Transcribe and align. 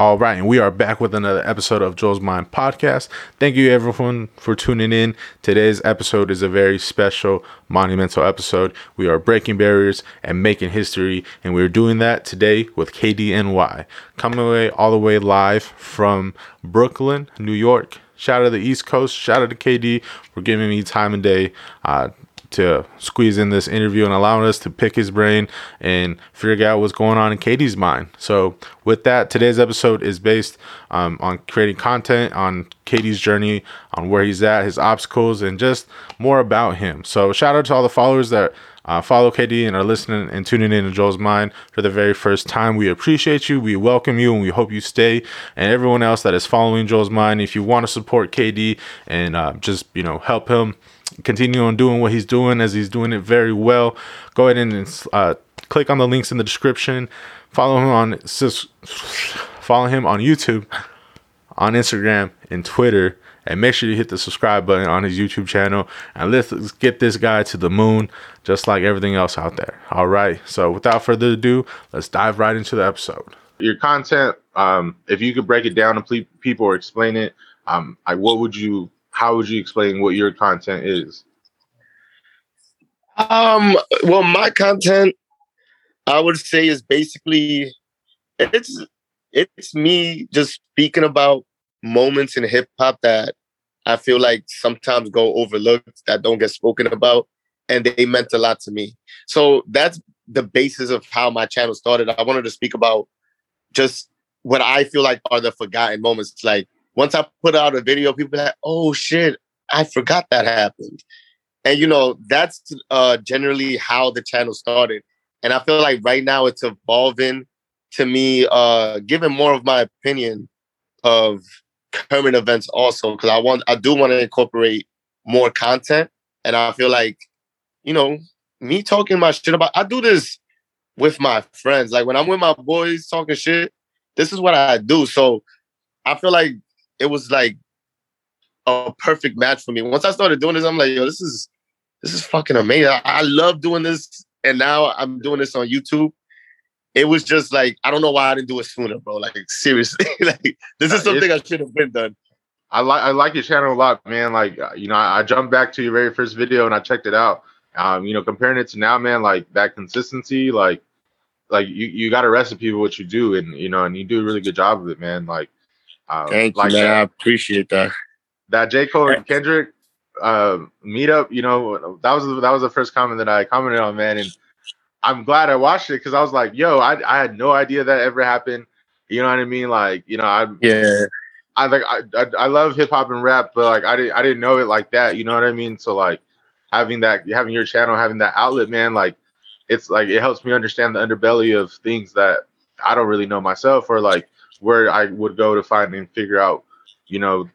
All 0.00 0.16
right, 0.16 0.38
and 0.38 0.46
we 0.46 0.60
are 0.60 0.70
back 0.70 1.00
with 1.00 1.12
another 1.12 1.44
episode 1.44 1.82
of 1.82 1.96
Joel's 1.96 2.20
Mind 2.20 2.52
podcast. 2.52 3.08
Thank 3.40 3.56
you 3.56 3.72
everyone 3.72 4.28
for 4.36 4.54
tuning 4.54 4.92
in. 4.92 5.16
Today's 5.42 5.82
episode 5.84 6.30
is 6.30 6.40
a 6.40 6.48
very 6.48 6.78
special, 6.78 7.44
monumental 7.68 8.22
episode. 8.22 8.72
We 8.96 9.08
are 9.08 9.18
breaking 9.18 9.56
barriers 9.56 10.04
and 10.22 10.40
making 10.40 10.70
history, 10.70 11.24
and 11.42 11.52
we're 11.52 11.68
doing 11.68 11.98
that 11.98 12.24
today 12.24 12.68
with 12.76 12.92
KDNY. 12.92 13.86
Coming 14.16 14.38
away 14.38 14.70
all 14.70 14.92
the 14.92 14.98
way 14.98 15.18
live 15.18 15.64
from 15.64 16.32
Brooklyn, 16.62 17.28
New 17.40 17.50
York. 17.50 17.98
Shout 18.14 18.42
out 18.42 18.44
to 18.44 18.50
the 18.50 18.58
East 18.58 18.86
Coast. 18.86 19.16
Shout 19.16 19.42
out 19.42 19.50
to 19.50 19.56
KD 19.56 20.04
for 20.32 20.42
giving 20.42 20.68
me 20.68 20.84
time 20.84 21.12
and 21.12 21.24
day 21.24 21.52
uh, 21.84 22.10
to 22.50 22.84
squeeze 22.98 23.38
in 23.38 23.50
this 23.50 23.68
interview 23.68 24.04
and 24.04 24.12
allowing 24.12 24.46
us 24.46 24.58
to 24.60 24.70
pick 24.70 24.96
his 24.96 25.10
brain 25.10 25.48
and 25.80 26.16
figure 26.32 26.66
out 26.66 26.80
what's 26.80 26.92
going 26.92 27.18
on 27.18 27.32
in 27.32 27.38
KD's 27.38 27.76
mind. 27.76 28.08
So, 28.18 28.56
with 28.84 29.04
that, 29.04 29.30
today's 29.30 29.58
episode 29.58 30.02
is 30.02 30.18
based 30.18 30.56
um, 30.90 31.18
on 31.20 31.38
creating 31.48 31.76
content 31.76 32.32
on 32.32 32.66
KD's 32.86 33.20
journey, 33.20 33.62
on 33.94 34.08
where 34.08 34.22
he's 34.22 34.42
at, 34.42 34.64
his 34.64 34.78
obstacles, 34.78 35.42
and 35.42 35.58
just 35.58 35.86
more 36.18 36.40
about 36.40 36.76
him. 36.76 37.04
So, 37.04 37.32
shout 37.32 37.54
out 37.54 37.66
to 37.66 37.74
all 37.74 37.82
the 37.82 37.88
followers 37.88 38.30
that 38.30 38.54
uh, 38.88 39.02
follow 39.02 39.30
KD 39.30 39.66
and 39.66 39.76
are 39.76 39.84
listening 39.84 40.30
and 40.30 40.46
tuning 40.46 40.72
in 40.72 40.84
to 40.84 40.90
Joel's 40.90 41.18
Mind 41.18 41.52
for 41.72 41.82
the 41.82 41.90
very 41.90 42.14
first 42.14 42.46
time. 42.48 42.76
We 42.76 42.88
appreciate 42.88 43.50
you. 43.50 43.60
We 43.60 43.76
welcome 43.76 44.18
you 44.18 44.32
and 44.32 44.40
we 44.42 44.48
hope 44.48 44.72
you 44.72 44.80
stay. 44.80 45.22
And 45.56 45.70
everyone 45.70 46.02
else 46.02 46.22
that 46.22 46.32
is 46.32 46.46
following 46.46 46.86
Joel's 46.86 47.10
Mind, 47.10 47.42
if 47.42 47.54
you 47.54 47.62
want 47.62 47.84
to 47.84 47.92
support 47.92 48.32
KD 48.32 48.78
and 49.06 49.36
uh, 49.36 49.52
just, 49.60 49.86
you 49.92 50.02
know, 50.02 50.18
help 50.18 50.48
him 50.48 50.74
continue 51.24 51.62
on 51.62 51.76
doing 51.76 52.00
what 52.00 52.12
he's 52.12 52.24
doing 52.24 52.60
as 52.60 52.72
he's 52.72 52.88
doing 52.88 53.12
it 53.12 53.20
very 53.20 53.52
well. 53.52 53.96
Go 54.34 54.48
ahead 54.48 54.58
and 54.58 55.06
uh, 55.12 55.34
click 55.68 55.90
on 55.90 55.98
the 55.98 56.08
links 56.08 56.30
in 56.30 56.38
the 56.38 56.44
description. 56.44 57.08
Follow 57.50 57.78
him 57.78 57.88
on 57.88 58.18
follow 58.88 59.86
him 59.86 60.06
on 60.06 60.20
YouTube, 60.20 60.66
on 61.56 61.74
Instagram, 61.74 62.30
and 62.50 62.64
Twitter. 62.64 63.18
And 63.46 63.62
make 63.62 63.72
sure 63.74 63.88
you 63.88 63.96
hit 63.96 64.10
the 64.10 64.18
subscribe 64.18 64.66
button 64.66 64.88
on 64.88 65.04
his 65.04 65.18
YouTube 65.18 65.46
channel. 65.48 65.88
And 66.14 66.30
let's, 66.30 66.52
get 66.72 67.00
this 67.00 67.16
guy 67.16 67.42
to 67.44 67.56
the 67.56 67.70
moon, 67.70 68.10
just 68.44 68.68
like 68.68 68.82
everything 68.82 69.14
else 69.14 69.38
out 69.38 69.56
there. 69.56 69.80
All 69.90 70.06
right. 70.06 70.38
So 70.44 70.70
without 70.70 71.02
further 71.02 71.28
ado, 71.28 71.64
let's 71.94 72.08
dive 72.08 72.38
right 72.38 72.54
into 72.54 72.76
the 72.76 72.84
episode. 72.84 73.24
Your 73.58 73.76
content, 73.76 74.36
um, 74.54 74.96
if 75.08 75.22
you 75.22 75.32
could 75.32 75.46
break 75.46 75.64
it 75.64 75.74
down 75.74 76.02
to 76.02 76.24
people 76.40 76.66
or 76.66 76.74
explain 76.74 77.16
it, 77.16 77.34
um, 77.66 77.96
like 78.06 78.18
what 78.18 78.38
would 78.38 78.54
you 78.54 78.90
how 79.18 79.34
would 79.34 79.48
you 79.48 79.60
explain 79.60 80.00
what 80.00 80.14
your 80.14 80.30
content 80.30 80.86
is? 80.86 81.24
Um, 83.16 83.76
well, 84.04 84.22
my 84.22 84.48
content, 84.50 85.16
I 86.06 86.20
would 86.20 86.36
say, 86.36 86.68
is 86.68 86.82
basically 86.82 87.74
it's 88.38 88.80
it's 89.32 89.74
me 89.74 90.28
just 90.32 90.60
speaking 90.70 91.02
about 91.02 91.44
moments 91.82 92.36
in 92.36 92.44
hip 92.44 92.68
hop 92.78 93.00
that 93.02 93.34
I 93.86 93.96
feel 93.96 94.20
like 94.20 94.44
sometimes 94.46 95.10
go 95.10 95.34
overlooked, 95.34 96.02
that 96.06 96.22
don't 96.22 96.38
get 96.38 96.52
spoken 96.52 96.86
about, 96.86 97.26
and 97.68 97.84
they 97.84 98.06
meant 98.06 98.32
a 98.32 98.38
lot 98.38 98.60
to 98.60 98.70
me. 98.70 98.94
So 99.26 99.64
that's 99.68 100.00
the 100.28 100.44
basis 100.44 100.90
of 100.90 101.04
how 101.10 101.28
my 101.28 101.46
channel 101.46 101.74
started. 101.74 102.08
I 102.08 102.22
wanted 102.22 102.44
to 102.44 102.50
speak 102.50 102.72
about 102.72 103.08
just 103.72 104.10
what 104.42 104.60
I 104.60 104.84
feel 104.84 105.02
like 105.02 105.20
are 105.28 105.40
the 105.40 105.50
forgotten 105.50 106.02
moments, 106.02 106.44
like 106.44 106.68
once 106.98 107.14
I 107.14 107.24
put 107.44 107.54
out 107.54 107.76
a 107.76 107.80
video, 107.80 108.12
people 108.12 108.40
like, 108.40 108.56
oh 108.64 108.92
shit, 108.92 109.36
I 109.72 109.84
forgot 109.84 110.26
that 110.32 110.46
happened. 110.46 111.04
And 111.64 111.78
you 111.78 111.86
know, 111.86 112.18
that's 112.26 112.60
uh 112.90 113.18
generally 113.18 113.76
how 113.76 114.10
the 114.10 114.20
channel 114.20 114.52
started. 114.52 115.04
And 115.44 115.52
I 115.52 115.60
feel 115.60 115.80
like 115.80 116.00
right 116.02 116.24
now 116.24 116.46
it's 116.46 116.64
evolving 116.64 117.46
to 117.92 118.04
me 118.04 118.48
uh 118.50 118.98
giving 119.06 119.30
more 119.30 119.52
of 119.54 119.64
my 119.64 119.82
opinion 119.82 120.48
of 121.04 121.40
current 121.92 122.34
events 122.34 122.68
also 122.70 123.12
because 123.12 123.30
I 123.30 123.38
want 123.38 123.62
I 123.68 123.76
do 123.76 123.94
want 123.94 124.10
to 124.10 124.20
incorporate 124.20 124.88
more 125.24 125.52
content. 125.52 126.10
And 126.44 126.56
I 126.56 126.72
feel 126.72 126.90
like, 126.90 127.18
you 127.84 127.94
know, 127.94 128.18
me 128.60 128.82
talking 128.82 129.20
my 129.20 129.30
shit 129.30 129.54
about 129.54 129.70
I 129.76 129.84
do 129.84 130.00
this 130.00 130.40
with 130.96 131.20
my 131.20 131.44
friends. 131.52 131.92
Like 131.92 132.06
when 132.06 132.16
I'm 132.16 132.26
with 132.26 132.40
my 132.40 132.54
boys 132.54 133.06
talking 133.06 133.36
shit, 133.36 133.72
this 134.16 134.32
is 134.32 134.40
what 134.40 134.54
I 134.54 134.78
do. 134.78 135.06
So 135.06 135.44
I 136.04 136.16
feel 136.16 136.32
like 136.32 136.54
it 136.98 137.06
was 137.06 137.30
like 137.30 137.56
a 138.66 138.92
perfect 138.98 139.38
match 139.38 139.62
for 139.62 139.72
me. 139.72 139.82
Once 139.82 140.04
I 140.04 140.10
started 140.10 140.40
doing 140.40 140.54
this, 140.54 140.64
I'm 140.64 140.76
like, 140.76 140.90
yo, 140.90 141.04
this 141.04 141.20
is 141.20 141.48
this 142.02 142.14
is 142.14 142.24
fucking 142.24 142.56
amazing. 142.56 142.92
I, 142.92 143.00
I 143.04 143.20
love 143.22 143.60
doing 143.60 143.82
this, 143.82 144.24
and 144.44 144.58
now 144.58 144.92
I'm 144.92 145.20
doing 145.20 145.40
this 145.40 145.54
on 145.54 145.68
YouTube. 145.68 146.12
It 146.94 147.06
was 147.06 147.24
just 147.24 147.52
like 147.52 147.76
I 147.84 147.90
don't 147.90 148.02
know 148.02 148.10
why 148.10 148.30
I 148.30 148.34
didn't 148.34 148.48
do 148.48 148.60
it 148.60 148.64
sooner, 148.64 148.98
bro. 148.98 149.16
Like 149.16 149.36
seriously, 149.48 150.06
like 150.20 150.58
this 150.78 150.92
is 150.92 151.02
something 151.02 151.30
I 151.30 151.38
should 151.38 151.60
have 151.60 151.74
been 151.74 151.90
done. 151.90 152.16
I 152.70 152.80
like 152.80 153.02
I 153.02 153.10
like 153.10 153.34
your 153.34 153.42
channel 153.42 153.72
a 153.72 153.74
lot, 153.74 154.04
man. 154.06 154.32
Like 154.32 154.58
uh, 154.58 154.74
you 154.74 154.88
know, 154.88 154.94
I, 154.94 155.20
I, 155.20 155.22
jumped 155.22 155.50
back 155.50 155.72
to 155.74 155.82
your 155.82 155.92
very 155.92 156.12
first 156.12 156.36
video 156.36 156.66
and 156.66 156.74
I 156.74 156.80
checked 156.80 157.06
it 157.06 157.14
out. 157.14 157.44
Um, 157.76 158.04
you 158.04 158.12
know, 158.12 158.22
comparing 158.22 158.58
it 158.58 158.68
to 158.68 158.78
now, 158.78 158.98
man, 158.98 159.22
like 159.22 159.50
that 159.54 159.74
consistency, 159.74 160.50
like 160.50 160.82
like 161.48 161.68
you 161.68 161.86
you 161.86 162.10
got 162.10 162.24
a 162.24 162.30
recipe 162.30 162.70
of 162.70 162.78
what 162.78 162.98
you 162.98 163.04
do, 163.04 163.34
and 163.36 163.54
you 163.54 163.68
know, 163.68 163.84
and 163.84 163.96
you 163.96 164.04
do 164.04 164.20
a 164.20 164.24
really 164.24 164.40
good 164.40 164.56
job 164.56 164.82
of 164.82 164.88
it, 164.88 165.00
man. 165.00 165.24
Like 165.24 165.48
um, 166.08 166.28
Thank 166.28 166.56
like 166.56 166.72
you, 166.72 166.78
man. 166.78 166.86
That, 166.86 166.96
I 166.96 167.00
appreciate 167.00 167.68
that. 167.70 167.92
That 168.48 168.70
J. 168.70 168.86
Cole 168.86 169.10
and 169.10 169.26
Kendrick 169.26 169.70
uh, 170.20 170.58
meetup, 170.84 171.30
you 171.30 171.42
know, 171.42 171.98
that 172.02 172.12
was 172.12 172.24
that 172.42 172.50
was 172.50 172.62
the 172.62 172.70
first 172.70 172.94
comment 172.94 173.18
that 173.18 173.28
I 173.28 173.44
commented 173.44 173.80
on, 173.80 173.96
man. 173.96 174.18
And 174.18 174.36
I'm 175.02 175.24
glad 175.24 175.50
I 175.50 175.56
watched 175.56 175.90
it 175.90 175.94
because 175.94 176.14
I 176.14 176.20
was 176.20 176.32
like, 176.32 176.52
yo, 176.54 176.78
I, 176.78 176.98
I 177.06 177.18
had 177.18 177.36
no 177.36 177.52
idea 177.52 177.84
that 177.84 178.00
ever 178.00 178.24
happened. 178.24 178.66
You 179.08 179.22
know 179.22 179.28
what 179.28 179.38
I 179.38 179.44
mean? 179.44 179.68
Like, 179.68 180.04
you 180.06 180.16
know, 180.16 180.24
I 180.24 180.46
yeah. 180.60 181.06
I 181.56 181.66
like 181.66 181.82
I, 181.86 182.00
I, 182.16 182.26
I 182.38 182.46
love 182.46 182.76
hip 182.76 182.90
hop 182.90 183.10
and 183.10 183.22
rap, 183.22 183.50
but 183.54 183.64
like 183.64 183.84
I 183.84 183.96
didn't 183.96 184.12
I 184.12 184.22
didn't 184.22 184.40
know 184.40 184.58
it 184.58 184.66
like 184.66 184.90
that. 184.92 185.16
You 185.16 185.24
know 185.24 185.34
what 185.34 185.44
I 185.44 185.52
mean? 185.52 185.78
So 185.78 185.94
like 185.94 186.20
having 186.72 187.00
that 187.00 187.28
having 187.28 187.52
your 187.52 187.64
channel, 187.64 187.96
having 187.96 188.18
that 188.18 188.34
outlet, 188.36 188.68
man, 188.68 188.94
like 188.94 189.16
it's 189.68 189.90
like 189.90 190.08
it 190.08 190.20
helps 190.20 190.44
me 190.44 190.52
understand 190.52 190.94
the 190.94 191.00
underbelly 191.00 191.58
of 191.58 191.72
things 191.72 192.12
that 192.14 192.40
I 192.84 192.94
don't 192.94 193.08
really 193.08 193.26
know 193.26 193.40
myself, 193.40 193.90
or 193.90 194.00
like 194.00 194.28
where 194.60 194.90
I 194.90 195.06
would 195.06 195.36
go 195.36 195.54
to 195.54 195.62
find 195.62 195.94
and 195.94 196.10
figure 196.10 196.40
out, 196.40 196.64
you 197.06 197.18
know, 197.18 197.48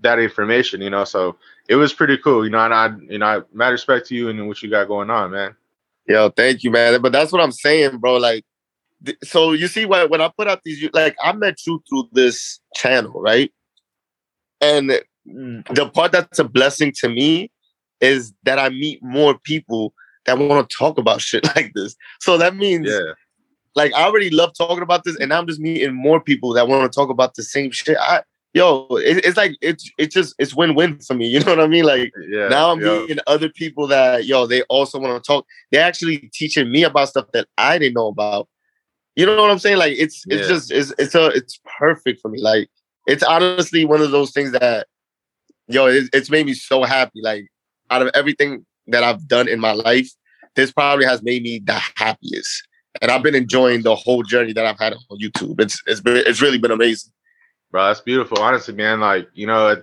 that 0.00 0.18
information, 0.18 0.80
you 0.80 0.90
know. 0.90 1.04
So 1.04 1.36
it 1.68 1.76
was 1.76 1.92
pretty 1.92 2.18
cool, 2.18 2.44
you 2.44 2.50
know. 2.50 2.64
And 2.64 2.74
I, 2.74 2.90
you 3.08 3.18
know, 3.18 3.26
I 3.26 3.40
mad 3.52 3.68
respect 3.68 4.06
to 4.08 4.14
you 4.14 4.28
and 4.28 4.46
what 4.48 4.62
you 4.62 4.70
got 4.70 4.88
going 4.88 5.10
on, 5.10 5.30
man. 5.30 5.56
Yo, 6.06 6.30
thank 6.30 6.62
you, 6.62 6.70
man. 6.70 7.00
But 7.00 7.12
that's 7.12 7.32
what 7.32 7.40
I'm 7.40 7.52
saying, 7.52 7.98
bro. 7.98 8.16
Like, 8.16 8.44
th- 9.04 9.18
so 9.22 9.52
you 9.52 9.68
see, 9.68 9.84
when 9.84 10.08
when 10.10 10.20
I 10.20 10.30
put 10.36 10.48
out 10.48 10.60
these, 10.64 10.88
like, 10.92 11.16
I 11.22 11.32
met 11.32 11.58
you 11.66 11.82
through 11.88 12.08
this 12.12 12.60
channel, 12.74 13.20
right? 13.20 13.52
And 14.60 14.90
the 15.24 15.90
part 15.92 16.12
that's 16.12 16.38
a 16.38 16.44
blessing 16.44 16.92
to 17.00 17.08
me 17.08 17.50
is 18.00 18.32
that 18.42 18.58
I 18.58 18.68
meet 18.68 19.02
more 19.02 19.38
people 19.38 19.94
that 20.26 20.38
want 20.38 20.68
to 20.68 20.76
talk 20.76 20.98
about 20.98 21.20
shit 21.22 21.44
like 21.56 21.72
this. 21.74 21.94
So 22.20 22.36
that 22.38 22.56
means 22.56 22.88
yeah 22.88 23.12
like 23.74 23.92
I 23.94 24.04
already 24.04 24.30
love 24.30 24.52
talking 24.54 24.82
about 24.82 25.04
this, 25.04 25.16
and 25.16 25.32
I'm 25.32 25.46
just 25.46 25.60
meeting 25.60 25.94
more 25.94 26.20
people 26.20 26.52
that 26.54 26.68
want 26.68 26.90
to 26.90 26.94
talk 26.94 27.10
about 27.10 27.34
the 27.34 27.42
same 27.42 27.70
shit. 27.70 27.96
I 27.98 28.22
yo, 28.54 28.86
it, 28.90 29.24
it's 29.24 29.36
like 29.36 29.56
it's 29.60 29.90
it's 29.98 30.14
just 30.14 30.34
it's 30.38 30.54
win 30.54 30.74
win 30.74 30.98
for 31.00 31.14
me. 31.14 31.26
You 31.32 31.40
know 31.40 31.52
what 31.52 31.60
I 31.60 31.66
mean? 31.66 31.84
Like 31.84 32.12
yeah, 32.28 32.48
now 32.48 32.72
I'm 32.72 32.80
meeting 32.80 33.18
other 33.26 33.48
people 33.48 33.86
that 33.88 34.26
yo 34.26 34.46
they 34.46 34.62
also 34.62 34.98
want 34.98 35.22
to 35.22 35.26
talk. 35.26 35.46
They're 35.70 35.84
actually 35.84 36.30
teaching 36.32 36.70
me 36.70 36.84
about 36.84 37.08
stuff 37.08 37.26
that 37.32 37.48
I 37.56 37.78
didn't 37.78 37.94
know 37.94 38.08
about. 38.08 38.48
You 39.16 39.26
know 39.26 39.40
what 39.40 39.50
I'm 39.50 39.58
saying? 39.58 39.78
Like 39.78 39.94
it's 39.96 40.24
it's 40.28 40.42
yeah. 40.42 40.48
just 40.48 40.70
it's 40.70 40.92
it's 40.98 41.14
a 41.14 41.28
it's 41.28 41.60
perfect 41.78 42.20
for 42.20 42.28
me. 42.28 42.40
Like 42.40 42.68
it's 43.06 43.22
honestly 43.22 43.84
one 43.84 44.02
of 44.02 44.10
those 44.10 44.32
things 44.32 44.52
that 44.52 44.86
yo 45.68 45.86
it, 45.86 46.10
it's 46.12 46.30
made 46.30 46.46
me 46.46 46.54
so 46.54 46.84
happy. 46.84 47.20
Like 47.22 47.48
out 47.90 48.02
of 48.02 48.10
everything 48.14 48.66
that 48.88 49.02
I've 49.02 49.26
done 49.28 49.48
in 49.48 49.60
my 49.60 49.72
life, 49.72 50.10
this 50.56 50.72
probably 50.72 51.06
has 51.06 51.22
made 51.22 51.42
me 51.42 51.58
the 51.58 51.80
happiest 51.96 52.66
and 53.00 53.10
I've 53.10 53.22
been 53.22 53.34
enjoying 53.34 53.82
the 53.82 53.94
whole 53.94 54.22
journey 54.22 54.52
that 54.52 54.66
I've 54.66 54.78
had 54.78 54.92
on 54.92 55.18
YouTube. 55.18 55.60
It's 55.60 55.82
it's 55.86 56.00
been 56.00 56.18
it's 56.18 56.42
really 56.42 56.58
been 56.58 56.70
amazing. 56.70 57.12
Bro, 57.70 57.86
that's 57.86 58.00
beautiful. 58.00 58.38
Honestly, 58.40 58.74
man, 58.74 59.00
like 59.00 59.28
you 59.34 59.46
know, 59.46 59.82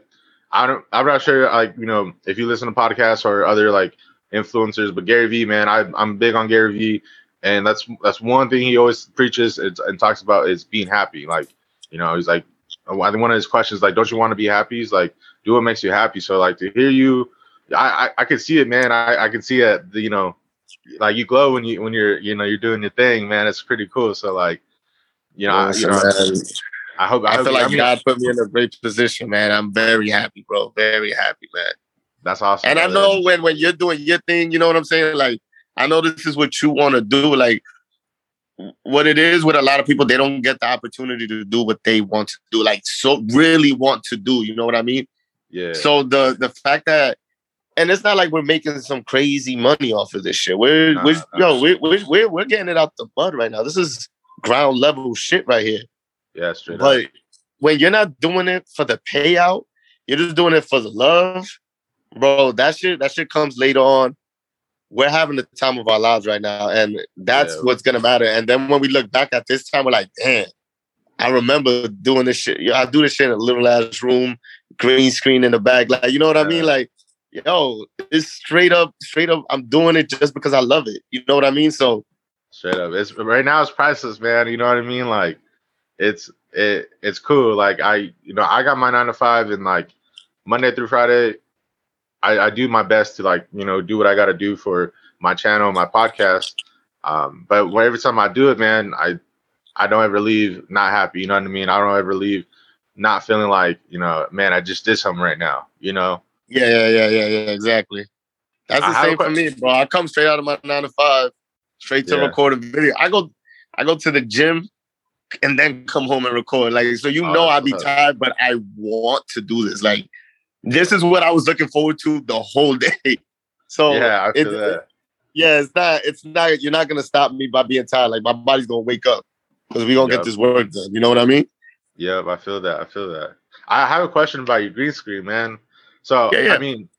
I 0.52 0.68
don't. 0.68 0.86
I'm 0.92 1.06
not 1.06 1.22
sure. 1.22 1.50
Like 1.52 1.76
you 1.78 1.86
know, 1.86 2.14
if 2.26 2.38
you 2.38 2.46
listen 2.46 2.68
to 2.68 2.74
podcasts 2.74 3.26
or 3.26 3.46
other 3.46 3.72
like 3.72 3.96
influencers, 4.32 4.94
but 4.94 5.06
Gary 5.06 5.28
Vee, 5.28 5.46
man, 5.46 5.68
I, 5.68 5.90
I'm 5.96 6.18
big 6.18 6.36
on 6.36 6.48
Gary 6.48 6.78
Vee, 6.78 7.02
and 7.42 7.66
that's 7.66 7.90
that's 8.04 8.22
one 8.22 8.50
thing 8.50 8.62
he 8.62 8.78
always 8.78 9.06
preaches 9.06 9.58
and, 9.58 9.78
and 9.88 10.00
talks 10.00 10.22
about 10.22 10.50
is 10.50 10.64
being 10.64 10.88
happy. 10.88 11.26
Like 11.26 11.50
you 11.90 11.98
know, 11.98 12.16
he's 12.16 12.28
like, 12.28 12.46
I 12.88 12.94
think 13.10 13.22
one 13.22 13.32
of 13.32 13.36
his 13.36 13.48
questions 13.48 13.82
like, 13.82 13.96
don't 13.96 14.12
you 14.12 14.18
want 14.18 14.32
to 14.32 14.36
be 14.36 14.46
happy? 14.46 14.78
He's 14.78 14.92
like, 14.92 15.16
do 15.44 15.54
what 15.54 15.62
makes 15.62 15.82
you 15.82 15.92
happy. 15.92 16.20
So 16.20 16.38
like 16.38 16.60
to 16.60 16.70
hear 16.72 16.92
you, 16.92 17.32
I 17.76 18.10
I, 18.18 18.22
I 18.22 18.26
can 18.26 18.38
see 18.38 18.60
it, 18.60 18.68
man. 18.68 18.92
I 18.92 19.26
I 19.26 19.30
can 19.30 19.42
see 19.42 19.62
it. 19.62 19.82
You 19.94 20.12
know 20.12 20.36
like 21.00 21.16
you 21.16 21.26
glow 21.26 21.54
when 21.54 21.64
you 21.64 21.82
when 21.82 21.94
you're 21.94 22.20
you 22.20 22.36
know 22.36 22.44
you're 22.44 22.58
doing 22.58 22.82
your 22.82 22.92
thing, 22.92 23.28
man. 23.28 23.48
It's 23.48 23.62
pretty 23.62 23.88
cool. 23.88 24.16
So 24.16 24.34
like, 24.34 24.62
you 25.36 25.48
know, 25.48 25.54
I, 25.54 25.74
you 25.74 25.88
know 25.88 26.02
I 26.98 27.08
hope 27.08 27.24
I, 27.26 27.36
I 27.36 27.44
feel 27.44 27.54
like 27.54 27.66
I 27.66 27.68
mean, 27.68 27.78
God 27.78 28.02
put 28.06 28.20
me 28.20 28.30
in 28.30 28.40
a 28.40 28.48
great 28.48 28.78
position, 28.82 29.30
man. 29.30 29.52
I'm 29.52 29.74
very 29.74 30.10
happy, 30.10 30.46
bro. 30.48 30.74
Very 30.76 31.14
happy, 31.14 31.48
man. 31.54 31.74
That's 32.24 32.42
awesome. 32.42 32.70
And. 32.70 32.80
I 32.80 32.88
know 32.88 33.22
when 33.22 33.42
when 33.42 33.56
you're 33.56 33.72
doing 33.72 34.00
your 34.02 34.20
thing, 34.20 34.52
you 34.52 34.60
know 34.60 34.68
what 34.68 34.76
I'm 34.76 34.84
saying. 34.84 35.16
Like 35.16 35.40
I 35.78 35.88
know 35.88 36.02
this 36.02 36.26
is 36.26 36.36
what 36.36 36.62
you 36.62 36.70
want 36.70 36.96
to 36.96 37.02
do. 37.02 37.36
Like 37.36 37.64
what 38.84 39.08
it 39.08 39.18
is 39.18 39.46
with 39.46 39.56
a 39.56 39.62
lot 39.62 39.80
of 39.80 39.86
people, 39.86 40.06
they 40.06 40.18
don't 40.18 40.42
get 40.42 40.60
the 40.60 40.68
opportunity 40.68 41.28
to 41.28 41.46
do 41.46 41.64
what 41.64 41.84
they 41.84 42.02
want 42.02 42.28
to 42.30 42.38
do, 42.52 42.64
like 42.64 42.82
so 42.84 43.24
really 43.34 43.72
want 43.72 44.04
to 44.04 44.18
do. 44.18 44.44
You 44.44 44.56
know 44.56 44.66
what 44.66 44.76
I 44.76 44.82
mean? 44.82 45.08
Yeah. 45.50 45.74
So 45.74 46.04
the 46.04 46.36
the 46.38 46.50
fact 46.50 46.86
that, 46.86 47.18
and 47.80 47.90
it's 47.90 48.04
not 48.04 48.18
like 48.18 48.31
we're 48.31 48.42
making 48.42 48.81
some 48.81 49.04
crazy 49.04 49.56
money 49.56 49.94
off 49.94 50.14
of 50.14 50.24
this 50.24 50.36
shit. 50.36 50.60
We're 50.60 50.94
Nah, 50.96 51.04
we're 51.06 51.24
yo 51.38 51.62
we're, 51.62 51.80
we're 51.80 52.06
we're 52.08 52.30
we're 52.30 52.46
getting 52.46 52.68
it 52.68 52.78
out 52.78 52.94
the 52.98 53.08
mud 53.16 53.34
right 53.34 53.50
now. 53.50 53.64
This 53.64 53.78
is 53.78 54.10
ground 54.42 54.78
level 54.78 55.16
shit 55.16 55.46
right 55.48 55.66
here. 55.66 55.84
yeah, 56.36 56.52
straight 56.54 56.76
up. 56.76 56.80
But 56.81 57.06
when 57.60 57.80
you're 57.80 57.90
not 57.90 58.20
doing 58.20 58.48
it 58.50 58.68
for 58.76 58.84
the 58.84 59.00
payout, 59.12 59.64
you're 60.08 60.18
just 60.18 60.36
doing 60.36 60.54
it 60.54 60.66
for 60.66 60.81
the 60.81 60.90
love, 60.90 61.48
bro. 62.20 62.52
That 62.52 62.78
shit, 62.78 63.00
that 63.00 63.14
shit 63.14 63.30
comes 63.30 63.58
later 63.58 63.80
on. 63.80 64.16
We're 64.90 65.10
having 65.10 65.36
the 65.38 65.44
time 65.58 65.78
of 65.78 65.88
our 65.88 66.00
lives 66.00 66.26
right 66.28 66.42
now, 66.42 66.68
and 66.70 67.00
that's 67.16 67.56
Yeah. 67.56 67.62
what's 67.62 67.81
gonna 67.81 68.00
matter. 68.02 68.26
And 68.26 68.50
then 68.50 68.68
when 68.68 68.81
we 68.81 68.90
look 68.90 69.10
back 69.10 69.30
at 69.31 69.46
this 69.48 69.70
time, 69.70 69.86
we're 69.86 69.92
like, 69.92 70.10
damn, 70.22 70.48
I 71.18 71.30
remember 71.30 71.88
doing 71.88 72.26
this 72.26 72.38
shit. 72.38 72.60
I 72.72 72.86
do 72.86 73.02
this 73.04 73.14
shit 73.14 73.28
in 73.28 73.34
a 73.34 73.38
little 73.38 73.68
ass 73.68 74.02
room, 74.04 74.38
green 74.78 75.12
screen 75.12 75.44
in 75.44 75.52
the 75.52 75.60
back, 75.60 75.90
like 75.90 76.12
you 76.12 76.20
know 76.20 76.28
what 76.28 76.38
I 76.38 76.44
mean? 76.44 76.66
Like, 76.66 76.90
yo, 77.31 77.86
it's 78.12 78.31
straight 78.31 78.72
up, 78.72 78.94
straight 79.02 79.30
up. 79.30 79.46
I'm 79.50 79.66
doing 79.66 79.96
it 79.96 80.10
just 80.10 80.34
because 80.34 80.54
I 80.54 80.60
love 80.60 80.88
it. 80.88 81.02
You 81.12 81.22
know 81.28 81.36
what 81.36 81.46
I 81.46 81.52
mean? 81.52 81.72
So 81.72 82.06
Straight 82.52 82.76
up. 82.76 82.94
It's 82.94 83.16
right 83.16 83.46
now 83.46 83.62
it's 83.62 83.72
priceless, 83.72 84.20
man. 84.20 84.48
You 84.48 84.58
know 84.58 84.68
what 84.68 84.78
I 84.78 84.81
mean? 84.81 85.08
Like 85.08 85.38
it's 86.00 86.31
it 86.52 86.90
it's 87.02 87.20
cool. 87.20 87.56
Like 87.56 87.80
I 87.80 88.12
you 88.24 88.34
know, 88.34 88.44
I 88.44 88.64
got 88.64 88.78
my 88.78 88.90
nine 88.90 89.06
to 89.06 89.14
five 89.14 89.52
and 89.52 89.64
like 89.64 89.90
Monday 90.46 90.74
through 90.74 90.88
Friday, 90.88 91.36
I, 92.24 92.40
I 92.40 92.50
do 92.50 92.68
my 92.68 92.84
best 92.84 93.16
to 93.18 93.24
like, 93.24 93.48
you 93.54 93.66
know, 93.66 93.81
do 93.81 93.98
what 93.98 94.08
I 94.08 94.16
gotta 94.16 94.34
do 94.34 94.56
for 94.56 94.94
my 95.20 95.36
channel, 95.36 95.72
my 95.72 95.86
podcast. 95.86 96.54
Um, 97.04 97.46
but 97.48 97.74
every 97.76 98.00
time 98.00 98.18
I 98.18 98.28
do 98.28 98.50
it, 98.50 98.58
man, 98.58 98.94
I 98.96 99.20
I 99.76 99.88
don't 99.88 100.04
ever 100.04 100.20
leave 100.20 100.70
not 100.70 100.92
happy, 100.92 101.22
you 101.22 101.28
know 101.28 101.36
what 101.36 101.44
I 101.44 101.48
mean? 101.48 101.70
I 101.70 101.78
don't 101.78 101.98
ever 101.98 102.16
leave 102.16 102.46
not 102.96 103.26
feeling 103.26 103.50
like, 103.50 103.80
you 103.90 104.00
know, 104.00 104.28
man, 104.31 104.52
I 104.52 104.60
just 104.60 104.84
did 104.84 104.98
something 104.98 105.22
right 105.22 105.38
now, 105.38 105.68
you 105.80 105.94
know? 105.94 106.22
Yeah, 106.50 106.66
yeah, 106.68 106.88
yeah, 106.90 107.07
yeah, 107.10 107.25
yeah, 107.28 107.51
exactly. 107.51 108.06
That's 108.68 108.86
the 108.86 108.92
a 108.92 108.96
same 108.96 109.18
for 109.18 109.30
me, 109.30 109.50
bro. 109.50 109.72
I 109.72 109.86
come 109.86 110.07
straight 110.07 110.28
out 110.28 110.40
of 110.40 110.46
my 110.46 110.60
nine 110.63 110.84
to 110.84 110.90
five, 110.90 111.31
straight 111.80 112.07
to 112.07 112.18
Yeah. 112.18 112.24
record 112.25 112.54
a 112.54 112.56
video. 112.57 112.94
I 112.98 113.10
go, 113.10 113.31
I 113.75 113.84
go 113.84 113.96
to 113.96 114.12
the 114.12 114.22
gym, 114.22 114.69
and 115.44 115.57
then 115.57 115.86
come 115.86 116.06
home 116.06 116.25
and 116.25 116.36
record. 116.36 116.74
Like, 116.74 116.96
so 116.98 117.07
you 117.07 117.25
Oh, 117.25 117.34
know, 117.34 117.48
that's 117.48 117.62
I 117.62 117.66
be 117.66 117.72
tired, 117.74 118.19
but 118.19 118.36
I 118.40 118.56
want 118.75 119.28
to 119.30 119.42
do 119.42 119.68
this. 119.68 119.81
Like, 119.84 120.07
this 120.63 120.92
is 120.92 121.04
what 121.04 121.24
I 121.24 121.31
was 121.31 121.48
looking 121.48 121.68
forward 121.68 121.98
to 122.04 122.22
the 122.22 122.40
whole 122.40 122.75
day. 123.06 123.18
So 123.68 123.94
yeah, 123.94 124.24
I 124.25 124.30
it- 124.36 124.45
that. 124.45 124.86
yeah, 125.34 125.60
it's 125.62 125.74
not, 125.75 126.02
it's 126.06 126.25
not. 126.25 126.62
You're 126.62 126.72
not 126.72 126.88
gonna 126.88 127.04
stop 127.04 127.31
me 127.34 127.48
by 127.48 127.63
being 127.63 127.86
tired. 127.86 128.10
Like 128.10 128.24
my 128.24 128.34
body's 128.34 128.66
gonna 128.66 128.81
wake 128.81 129.06
up 129.06 129.25
because 129.68 129.86
we 129.86 129.94
gonna 129.94 130.12
Yup. 130.12 130.19
get 130.19 130.25
this 130.25 130.38
work 130.38 130.72
done. 130.72 130.94
You 130.94 131.00
know 131.00 131.10
what 131.10 131.19
I 131.19 131.25
mean? 131.25 131.48
Yep, 131.98 132.25
I 132.28 132.38
feel 132.38 132.62
that. 132.62 132.80
I 132.80 132.86
feel 132.86 133.10
that. 133.12 133.36
I 133.68 133.88
have 133.88 134.04
a 134.04 134.10
question 134.10 134.42
about 134.42 134.62
your 134.62 134.72
green 134.72 134.92
screen, 134.92 135.25
man. 135.25 135.60
So 136.10 136.32
Yeah, 136.34 136.40
yeah. 136.40 136.54
I 136.56 136.58
mean, 136.58 136.90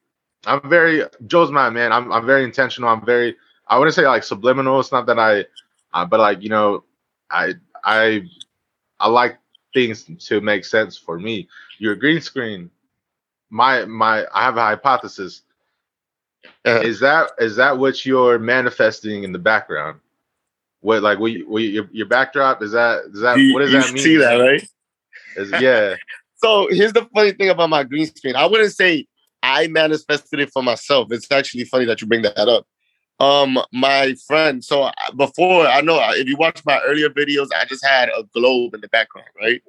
I'm 0.47 0.71
very 0.71 1.03
Joe's 1.27 1.51
my 1.51 1.69
man. 1.69 1.93
I'm 1.93 2.13
I'm 2.13 2.25
very 2.25 2.45
intentional. 2.45 2.89
I'm 2.89 3.05
very 3.05 3.37
I 3.67 3.77
wouldn't 3.77 3.97
say 3.97 4.07
like 4.07 4.23
subliminal. 4.23 4.79
It's 4.79 4.93
not 4.93 5.07
that 5.07 5.19
I, 5.19 5.47
uh, 5.93 6.05
but 6.05 6.21
like 6.21 6.43
you 6.43 6.49
know, 6.49 6.85
I 7.29 7.55
I 7.83 8.23
I 9.01 9.09
like 9.09 9.37
things 9.75 10.09
to 10.29 10.41
make 10.41 10.65
sense 10.65 10.97
for 10.97 11.19
me. 11.19 11.49
Your 11.81 11.97
green 11.97 12.21
screen, 12.21 12.71
my 13.51 13.85
my 13.85 14.27
I 14.33 14.45
have 14.45 14.57
a 14.57 14.63
hypothesis. 14.63 15.43
Uh, 16.65 16.81
Is 16.85 17.01
that 17.01 17.33
is 17.39 17.57
that 17.57 17.77
what 17.77 18.07
you're 18.07 18.39
manifesting 18.39 19.25
in 19.25 19.33
the 19.33 19.41
background? 19.41 19.99
What 20.83 21.03
like 21.03 21.19
what, 21.19 21.33
you, 21.33 21.51
what 21.51 21.63
your 21.63 21.89
your 21.91 22.07
backdrop 22.07 22.63
is 22.63 22.71
that 22.73 23.07
is 23.13 23.21
that 23.23 23.39
you, 23.39 23.55
what 23.55 23.61
does 23.61 23.73
that 23.73 23.93
mean? 23.93 24.05
see 24.05 24.17
that, 24.19 24.37
right? 24.37 24.63
Is, 25.37 25.51
yeah. 25.61 25.97
So 26.43 26.69
here's 26.71 26.93
the 26.93 27.07
funny 27.15 27.33
thing 27.33 27.51
about 27.51 27.69
my 27.71 27.85
green 27.85 28.07
screen. 28.07 28.35
I 28.37 28.47
wouldn't 28.47 28.73
say 28.73 29.07
I 29.43 29.67
manifested 29.69 30.41
it 30.41 30.51
for 30.51 30.63
myself. 30.63 31.09
It's 31.11 31.31
actually 31.31 31.65
funny 31.65 31.85
that 31.85 32.01
you 32.01 32.07
bring 32.07 32.23
that 32.23 32.39
up. 32.39 32.67
Um, 33.19 33.59
my 33.73 34.15
friend. 34.27 34.65
So 34.65 34.91
before 35.17 35.67
I 35.67 35.83
know 35.83 36.01
if 36.15 36.27
you 36.27 36.37
watch 36.37 36.65
my 36.65 36.81
earlier 36.87 37.11
videos, 37.11 37.49
I 37.55 37.67
just 37.67 37.85
had 37.85 38.09
a 38.09 38.23
globe 38.35 38.75
in 38.75 38.81
the 38.81 38.89
background, 38.89 39.29
right? 39.39 39.63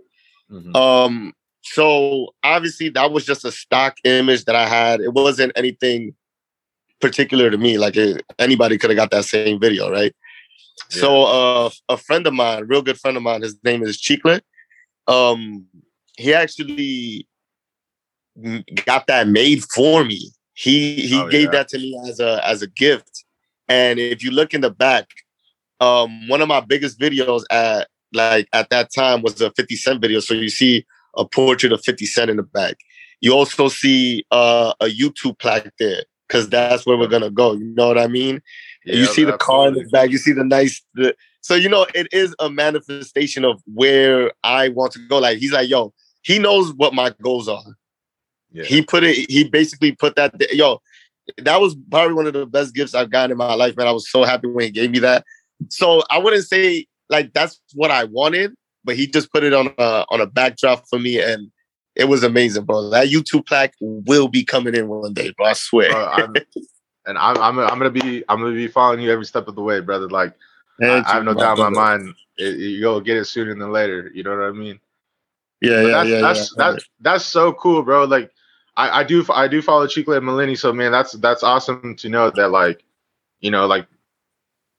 Mhm. 0.50 0.76
Um, 0.76 1.34
so 1.62 2.34
obviously 2.44 2.90
that 2.90 3.12
was 3.12 3.26
just 3.26 3.44
a 3.44 3.52
stock 3.52 3.98
image 4.06 4.46
that 4.46 4.56
I 4.56 4.68
had. 4.68 5.02
It 5.02 5.14
wasn't 5.14 5.52
anything 5.56 6.16
particular 7.02 7.50
to 7.50 7.58
me. 7.58 7.78
Like 7.78 7.98
it, 7.98 8.24
anybody 8.40 8.78
could 8.78 8.90
have 8.90 8.98
got 8.98 9.12
that 9.12 9.26
same 9.26 9.60
video, 9.60 9.92
right? 9.92 10.16
So 10.90 11.24
uh, 11.24 11.70
a 11.90 11.98
friend 11.98 12.26
of 12.28 12.34
mine, 12.34 12.66
real 12.68 12.82
good 12.82 13.00
friend 13.00 13.18
of 13.18 13.24
mine, 13.24 13.42
his 13.42 13.58
name 13.64 13.84
is 13.84 14.02
Chiclet. 14.02 14.42
Um, 15.08 15.68
he 16.22 16.34
actually 16.34 17.28
got 18.86 19.08
that 19.08 19.28
made 19.28 19.64
for 19.74 20.04
me. 20.04 20.32
He 20.54 21.08
he 21.08 21.20
Oh, 21.20 21.30
gave 21.30 21.46
yeah. 21.46 21.52
that 21.52 21.68
to 21.70 21.78
me 21.78 22.00
as 22.08 22.20
a 22.20 22.46
as 22.46 22.62
a 22.62 22.68
gift. 22.68 23.26
And 23.68 24.00
if 24.00 24.24
you 24.24 24.32
look 24.32 24.54
in 24.54 24.62
the 24.62 24.70
back, 24.70 25.08
um, 25.80 26.28
one 26.28 26.42
of 26.42 26.48
my 26.48 26.60
biggest 26.60 27.00
videos 27.00 27.44
at 27.50 27.88
like 28.14 28.48
at 28.54 28.70
that 28.70 28.90
time 28.94 29.22
was 29.22 29.40
a 29.42 29.52
50 29.52 29.76
Cent 29.76 30.02
video. 30.02 30.20
So 30.20 30.34
you 30.34 30.50
see 30.50 30.86
a 31.18 31.26
portrait 31.26 31.72
of 31.72 31.82
50 31.84 32.06
Cent 32.06 32.30
in 32.30 32.38
the 32.38 32.44
back. 32.44 32.76
You 33.22 33.34
also 33.34 33.70
see 33.70 34.26
uh, 34.32 34.74
a 34.80 34.86
YouTube 34.86 35.40
plaque 35.40 35.72
there 35.80 36.04
because 36.28 36.50
that's 36.50 36.86
where 36.86 36.98
we're 36.98 37.08
gonna 37.08 37.32
go. 37.32 37.54
You 37.54 37.74
know 37.76 37.88
what 37.88 37.98
I 37.98 38.08
mean? 38.08 38.42
you 38.84 39.06
see 39.06 39.24
the 39.24 39.38
car 39.38 39.68
in 39.68 39.76
the 39.76 39.88
back. 39.92 40.10
You 40.10 40.18
see 40.18 40.32
the 40.32 40.44
nice. 40.44 40.82
The, 40.96 41.16
so 41.42 41.56
you 41.56 41.70
know 41.70 41.86
it 41.94 42.08
is 42.12 42.36
a 42.40 42.50
manifestation 42.50 43.46
of 43.46 43.62
where 43.66 44.32
I 44.44 44.70
want 44.70 44.94
to 44.94 45.00
go. 45.08 45.20
Like 45.20 45.38
he's 45.38 45.52
like, 45.54 45.70
yo, 45.70 45.94
he 46.22 46.40
knows 46.40 46.74
what 46.74 46.94
my 46.94 47.14
goals 47.22 47.48
are. 47.48 47.64
Yeah. 48.52 48.64
He 48.64 48.82
put 48.82 49.04
it. 49.04 49.30
He 49.30 49.46
basically 49.46 49.94
put 49.94 50.16
that. 50.16 50.34
Yo, 50.52 50.82
that 51.38 51.62
was 51.62 51.76
probably 51.90 52.14
one 52.14 52.28
of 52.28 52.34
the 52.34 52.46
best 52.46 52.76
gifts 52.76 52.94
I've 52.94 53.12
gotten 53.12 53.32
in 53.32 53.38
my 53.38 53.54
life, 53.54 53.78
man. 53.78 53.88
I 53.88 53.92
was 53.92 54.10
so 54.10 54.24
happy 54.24 54.48
when 54.48 54.66
he 54.66 54.72
gave 54.72 54.92
me 54.92 55.00
that. 55.00 55.26
So 55.70 56.04
I 56.10 56.18
wouldn't 56.18 56.46
say 56.46 56.88
like 57.10 57.34
that's 57.34 57.60
what 57.74 57.92
I 57.92 58.06
wanted, 58.06 58.54
but 58.84 58.96
he 58.96 59.08
just 59.08 59.32
put 59.32 59.44
it 59.44 59.54
on 59.54 59.74
a 59.78 60.06
on 60.10 60.22
a 60.22 60.26
backdrop 60.26 60.84
for 60.90 61.00
me, 61.00 61.22
and 61.22 61.52
it 61.96 62.06
was 62.06 62.24
amazing, 62.24 62.66
bro. 62.66 62.90
That 62.90 63.08
YouTube 63.08 63.46
plaque 63.46 63.74
will 63.80 64.28
be 64.28 64.44
coming 64.44 64.76
in 64.76 64.88
one 64.88 65.14
day, 65.14 65.34
bro. 65.38 65.48
I 65.48 65.54
swear. 65.54 65.92
Bro, 65.92 66.06
I'm, 66.06 66.34
and 67.06 67.18
I'm, 67.18 67.38
I'm 67.38 67.60
I'm 67.60 67.78
gonna 67.78 67.90
be 67.90 68.24
I'm 68.28 68.40
gonna 68.40 68.56
be 68.56 68.68
following 68.68 69.02
you 69.02 69.12
every 69.12 69.26
step 69.26 69.48
of 69.48 69.56
the 69.56 69.62
way, 69.62 69.80
brother. 69.80 70.10
Like 70.10 70.34
I, 70.82 71.04
I 71.06 71.14
have 71.14 71.24
no 71.24 71.34
doubt 71.34 71.58
in 71.58 71.64
my 71.64 71.70
mind 71.70 72.16
it, 72.38 72.58
you'll 72.58 73.02
get 73.02 73.18
it 73.18 73.26
sooner 73.26 73.56
than 73.56 73.72
later. 73.72 74.12
You 74.14 74.24
know 74.24 74.32
what 74.32 74.46
I 74.46 74.52
mean? 74.52 74.80
Yeah, 75.62 75.84
But 75.84 75.88
yeah, 75.88 75.92
that's, 75.92 76.10
yeah, 76.10 76.22
that's, 76.22 76.40
yeah. 76.40 76.72
that's 76.72 76.90
that's 77.00 77.26
so 77.26 77.54
cool, 77.54 77.84
bro. 77.84 78.06
Like 78.06 78.32
I, 78.78 79.02
I 79.02 79.04
do 79.04 79.24
I 79.30 79.48
do 79.48 79.62
follow 79.62 79.88
Chicle 79.88 80.14
and 80.14 80.26
Malini, 80.26 80.58
so 80.58 80.74
man, 80.74 80.92
that's 80.92 81.14
that's 81.14 81.44
awesome 81.44 81.96
to 81.98 82.10
know 82.10 82.32
that 82.32 82.50
like 82.50 82.84
you 83.40 83.52
know 83.52 83.68
like 83.68 83.86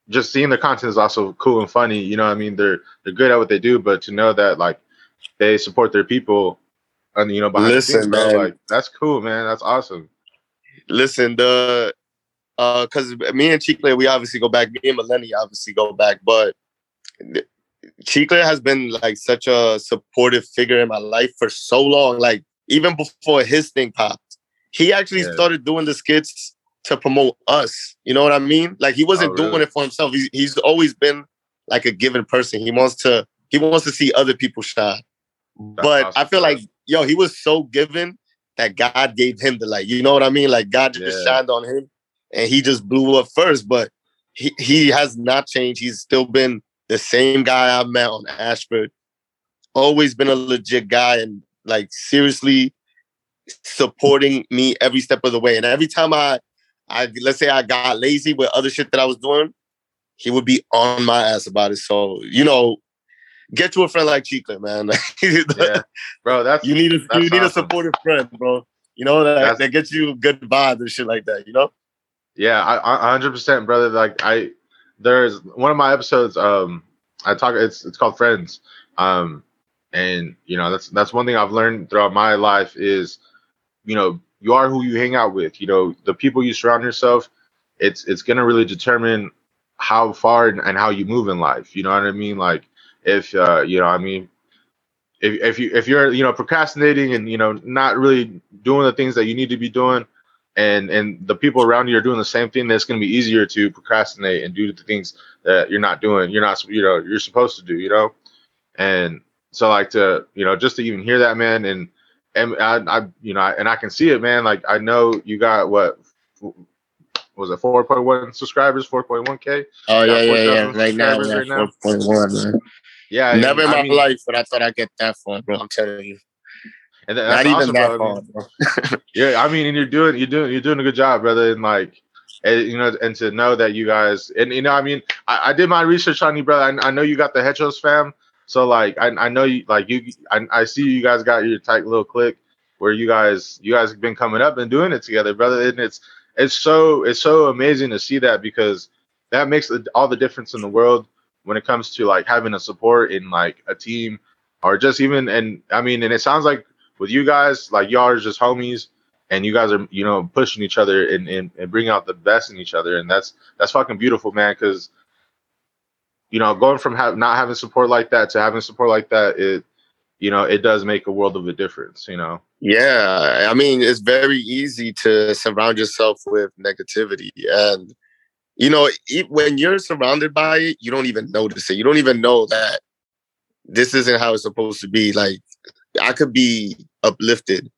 just 0.09 0.33
seeing 0.33 0.51
the 0.51 0.59
content 0.59 0.91
is 0.91 0.99
also 0.99 1.33
cool 1.35 1.61
and 1.61 1.71
funny. 1.71 2.01
You 2.01 2.17
know, 2.17 2.25
what 2.25 2.33
I 2.33 2.35
mean 2.35 2.57
they're 2.57 2.81
they're 3.05 3.13
good 3.13 3.31
at 3.31 3.39
what 3.39 3.49
they 3.49 3.61
do, 3.61 3.79
but 3.79 4.03
to 4.03 4.13
know 4.13 4.33
that 4.33 4.59
like 4.59 4.81
they 5.39 5.57
support 5.57 5.93
their 5.93 6.05
people 6.05 6.59
and 7.15 7.31
you 7.31 7.41
know 7.41 7.51
behind 7.51 7.75
Listen, 7.75 7.97
the 7.97 8.03
scenes, 8.03 8.11
bro, 8.11 8.27
man. 8.27 8.37
like 8.37 8.57
that's 8.69 8.89
cool, 8.89 9.21
man. 9.21 9.47
That's 9.47 9.63
awesome. 9.63 10.09
listen, 10.89 11.37
the 11.37 11.95
uh, 12.59 12.87
because 12.87 13.15
me 13.35 13.51
and 13.51 13.63
Chicle, 13.63 13.97
we 13.97 14.07
obviously 14.07 14.41
go 14.41 14.49
back. 14.49 14.71
Me 14.73 14.81
and 14.85 14.97
Melanie 14.97 15.33
obviously 15.35 15.73
go 15.73 15.93
back, 15.93 16.21
but 16.25 16.55
Chicle 18.05 18.43
has 18.43 18.61
been 18.61 18.91
like 18.91 19.17
such 19.17 19.47
a 19.47 19.79
supportive 19.79 20.47
figure 20.47 20.81
in 20.81 20.89
my 20.89 20.99
life 20.99 21.33
for 21.39 21.49
so 21.49 21.83
long. 21.83 22.19
Like 22.19 22.43
even 22.69 22.97
before 22.97 23.43
his 23.45 23.71
thing 23.71 23.93
popped, 23.93 24.39
he 24.73 24.93
actually 24.93 25.23
Yeah. 25.23 25.33
started 25.35 25.65
doing 25.65 25.85
the 25.85 25.95
skits 25.95 26.55
to 26.85 26.97
promote 26.97 27.37
us. 27.47 27.97
You 28.05 28.15
know 28.15 28.23
what 28.23 28.33
I 28.33 28.39
mean? 28.39 28.77
Like 28.81 28.95
he 28.95 29.05
wasn't 29.05 29.33
Oh, 29.33 29.37
doing 29.37 29.63
it 29.63 29.73
for 29.73 29.83
himself. 29.83 30.13
He's 30.13 30.29
he's 30.33 30.57
always 30.59 30.95
been 30.95 31.25
like 31.69 31.85
a 31.85 31.93
given 31.93 32.25
person. 32.25 32.61
He 32.61 32.71
wants 32.71 32.97
to 32.97 33.27
he 33.51 33.59
wants 33.59 33.85
to 33.85 33.93
see 33.93 34.13
other 34.15 34.35
people 34.35 34.63
shine. 34.63 35.03
but 35.57 36.07
awesome, 36.07 36.21
I 36.21 36.25
feel 36.25 36.41
like 36.43 36.59
yo, 36.87 37.05
he 37.05 37.15
was 37.15 37.39
so 37.39 37.65
given 37.65 38.19
that 38.57 38.77
God 38.77 39.17
gave 39.17 39.41
him 39.41 39.59
the 39.59 39.67
light. 39.67 39.87
You 39.87 40.03
know 40.03 40.13
what 40.13 40.23
I 40.23 40.31
mean? 40.31 40.51
Like 40.51 40.71
God 40.71 40.95
just 40.95 41.25
Yeah. 41.25 41.37
shined 41.37 41.51
on 41.51 41.65
him, 41.65 41.91
and 42.33 42.49
he 42.49 42.63
just 42.63 42.87
blew 42.89 43.17
up 43.17 43.29
first. 43.35 43.69
But 43.69 43.91
he 44.33 44.53
he 44.59 44.89
has 44.89 45.17
not 45.17 45.47
changed. 45.47 45.81
He's 45.81 46.01
still 46.01 46.25
been 46.27 46.63
the 46.93 46.99
same 46.99 47.43
guy 47.43 47.81
I 47.81 47.85
met 47.85 48.09
on 48.09 48.27
Ashford. 48.29 48.91
Always 49.75 50.15
been 50.15 50.29
a 50.29 50.35
legit 50.35 50.89
guy, 50.89 51.17
and 51.17 51.43
like 51.65 51.89
seriously 51.91 52.75
supporting 53.65 54.45
me 54.51 54.75
every 54.81 55.01
step 55.01 55.21
of 55.25 55.33
the 55.33 55.41
way. 55.41 55.57
And 55.57 55.65
every 55.65 55.87
time 55.87 56.13
I, 56.13 56.39
I 56.89 57.09
let's 57.23 57.39
say 57.39 57.49
I 57.49 57.63
got 57.63 57.99
lazy 57.99 58.35
with 58.35 58.51
other 58.53 58.69
shit 58.69 58.91
that 58.93 59.01
I 59.01 59.07
was 59.07 59.17
doing, 59.17 59.55
he 60.17 60.31
would 60.31 60.45
be 60.45 60.63
on 60.73 61.05
my 61.05 61.23
ass 61.23 61.47
about 61.47 61.73
it. 61.73 61.79
So 61.79 62.23
you 62.23 62.45
know. 62.45 62.77
Get 63.55 63.71
to 63.73 63.83
a 63.83 63.89
friend 63.89 64.07
like 64.07 64.25
Chicle, 64.25 64.59
man. 64.61 64.89
yeah, 65.23 65.83
bro. 66.25 66.43
That's 66.43 66.65
You 66.65 66.73
need 66.73 66.95
a 66.95 67.21
you 67.21 67.29
need 67.29 67.43
a 67.43 67.51
supportive 67.51 67.93
friend, 68.03 68.31
bro. 68.31 68.67
You 68.95 69.05
know 69.05 69.25
that 69.25 69.59
that 69.59 69.73
gets 69.73 69.93
you 69.93 70.15
good 70.15 70.41
vibes 70.41 70.81
and 70.81 70.89
shit 70.89 71.07
like 71.07 71.27
that. 71.27 71.47
You 71.47 71.53
know. 71.53 71.71
Yeah, 72.35 72.63
I, 72.63 73.15
I, 73.15 73.19
100%, 73.19 73.67
brother. 73.67 73.91
Like 73.91 74.23
I, 74.23 74.53
there's 75.03 75.43
one 75.45 75.71
of 75.71 75.77
my 75.77 75.93
episodes. 75.93 76.37
Um, 76.37 76.83
I 77.25 77.35
talk. 77.35 77.55
It's 77.55 77.85
it's 77.85 77.99
called 77.99 78.17
friends. 78.17 78.61
Um, 78.99 79.43
and 79.93 80.37
you 80.47 80.57
know 80.57 80.71
that's 80.71 80.89
that's 80.91 81.13
one 81.13 81.27
thing 81.27 81.37
I've 81.37 81.53
learned 81.53 81.91
throughout 81.91 82.13
my 82.13 82.35
life 82.35 82.77
is, 82.77 83.19
you 83.85 83.95
know, 83.95 84.21
you 84.41 84.55
are 84.55 84.69
who 84.69 84.83
you 84.83 84.99
hang 84.99 85.15
out 85.15 85.35
with. 85.35 85.61
You 85.61 85.67
know, 85.67 85.95
the 86.05 86.15
people 86.15 86.43
you 86.43 86.55
surround 86.55 86.83
yourself. 86.83 87.29
It's 87.79 88.07
it's 88.07 88.23
gonna 88.23 88.45
really 88.45 88.65
determine 88.65 89.31
how 89.79 90.13
far 90.13 90.49
and, 90.49 90.61
and 90.61 90.79
how 90.79 90.91
you 90.91 91.05
move 91.05 91.29
in 91.29 91.41
life. 91.41 91.75
You 91.75 91.83
know 91.83 91.91
what 91.91 92.05
I 92.05 92.13
mean? 92.13 92.39
Like 92.39 92.65
if 93.05 93.35
uh, 93.35 93.63
you 93.63 93.81
know, 93.81 93.87
I 93.87 93.99
mean, 93.99 94.29
if 95.21 95.41
if 95.43 95.59
you 95.59 95.71
if 95.75 95.89
you're 95.89 96.13
you 96.13 96.23
know 96.23 96.33
procrastinating 96.33 97.15
and 97.15 97.29
you 97.31 97.39
know 97.39 97.53
not 97.65 97.97
really 97.99 98.41
doing 98.63 98.85
the 98.85 98.93
things 98.93 99.15
that 99.15 99.27
you 99.27 99.35
need 99.35 99.49
to 99.51 99.57
be 99.57 99.69
doing, 99.69 100.07
and 100.57 100.91
and 100.91 101.27
the 101.27 101.35
people 101.35 101.63
around 101.63 101.89
you 101.89 101.97
are 101.97 102.03
doing 102.03 102.19
the 102.19 102.25
same 102.25 102.51
thing, 102.51 102.69
then 102.69 102.77
it's 102.77 102.85
going 102.85 103.01
to 103.01 103.07
be 103.07 103.13
easier 103.13 103.47
to 103.47 103.71
procrastinate 103.71 104.45
and 104.45 104.55
do 104.55 104.73
the 104.73 104.83
things 104.83 105.15
that 105.45 105.71
you're 105.71 105.81
not 105.81 106.01
doing. 106.01 106.31
You're 106.31 106.43
not 106.43 106.63
you 106.65 106.83
know 106.83 106.99
you're 106.99 107.19
supposed 107.19 107.57
to 107.59 107.65
do. 107.65 107.79
You 107.79 107.89
know, 107.89 108.13
and 108.77 109.21
so 109.53 109.69
like 109.69 109.91
to 109.91 110.27
you 110.35 110.45
know 110.45 110.57
just 110.57 110.77
to 110.77 110.83
even 110.83 111.03
hear 111.03 111.19
that 111.19 111.37
man 111.37 111.65
and 111.65 111.89
and 112.35 112.55
I, 112.57 112.79
I 112.87 113.07
you 113.23 113.35
know 113.35 113.55
and 113.59 113.69
I 113.69 113.77
can 113.77 113.91
see 113.91 114.11
it 114.11 114.21
man. 114.21 114.45
Like 114.45 114.63
I 114.69 114.79
know 114.79 115.21
you 115.25 115.39
got 115.39 115.71
what 115.71 115.99
was 117.37 117.51
it 117.51 117.61
4.1 117.61 118.35
subscribers, 118.35 118.89
4.1k? 118.89 119.65
Oh 119.89 120.03
yeah, 120.03 120.21
yeah, 120.21 120.43
yeah. 120.43 120.73
Right 120.77 120.95
now, 120.95 121.19
right 121.19 121.47
now. 121.47 121.67
4.1. 121.85 122.45
Man. 122.45 122.61
Yeah, 123.11 123.37
never 123.37 123.63
in 123.63 123.71
my 123.71 123.83
mean, 123.83 123.97
life, 123.97 124.21
but 124.27 124.37
I 124.37 124.43
thought 124.45 124.63
I'd 124.63 124.75
get 124.75 124.91
that 124.99 125.17
far, 125.17 125.43
bro. 125.43 125.57
I'm 125.57 125.69
telling 125.69 126.05
you. 126.05 126.19
And 127.09 127.17
Not 127.17 127.47
even 127.47 127.57
awesome, 127.57 127.75
that 127.75 127.99
far, 127.99 128.21
bro. 128.23 129.01
yeah, 129.15 129.43
I 129.43 129.49
mean, 129.49 129.67
and 129.67 129.77
you're 129.77 129.87
doing, 129.87 130.17
you're 130.17 130.27
doing, 130.27 130.53
you're 130.53 130.61
doing 130.61 130.79
a 130.79 130.85
good 130.85 130.95
job, 130.95 131.23
brother. 131.23 131.53
And 131.53 131.63
like, 131.63 132.01
and, 132.45 132.63
you 132.69 132.79
know, 132.79 132.97
and 133.03 133.15
to 133.17 133.31
know 133.31 133.57
that 133.57 133.75
you 133.75 133.87
guys, 133.87 134.31
and 134.31 134.53
you 134.53 134.63
know, 134.63 134.73
I 134.73 134.83
mean, 134.83 135.03
I, 135.27 135.51
I 135.51 135.53
did 135.53 135.69
my 135.69 135.83
research 135.83 136.23
on 136.23 136.37
you, 136.37 136.45
brother. 136.45 136.81
I, 136.81 136.89
I 136.89 136.91
know 136.91 137.03
you 137.03 137.17
got 137.17 137.35
the 137.35 137.41
Hetros 137.41 137.81
fam, 137.81 138.15
so 138.47 138.67
like, 138.67 138.97
I, 138.99 139.09
I 139.09 139.29
know 139.29 139.45
you, 139.45 139.65
like 139.69 139.89
you, 139.89 140.13
I, 140.31 140.41
I 140.53 140.65
see 140.65 140.85
you 140.85 141.03
guys 141.03 141.23
got 141.23 141.45
your 141.45 141.59
tight 141.59 141.87
little 141.87 142.05
click 142.05 142.37
where 142.79 142.93
you 142.93 143.07
guys, 143.07 143.59
you 143.63 143.73
guys 143.73 143.91
have 143.91 144.01
been 144.01 144.17
coming 144.17 144.43
up 144.43 144.59
and 144.59 144.71
doing 144.71 144.93
it 144.93 145.03
together, 145.03 145.35
brother. 145.35 145.69
And 145.69 145.79
it's, 145.79 146.01
it's 146.37 146.55
so, 146.55 147.05
it's 147.05 147.21
so 147.21 147.47
amazing 147.47 147.91
to 147.91 147.99
see 147.99 148.19
that 148.19 148.43
because 148.43 148.89
that 149.31 149.49
makes 149.49 149.71
all 149.95 150.07
the 150.07 150.17
difference 150.17 150.55
in 150.55 150.61
the 150.61 150.69
world 150.69 151.07
when 151.45 151.57
it 151.57 151.67
comes 151.67 151.95
to 151.97 152.05
like 152.05 152.27
having 152.27 152.55
a 152.55 152.61
support 152.61 153.13
in 153.13 153.31
like 153.31 153.63
a 153.67 153.75
team 153.75 154.21
or 154.63 154.79
just 154.79 155.01
even 155.01 155.29
and 155.29 155.63
I 155.71 155.83
mean 155.83 156.03
and 156.03 156.13
it 156.13 156.21
sounds 156.21 156.45
like 156.45 156.65
with 157.03 157.11
you 157.11 157.25
guys 157.25 157.73
like 157.73 157.91
y'all 157.91 158.09
are 158.09 158.19
just 158.19 158.39
homies 158.39 158.87
and 159.31 159.45
you 159.45 159.53
guys 159.53 159.73
are 159.73 159.89
you 159.91 160.05
know 160.05 160.31
pushing 160.33 160.63
each 160.63 160.79
other 160.79 161.09
and 161.09 161.29
and, 161.29 161.51
and 161.59 161.71
bring 161.71 161.89
out 161.89 162.07
the 162.07 162.15
best 162.15 162.51
in 162.51 162.59
each 162.59 162.75
other 162.75 162.99
and 162.99 163.11
that's 163.11 163.35
that's 163.59 163.73
fucking 163.73 163.99
beautiful 163.99 164.31
man 164.31 164.55
because 164.55 164.91
you 166.31 166.39
know 166.39 166.55
going 166.55 166.79
from 166.79 166.95
have, 166.97 167.19
not 167.19 167.37
having 167.37 167.57
support 167.57 167.89
like 167.89 168.11
that 168.11 168.31
to 168.31 168.41
having 168.41 168.61
support 168.61 168.89
like 168.89 169.09
that 169.09 169.37
it 169.39 169.65
you 170.21 170.31
know 170.31 170.45
it 170.45 170.63
does 170.63 170.85
make 170.85 171.09
a 171.09 171.13
world 171.13 171.37
of 171.37 171.49
a 171.49 171.53
difference 171.53 172.07
you 172.07 172.17
know 172.17 172.41
yeah 172.61 173.49
i 173.51 173.53
mean 173.53 173.83
it's 173.83 173.99
very 173.99 174.39
easy 174.39 174.93
to 174.93 175.35
surround 175.35 175.77
yourself 175.77 176.23
with 176.27 176.53
negativity 176.57 177.31
and 177.51 177.93
you 178.57 178.71
know, 178.71 178.89
when 179.29 179.59
you're 179.59 179.79
surrounded 179.79 180.35
by 180.35 180.59
it, 180.59 180.77
you 180.81 180.91
don't 180.91 181.07
even 181.07 181.31
notice 181.31 181.71
it. 181.71 181.75
You 181.75 181.85
don't 181.85 181.97
even 181.97 182.21
know 182.21 182.47
that 182.47 182.81
this 183.65 183.95
isn't 183.95 184.21
how 184.21 184.35
it's 184.35 184.43
supposed 184.43 184.81
to 184.83 184.89
be. 184.89 185.13
Like, 185.13 185.41
I 186.01 186.13
could 186.13 186.33
be 186.33 186.77
uplifted, 187.03 187.71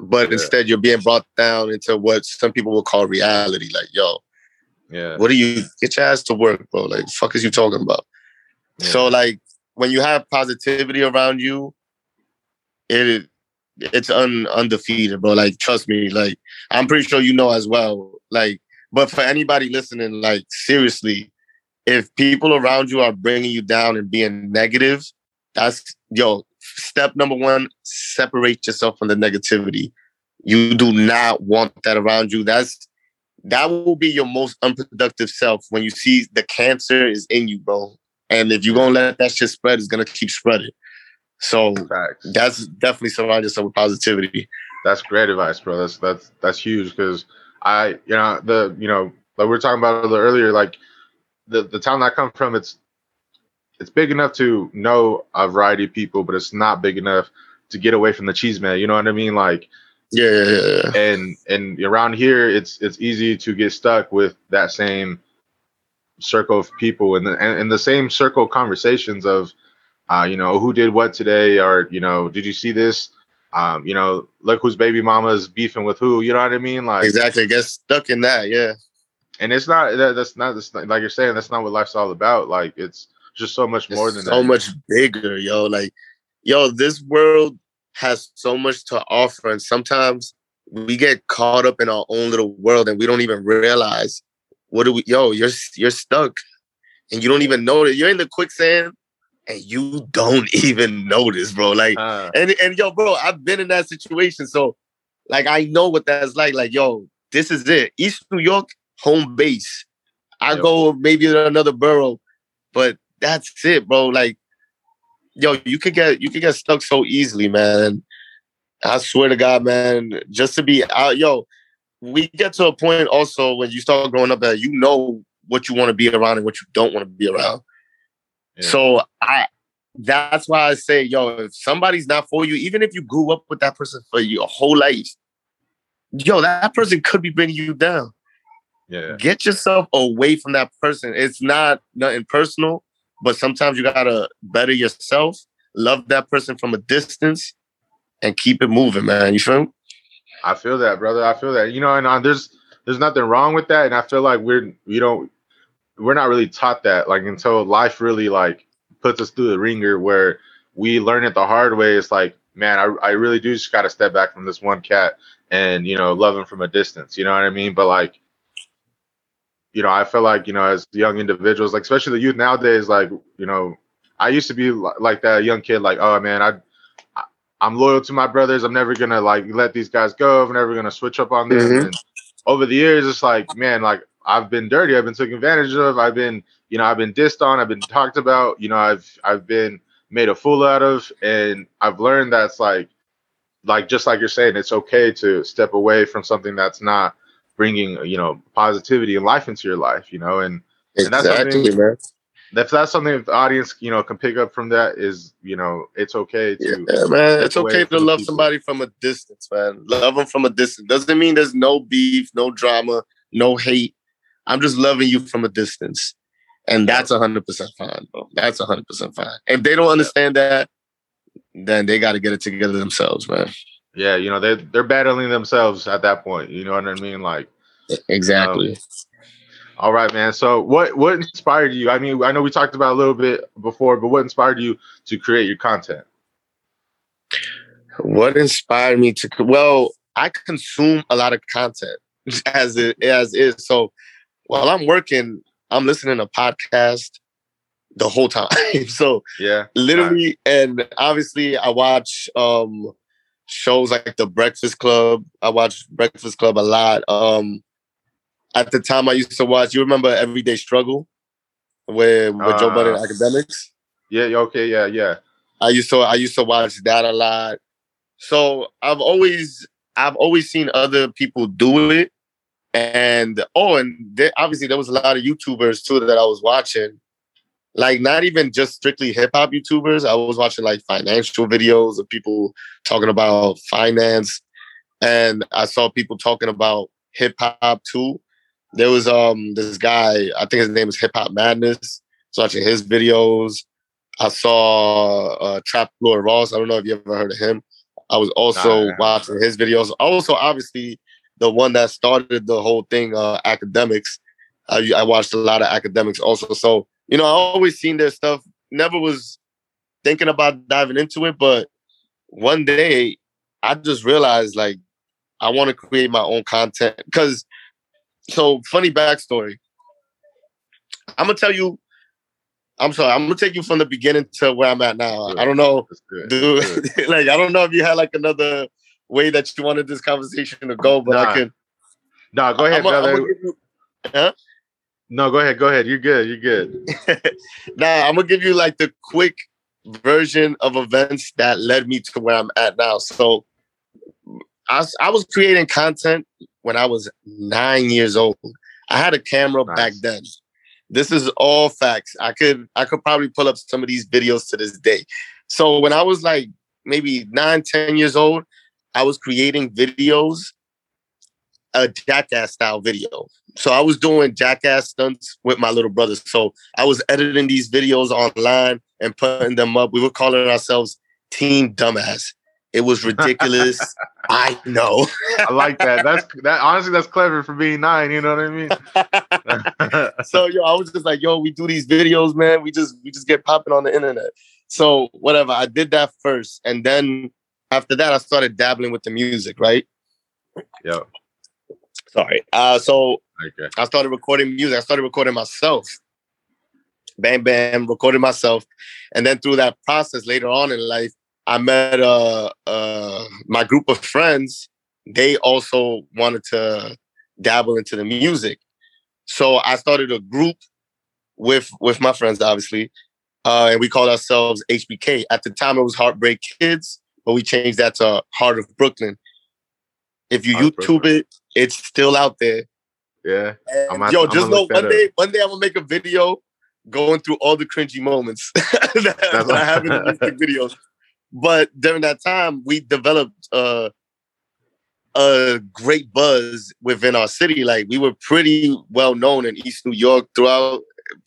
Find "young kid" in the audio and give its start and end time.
175.44-175.80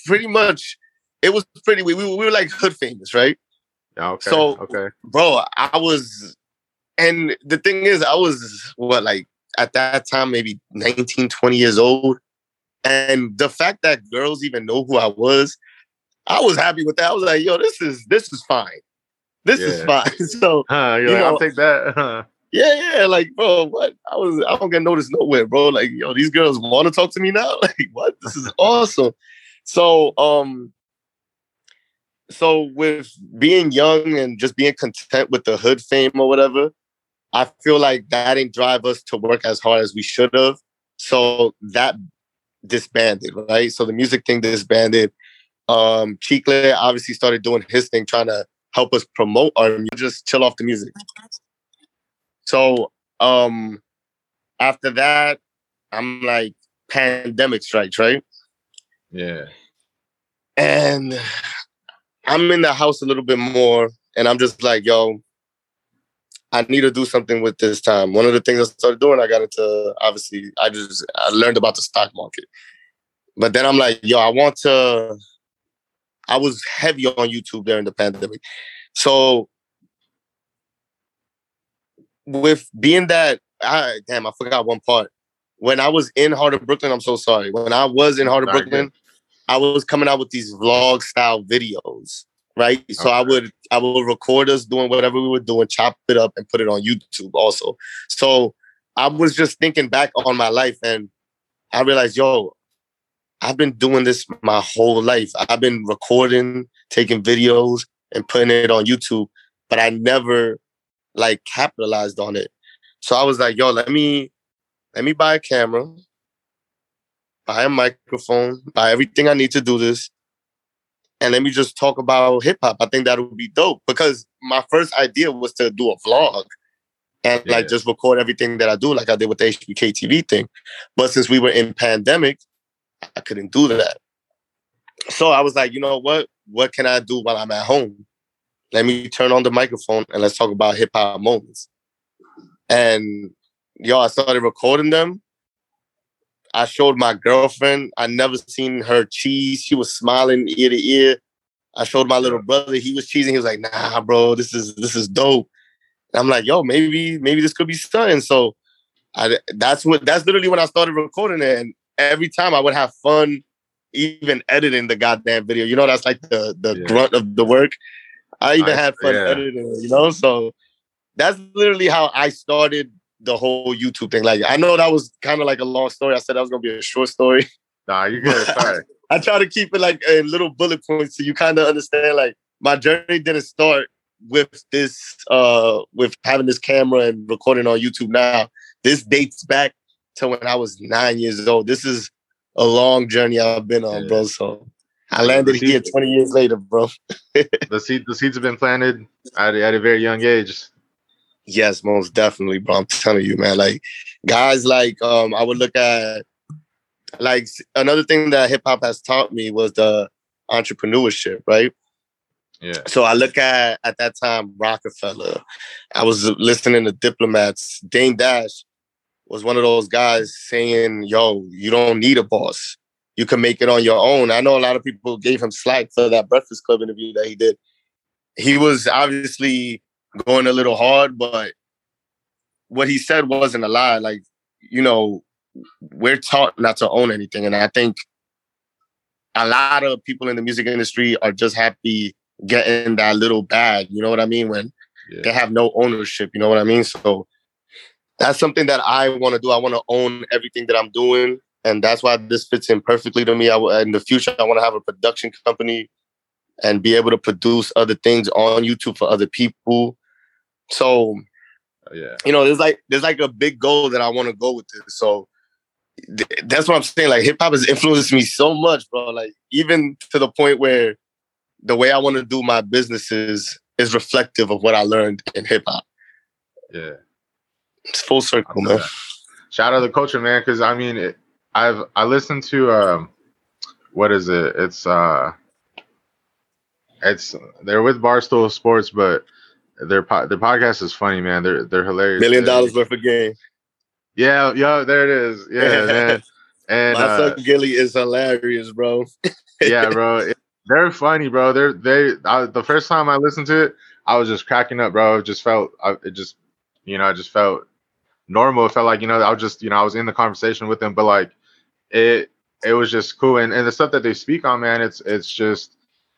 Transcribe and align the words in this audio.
Pretty 0.06 0.28
much, 0.28 0.78
it 1.22 1.34
was 1.34 1.46
pretty. 1.64 1.82
We, 1.84 1.94
we, 1.94 2.04
were- 2.04 2.16
we 2.18 2.26
were 2.26 2.32
like 2.32 2.50
hood 2.52 2.76
famous, 2.76 3.14
right? 3.14 3.38
Yeah. 3.98 4.12
Okay. 4.12 4.30
So- 4.30 4.58
okay. 4.58 4.88
bro, 5.04 5.42
I 5.56 5.78
was, 5.78 6.36
and 6.98 7.36
the 7.46 7.58
thing 7.58 7.86
is, 7.86 8.04
I 8.04 8.16
was 8.16 8.74
what 8.78 9.04
like 9.04 9.28
at 9.58 9.74
that 9.74 10.06
time 10.10 10.32
maybe 10.32 10.60
19, 10.72 11.30
20 11.30 11.58
years 11.58 11.78
old, 11.78 12.18
and 12.84 13.38
the 13.38 13.50
fact 13.50 13.80
that 13.84 14.10
girls 14.12 14.44
even 14.44 14.66
know 14.66 14.84
who 14.86 14.98
I 14.98 15.08
was, 15.08 15.58
I 16.28 16.42
was 16.42 16.58
happy 16.58 16.86
with 16.86 16.96
that. 16.98 17.12
I 17.12 17.14
was 17.14 17.24
like, 17.24 17.44
yo, 17.44 17.58
this 17.58 17.82
is 17.82 18.06
this 18.06 18.32
is 18.34 18.44
fine, 18.44 18.82
this 19.46 19.60
is 19.60 19.84
fine. 19.84 20.10
So 20.20 20.64
Huh, 20.70 20.98
you 21.02 21.08
like, 21.08 21.18
know- 21.20 21.26
I'll 21.26 21.40
take 21.40 21.56
that. 21.56 21.94
Huh. 21.96 22.24
yeah, 22.52 22.94
yeah, 23.00 23.06
like 23.06 23.30
bro, 23.36 23.66
what? 23.66 23.94
I 24.12 24.16
was 24.16 24.44
I 24.48 24.58
don't 24.58 24.70
get 24.70 24.82
noticed 24.82 25.12
nowhere, 25.12 25.46
bro. 25.46 25.70
Like 25.70 25.90
yo, 25.94 26.14
these 26.14 26.30
girls 26.30 26.60
want 26.60 26.88
to 26.88 26.92
talk 26.92 27.12
to 27.12 27.20
me 27.20 27.32
now. 27.32 27.58
Like 27.62 27.90
what? 27.94 28.16
This 28.22 28.36
is 28.36 28.52
awesome. 28.58 29.14
So 29.64 30.14
um. 30.18 30.72
So 32.32 32.72
with 32.74 33.12
being 33.38 33.72
young 33.72 34.18
and 34.18 34.40
just 34.40 34.56
being 34.56 34.74
content 34.80 35.30
with 35.30 35.44
the 35.44 35.58
hood 35.58 35.80
fame 35.80 36.20
or 36.20 36.28
whatever, 36.28 36.72
I 37.36 37.52
feel 37.62 37.78
like 37.78 38.08
that 38.10 38.36
didn't 38.36 38.54
drive 38.54 38.86
us 38.86 39.04
to 39.04 39.18
work 39.18 39.46
as 39.46 39.60
hard 39.60 39.82
as 39.82 39.94
we 39.94 40.02
should 40.02 40.34
have. 40.34 40.56
So 40.96 41.54
that 41.74 41.96
disbanded, 42.66 43.32
right? 43.50 43.72
So 43.74 43.84
the 43.84 43.92
music 43.92 44.24
thing 44.26 44.40
disbanded. 44.40 45.12
Um, 45.68 46.18
Chicle 46.22 46.74
obviously 46.78 47.14
started 47.14 47.44
doing 47.44 47.66
his 47.68 47.90
thing, 47.90 48.06
trying 48.06 48.28
to 48.28 48.46
help 48.74 48.94
us 48.94 49.06
promote 49.16 49.52
our 49.58 49.70
music, 49.70 49.98
just 49.98 50.26
chill 50.26 50.46
off 50.46 50.56
the 50.56 50.64
music. 50.64 50.94
So 52.46 52.92
um 53.20 53.82
after 54.62 54.92
that, 54.92 55.40
I'm 55.92 56.22
like 56.22 56.54
pandemic 56.90 57.64
strikes, 57.64 58.00
right? 58.00 58.24
Yeah. 59.12 59.46
And 60.56 61.20
I'm 62.26 62.50
in 62.52 62.62
the 62.62 62.74
house 62.74 63.02
a 63.02 63.06
little 63.06 63.24
bit 63.24 63.40
more, 63.40 63.90
and 64.16 64.30
I'm 64.30 64.38
just 64.38 64.64
like, 64.64 64.86
yo, 64.86 65.22
I 66.56 66.66
need 66.70 66.82
to 66.82 66.92
do 66.92 67.06
something 67.06 67.42
with 67.42 67.58
this 67.58 67.82
time. 67.82 68.14
One 68.14 68.26
of 68.26 68.34
the 68.34 68.40
things 68.40 68.60
I 68.60 68.64
started 68.64 69.00
doing, 69.00 69.20
I 69.20 69.28
got 69.28 69.42
into 69.42 69.94
obviously, 70.00 70.52
I 70.62 70.70
just 70.70 71.06
I 71.16 71.30
learned 71.30 71.58
about 71.58 71.76
the 71.76 71.82
stock 71.82 72.12
market. 72.16 72.46
But 73.36 73.54
then 73.54 73.66
I'm 73.66 73.78
like, 73.78 74.00
yo, 74.04 74.20
I 74.20 74.30
want 74.30 74.56
to. 74.58 75.18
I 76.28 76.38
was 76.38 76.64
heavy 76.78 77.06
on 77.06 77.30
YouTube 77.30 77.66
during 77.66 77.86
the 77.86 77.92
pandemic, 77.92 78.42
so 78.94 79.48
with 82.26 82.68
being 82.80 83.08
that, 83.08 83.40
I 83.62 84.00
damn, 84.08 84.26
I 84.26 84.32
forgot 84.38 84.66
one 84.66 84.80
part. 84.80 85.12
When 85.58 85.80
I 85.80 85.90
was 85.90 86.12
in 86.16 86.32
Heart 86.32 86.56
of 86.56 86.66
Brooklyn, 86.66 86.92
I'm 86.92 87.02
so 87.02 87.16
sorry. 87.16 87.52
When 87.52 87.74
I 87.74 87.86
was 87.86 88.18
in 88.18 88.28
Heart 88.28 88.46
of 88.46 88.50
Brooklyn, 88.50 88.92
I 89.48 89.58
was 89.58 89.84
coming 89.84 90.10
out 90.10 90.20
with 90.20 90.32
these 90.32 90.54
vlog 90.54 91.04
style 91.04 91.44
videos, 91.44 92.26
right? 92.58 92.80
Okay. 92.80 92.94
So 92.94 93.10
I 93.10 93.22
would 93.22 93.52
I 93.72 93.78
would 93.78 94.06
record 94.06 94.50
us 94.50 94.66
doing 94.66 94.90
whatever 94.90 95.22
we 95.22 95.28
were 95.28 95.40
doing, 95.40 95.68
chop 95.68 95.98
it 96.08 96.18
up, 96.18 96.34
and 96.36 96.48
put 96.50 96.62
it 96.62 96.68
on 96.68 96.82
YouTube 96.82 97.32
also. 97.34 97.78
So 98.10 98.54
I 98.96 99.08
was 99.08 99.36
just 99.36 99.60
thinking 99.60 99.90
back 99.90 100.12
on 100.16 100.38
my 100.38 100.50
life, 100.50 100.78
and 100.84 101.10
I 101.74 101.82
realized, 101.82 102.18
yo, 102.18 102.56
I've 103.42 103.58
been 103.58 103.74
doing 103.74 104.04
this 104.04 104.26
my 104.42 104.62
whole 104.62 105.02
life. 105.02 105.32
I've 105.50 105.60
been 105.60 105.84
recording, 105.86 106.68
taking 106.90 107.22
videos, 107.22 107.86
and 108.14 108.28
putting 108.28 108.52
it 108.52 108.72
on 108.72 108.86
YouTube, 108.86 109.28
but 109.70 109.80
I 109.80 109.90
never 109.90 110.58
like 111.14 111.42
capitalized 111.46 112.20
on 112.20 112.36
it. 112.36 112.52
So 113.02 113.16
I 113.16 113.24
was 113.24 113.40
like, 113.40 113.58
yo, 113.58 113.72
let 113.72 113.90
me 113.90 114.32
let 114.96 115.04
me 115.04 115.14
buy 115.14 115.36
a 115.36 115.40
camera, 115.40 115.88
buy 117.46 117.64
a 117.64 117.70
microphone, 117.70 118.62
buy 118.74 118.92
everything 118.92 119.28
I 119.28 119.34
need 119.34 119.52
to 119.52 119.62
do 119.62 119.78
this. 119.78 120.10
And 121.22 121.32
let 121.32 121.42
me 121.42 121.50
just 121.50 121.78
talk 121.78 121.98
about 121.98 122.44
hip 122.44 122.58
hop. 122.62 122.78
I 122.80 122.88
think 122.88 123.06
that 123.06 123.20
would 123.20 123.38
be 123.38 123.48
dope 123.48 123.82
because 123.88 124.26
my 124.42 124.64
first 124.70 124.94
idea 124.94 125.32
was 125.32 125.54
to 125.54 125.70
do 125.70 125.90
a 125.90 125.98
vlog 126.00 126.46
and 127.24 127.42
yeah. 127.46 127.54
like 127.54 127.68
just 127.68 127.88
record 127.88 128.20
everything 128.20 128.60
that 128.60 128.70
I 128.70 128.76
do, 128.76 128.94
like 128.94 129.10
I 129.10 129.16
did 129.16 129.30
with 129.30 129.40
the 129.40 129.46
HBK 129.46 129.92
TV 129.94 130.28
thing. 130.28 130.48
But 130.96 131.12
since 131.12 131.30
we 131.30 131.40
were 131.40 131.50
in 131.50 131.74
pandemic, 131.74 132.40
I 133.16 133.22
couldn't 133.22 133.52
do 133.52 133.68
that. 133.70 133.98
So 135.10 135.32
I 135.32 135.42
was 135.42 135.56
like, 135.56 135.74
you 135.74 135.80
know 135.80 135.98
what? 135.98 136.28
What 136.48 136.74
can 136.74 136.86
I 136.86 137.00
do 137.00 137.22
while 137.22 137.38
I'm 137.38 137.52
at 137.52 137.66
home? 137.66 138.06
Let 138.72 138.86
me 138.86 139.10
turn 139.10 139.32
on 139.32 139.44
the 139.44 139.52
microphone 139.52 140.06
and 140.12 140.22
let's 140.22 140.38
talk 140.38 140.52
about 140.52 140.76
hip 140.76 140.90
hop 140.94 141.22
moments. 141.22 141.70
And 142.70 143.32
yo, 143.78 144.00
I 144.00 144.08
started 144.08 144.42
recording 144.42 144.90
them. 144.90 145.22
I 146.56 146.64
showed 146.64 146.98
my 146.98 147.14
girlfriend. 147.14 147.92
I 147.98 148.08
never 148.08 148.38
seen 148.38 148.82
her 148.82 149.04
cheese. 149.04 149.62
She 149.62 149.76
was 149.76 149.94
smiling 149.94 150.48
ear 150.56 150.70
to 150.70 150.82
ear. 150.82 151.18
I 151.76 151.84
showed 151.84 152.08
my 152.08 152.18
little 152.18 152.42
brother. 152.42 152.76
He 152.76 152.94
was 152.94 153.08
cheesing. 153.08 153.32
He 153.32 153.36
was 153.38 153.44
like, 153.44 153.60
"Nah, 153.60 154.00
bro, 154.00 154.36
this 154.36 154.54
is 154.54 154.74
this 154.76 154.96
is 154.96 155.10
dope." 155.10 155.50
And 156.14 156.22
I'm 156.22 156.30
like, 156.30 156.46
"Yo, 156.46 156.64
maybe 156.64 157.18
maybe 157.18 157.42
this 157.42 157.54
could 157.54 157.68
be 157.68 157.74
something." 157.74 158.22
So, 158.22 158.56
I 159.16 159.38
that's 159.56 159.86
what 159.86 160.06
that's 160.06 160.26
literally 160.26 160.48
when 160.48 160.60
I 160.60 160.66
started 160.66 160.94
recording 160.94 161.42
it. 161.46 161.60
And 161.60 161.74
every 161.98 162.30
time 162.30 162.54
I 162.54 162.62
would 162.62 162.74
have 162.74 162.94
fun, 163.04 163.44
even 163.94 164.42
editing 164.48 164.88
the 164.88 164.96
goddamn 164.96 165.46
video. 165.46 165.66
You 165.66 165.76
know, 165.76 165.88
that's 165.88 166.06
like 166.06 166.22
the 166.22 166.56
the 166.58 166.78
yeah. 166.78 166.86
grunt 166.86 167.14
of 167.14 167.36
the 167.36 167.44
work. 167.44 167.74
I 168.40 168.56
even 168.56 168.74
I, 168.74 168.82
had 168.82 168.96
fun 169.02 169.14
yeah. 169.14 169.28
editing. 169.28 169.76
You 169.82 169.90
know, 169.90 170.10
so 170.10 170.54
that's 171.18 171.38
literally 171.54 171.90
how 171.90 172.12
I 172.14 172.30
started 172.30 172.92
the 173.26 173.38
whole 173.38 173.76
YouTube 173.76 174.12
thing. 174.12 174.24
Like 174.24 174.42
I 174.48 174.58
know 174.58 174.78
that 174.78 174.92
was 174.92 175.12
kind 175.22 175.42
of 175.42 175.48
like 175.48 175.60
a 175.60 175.66
long 175.66 175.90
story. 175.90 176.16
I 176.16 176.20
said 176.20 176.36
that 176.36 176.42
was 176.42 176.50
gonna 176.50 176.62
be 176.62 176.76
a 176.76 176.82
short 176.82 177.10
story. 177.10 177.48
Nah, 177.88 178.06
you 178.06 178.20
good. 178.20 178.48
Sorry. 178.48 178.84
I 179.12 179.20
try 179.20 179.38
to 179.38 179.48
keep 179.48 179.70
it 179.76 179.80
like 179.80 180.02
in 180.10 180.32
little 180.32 180.50
bullet 180.50 180.84
points 180.88 181.18
so 181.18 181.24
you 181.24 181.36
kind 181.36 181.60
of 181.60 181.68
understand. 181.68 182.18
Like 182.18 182.36
my 182.60 182.76
journey 182.76 183.20
didn't 183.20 183.44
start 183.44 183.90
with 184.28 184.64
this, 184.72 185.16
uh, 185.30 185.84
with 185.94 186.16
having 186.24 186.48
this 186.48 186.58
camera 186.58 187.02
and 187.02 187.30
recording 187.30 187.68
on 187.68 187.80
YouTube. 187.80 188.10
Now 188.10 188.50
this 188.84 189.04
dates 189.04 189.44
back 189.44 189.74
to 190.16 190.30
when 190.30 190.48
I 190.48 190.56
was 190.56 190.82
nine 190.82 191.20
years 191.20 191.48
old. 191.48 191.68
This 191.68 191.86
is 191.86 192.10
a 192.56 192.66
long 192.66 193.08
journey 193.08 193.40
I've 193.40 193.68
been 193.68 193.84
on, 193.84 194.04
yeah. 194.04 194.08
bro. 194.08 194.24
So 194.24 194.68
I 195.12 195.24
landed 195.24 195.56
here 195.56 195.82
20 195.82 196.08
years 196.08 196.32
later, 196.32 196.56
bro. 196.56 196.90
the 197.34 197.80
seed, 197.80 198.04
the 198.08 198.16
seeds 198.16 198.36
have 198.36 198.44
been 198.44 198.58
planted 198.58 199.06
at, 199.38 199.56
at 199.56 199.74
a 199.74 199.80
very 199.80 200.02
young 200.02 200.24
age. 200.24 200.66
Yes, 201.48 201.84
most 201.84 202.14
definitely, 202.14 202.60
bro. 202.60 202.76
I'm 202.76 202.86
telling 202.86 203.26
you, 203.26 203.38
man. 203.38 203.58
Like 203.58 203.82
guys, 204.26 204.66
like 204.66 205.02
um, 205.02 205.34
I 205.34 205.44
would 205.44 205.58
look 205.58 205.76
at 205.76 206.26
like 207.20 207.48
another 207.76 208.04
thing 208.04 208.32
that 208.32 208.50
hip 208.50 208.62
hop 208.66 208.84
has 208.84 209.02
taught 209.02 209.32
me 209.32 209.52
was 209.52 209.74
the 209.74 210.10
entrepreneurship, 210.52 211.42
right? 211.48 211.72
Yeah. 212.62 212.82
So 212.88 213.04
I 213.04 213.14
look 213.14 213.38
at 213.38 213.80
at 213.84 213.98
that 213.98 214.16
time 214.22 214.54
Roc-A-Fella. 214.58 215.44
I 215.94 216.04
was 216.04 216.30
listening 216.32 216.86
to 216.86 216.92
diplomats. 216.92 217.80
Dame 217.82 218.16
Dash 218.16 218.64
was 219.28 219.44
one 219.44 219.58
of 219.58 219.64
those 219.64 219.88
guys 219.88 220.36
saying, 220.36 221.04
"Yo, 221.04 221.46
you 221.50 221.70
don't 221.70 222.00
need 222.00 222.18
a 222.18 222.24
boss. 222.24 222.78
You 223.18 223.26
can 223.26 223.42
make 223.42 223.62
it 223.62 223.70
on 223.70 223.84
your 223.84 224.00
own." 224.00 224.32
I 224.32 224.42
know 224.42 224.58
a 224.58 224.60
lot 224.60 224.76
of 224.76 224.84
people 224.84 225.18
gave 225.18 225.44
him 225.44 225.52
slack 225.52 225.90
for 225.94 226.10
that 226.10 226.28
Breakfast 226.28 226.64
Club 226.64 226.82
interview 226.82 227.14
that 227.14 227.28
he 227.28 227.36
did. 227.36 227.58
He 228.36 228.58
was 228.58 228.88
obviously 228.88 229.82
going 230.26 230.48
a 230.48 230.54
little 230.54 230.76
hard, 230.76 231.18
but 231.18 231.54
what 232.68 232.90
he 232.90 232.98
said 232.98 233.28
wasn't 233.28 233.64
a 233.64 233.68
lie. 233.68 233.98
Like, 233.98 234.22
you 234.62 234.82
know, 234.82 235.24
we're 235.82 236.18
taught 236.18 236.60
not 236.60 236.78
to 236.78 236.90
own 236.90 237.12
anything. 237.12 237.46
And 237.46 237.56
I 237.56 237.68
think 237.68 237.98
a 239.36 239.48
lot 239.48 239.84
of 239.84 240.04
people 240.04 240.28
in 240.28 240.36
the 240.36 240.42
music 240.42 240.68
industry 240.68 241.18
are 241.18 241.32
just 241.32 241.56
happy 241.56 242.16
getting 242.46 242.96
that 242.98 243.16
little 243.16 243.44
bag, 243.44 243.88
you 243.90 244.02
know 244.02 244.10
what 244.10 244.20
I 244.20 244.26
mean? 244.26 244.50
When 244.50 244.72
yeah. 245.10 245.22
they 245.24 245.32
have 245.32 245.52
no 245.52 245.72
ownership, 245.76 246.32
you 246.34 246.40
know 246.40 246.50
what 246.50 246.58
I 246.58 246.64
mean? 246.64 246.84
So 246.84 247.28
that's 248.20 248.40
something 248.40 248.66
that 248.68 248.82
I 248.86 249.10
want 249.10 249.36
to 249.36 249.40
do. 249.40 249.52
I 249.52 249.58
want 249.58 249.76
to 249.76 249.84
own 249.88 250.26
everything 250.32 250.68
that 250.68 250.78
I'm 250.78 250.90
doing. 250.92 251.40
And 251.64 251.84
that's 251.84 252.04
why 252.04 252.18
this 252.18 252.48
fits 252.48 252.70
in 252.70 252.82
perfectly 252.82 253.26
to 253.26 253.36
me. 253.36 253.50
I, 253.50 253.82
in 253.82 253.92
the 253.92 254.00
future, 254.00 254.36
I 254.38 254.44
want 254.44 254.60
to 254.60 254.64
have 254.64 254.76
a 254.76 254.82
production 254.82 255.32
company 255.46 255.90
and 256.64 256.82
be 256.82 256.96
able 256.96 257.12
to 257.12 257.18
produce 257.18 257.72
other 257.76 257.96
things 257.96 258.30
on 258.30 258.64
YouTube 258.64 258.98
for 258.98 259.10
other 259.10 259.28
people 259.28 259.98
so 260.70 261.20
oh, 261.90 261.94
yeah, 261.94 262.16
you 262.26 262.32
know, 262.32 262.46
there's 262.46 262.60
like 262.60 262.80
there's 262.90 263.04
like 263.04 263.20
a 263.20 263.28
big 263.28 263.60
goal 263.60 263.90
that 263.90 264.02
I 264.02 264.10
want 264.10 264.28
to 264.30 264.36
go 264.36 264.54
with 264.54 264.68
this. 264.68 264.98
So 264.98 265.28
th- 266.18 266.44
that's 266.46 266.68
what 266.68 266.76
I'm 266.76 266.84
saying. 266.84 267.10
Like 267.10 267.24
hip 267.24 267.38
hop 267.40 267.54
has 267.54 267.68
influenced 267.68 268.14
me 268.14 268.22
so 268.22 268.54
much, 268.54 268.90
bro. 268.90 269.10
Like 269.10 269.34
even 269.52 269.98
to 270.12 270.20
the 270.20 270.30
point 270.30 270.60
where 270.60 270.96
the 271.62 271.76
way 271.76 271.92
I 271.92 271.98
want 271.98 272.16
to 272.18 272.24
do 272.24 272.44
my 272.44 272.62
businesses 272.62 273.60
is 273.78 273.94
reflective 273.94 274.52
of 274.52 274.62
what 274.62 274.76
I 274.76 274.84
learned 274.84 275.22
in 275.34 275.46
hip 275.46 275.64
hop. 275.68 275.84
Yeah, 276.74 276.94
it's 277.84 278.02
full 278.02 278.22
circle, 278.22 278.62
man. 278.62 278.78
That. 278.78 278.90
Shout 279.50 279.74
out 279.74 279.80
to 279.80 279.88
the 279.88 279.94
culture, 279.94 280.20
man. 280.20 280.42
Because 280.42 280.62
I 280.62 280.76
mean, 280.76 280.98
it, 280.98 281.18
I've 281.54 281.84
I 281.96 282.04
listened 282.04 282.44
to 282.46 282.72
um, 282.72 283.10
what 283.94 284.12
is 284.12 284.28
it? 284.28 284.56
It's 284.58 284.86
uh, 284.86 285.32
it's 287.02 287.36
they're 287.64 287.82
with 287.82 288.02
Barstool 288.02 288.52
Sports, 288.52 288.90
but 288.90 289.24
their 289.80 290.04
po- 290.04 290.28
their 290.28 290.38
podcast 290.38 290.82
is 290.82 290.94
funny, 290.94 291.22
man. 291.22 291.44
They're 291.44 291.64
they're 291.64 291.84
hilarious. 291.84 292.22
Million 292.22 292.46
Dollaz 292.46 292.74
Worth 292.74 292.92
of 292.92 293.02
Game. 293.02 293.34
Yeah, 294.16 294.54
yeah, 294.54 294.84
there 294.84 295.04
it 295.04 295.10
is. 295.10 295.48
Yeah, 295.52 295.86
man. 295.86 296.24
And 296.68 296.98
my 296.98 297.06
uh, 297.06 297.18
son 297.36 297.44
Gillie 297.44 297.74
is 297.74 297.94
hilarious, 297.94 298.72
bro. 298.72 299.06
yeah, 299.62 299.90
bro. 299.90 300.18
It, 300.20 300.38
they're 300.68 300.92
funny, 300.92 301.28
bro. 301.28 301.54
They're 301.54 301.74
they. 301.74 302.14
I, 302.26 302.46
the 302.46 302.64
first 302.64 302.88
time 302.88 303.08
I 303.08 303.18
listened 303.18 303.48
to 303.48 303.66
it, 303.66 303.76
I 304.08 304.18
was 304.18 304.28
just 304.28 304.48
cracking 304.48 304.80
up, 304.80 304.94
bro. 304.94 305.20
It 305.20 305.24
just 305.24 305.44
felt, 305.44 305.72
I, 305.84 305.96
it 306.04 306.12
just, 306.12 306.38
you 306.86 306.98
know, 306.98 307.06
I 307.06 307.14
just 307.14 307.30
felt 307.30 307.68
normal. 308.28 308.66
It 308.66 308.72
felt 308.72 308.88
like 308.88 309.02
you 309.02 309.08
know, 309.08 309.22
I 309.22 309.32
was 309.32 309.42
just, 309.42 309.62
you 309.62 309.70
know, 309.70 309.76
I 309.76 309.84
was 309.84 309.96
in 309.96 310.08
the 310.08 310.14
conversation 310.14 310.68
with 310.68 310.80
them, 310.80 310.96
but 310.96 311.06
like, 311.06 311.32
it 311.92 312.32
it 312.64 312.74
was 312.74 312.92
just 312.92 313.20
cool. 313.20 313.38
And 313.38 313.54
and 313.54 313.68
the 313.68 313.72
stuff 313.72 313.92
that 313.92 314.02
they 314.02 314.16
speak 314.16 314.44
on, 314.44 314.62
man, 314.62 314.82
it's 314.82 315.02
it's 315.02 315.32
just 315.32 315.78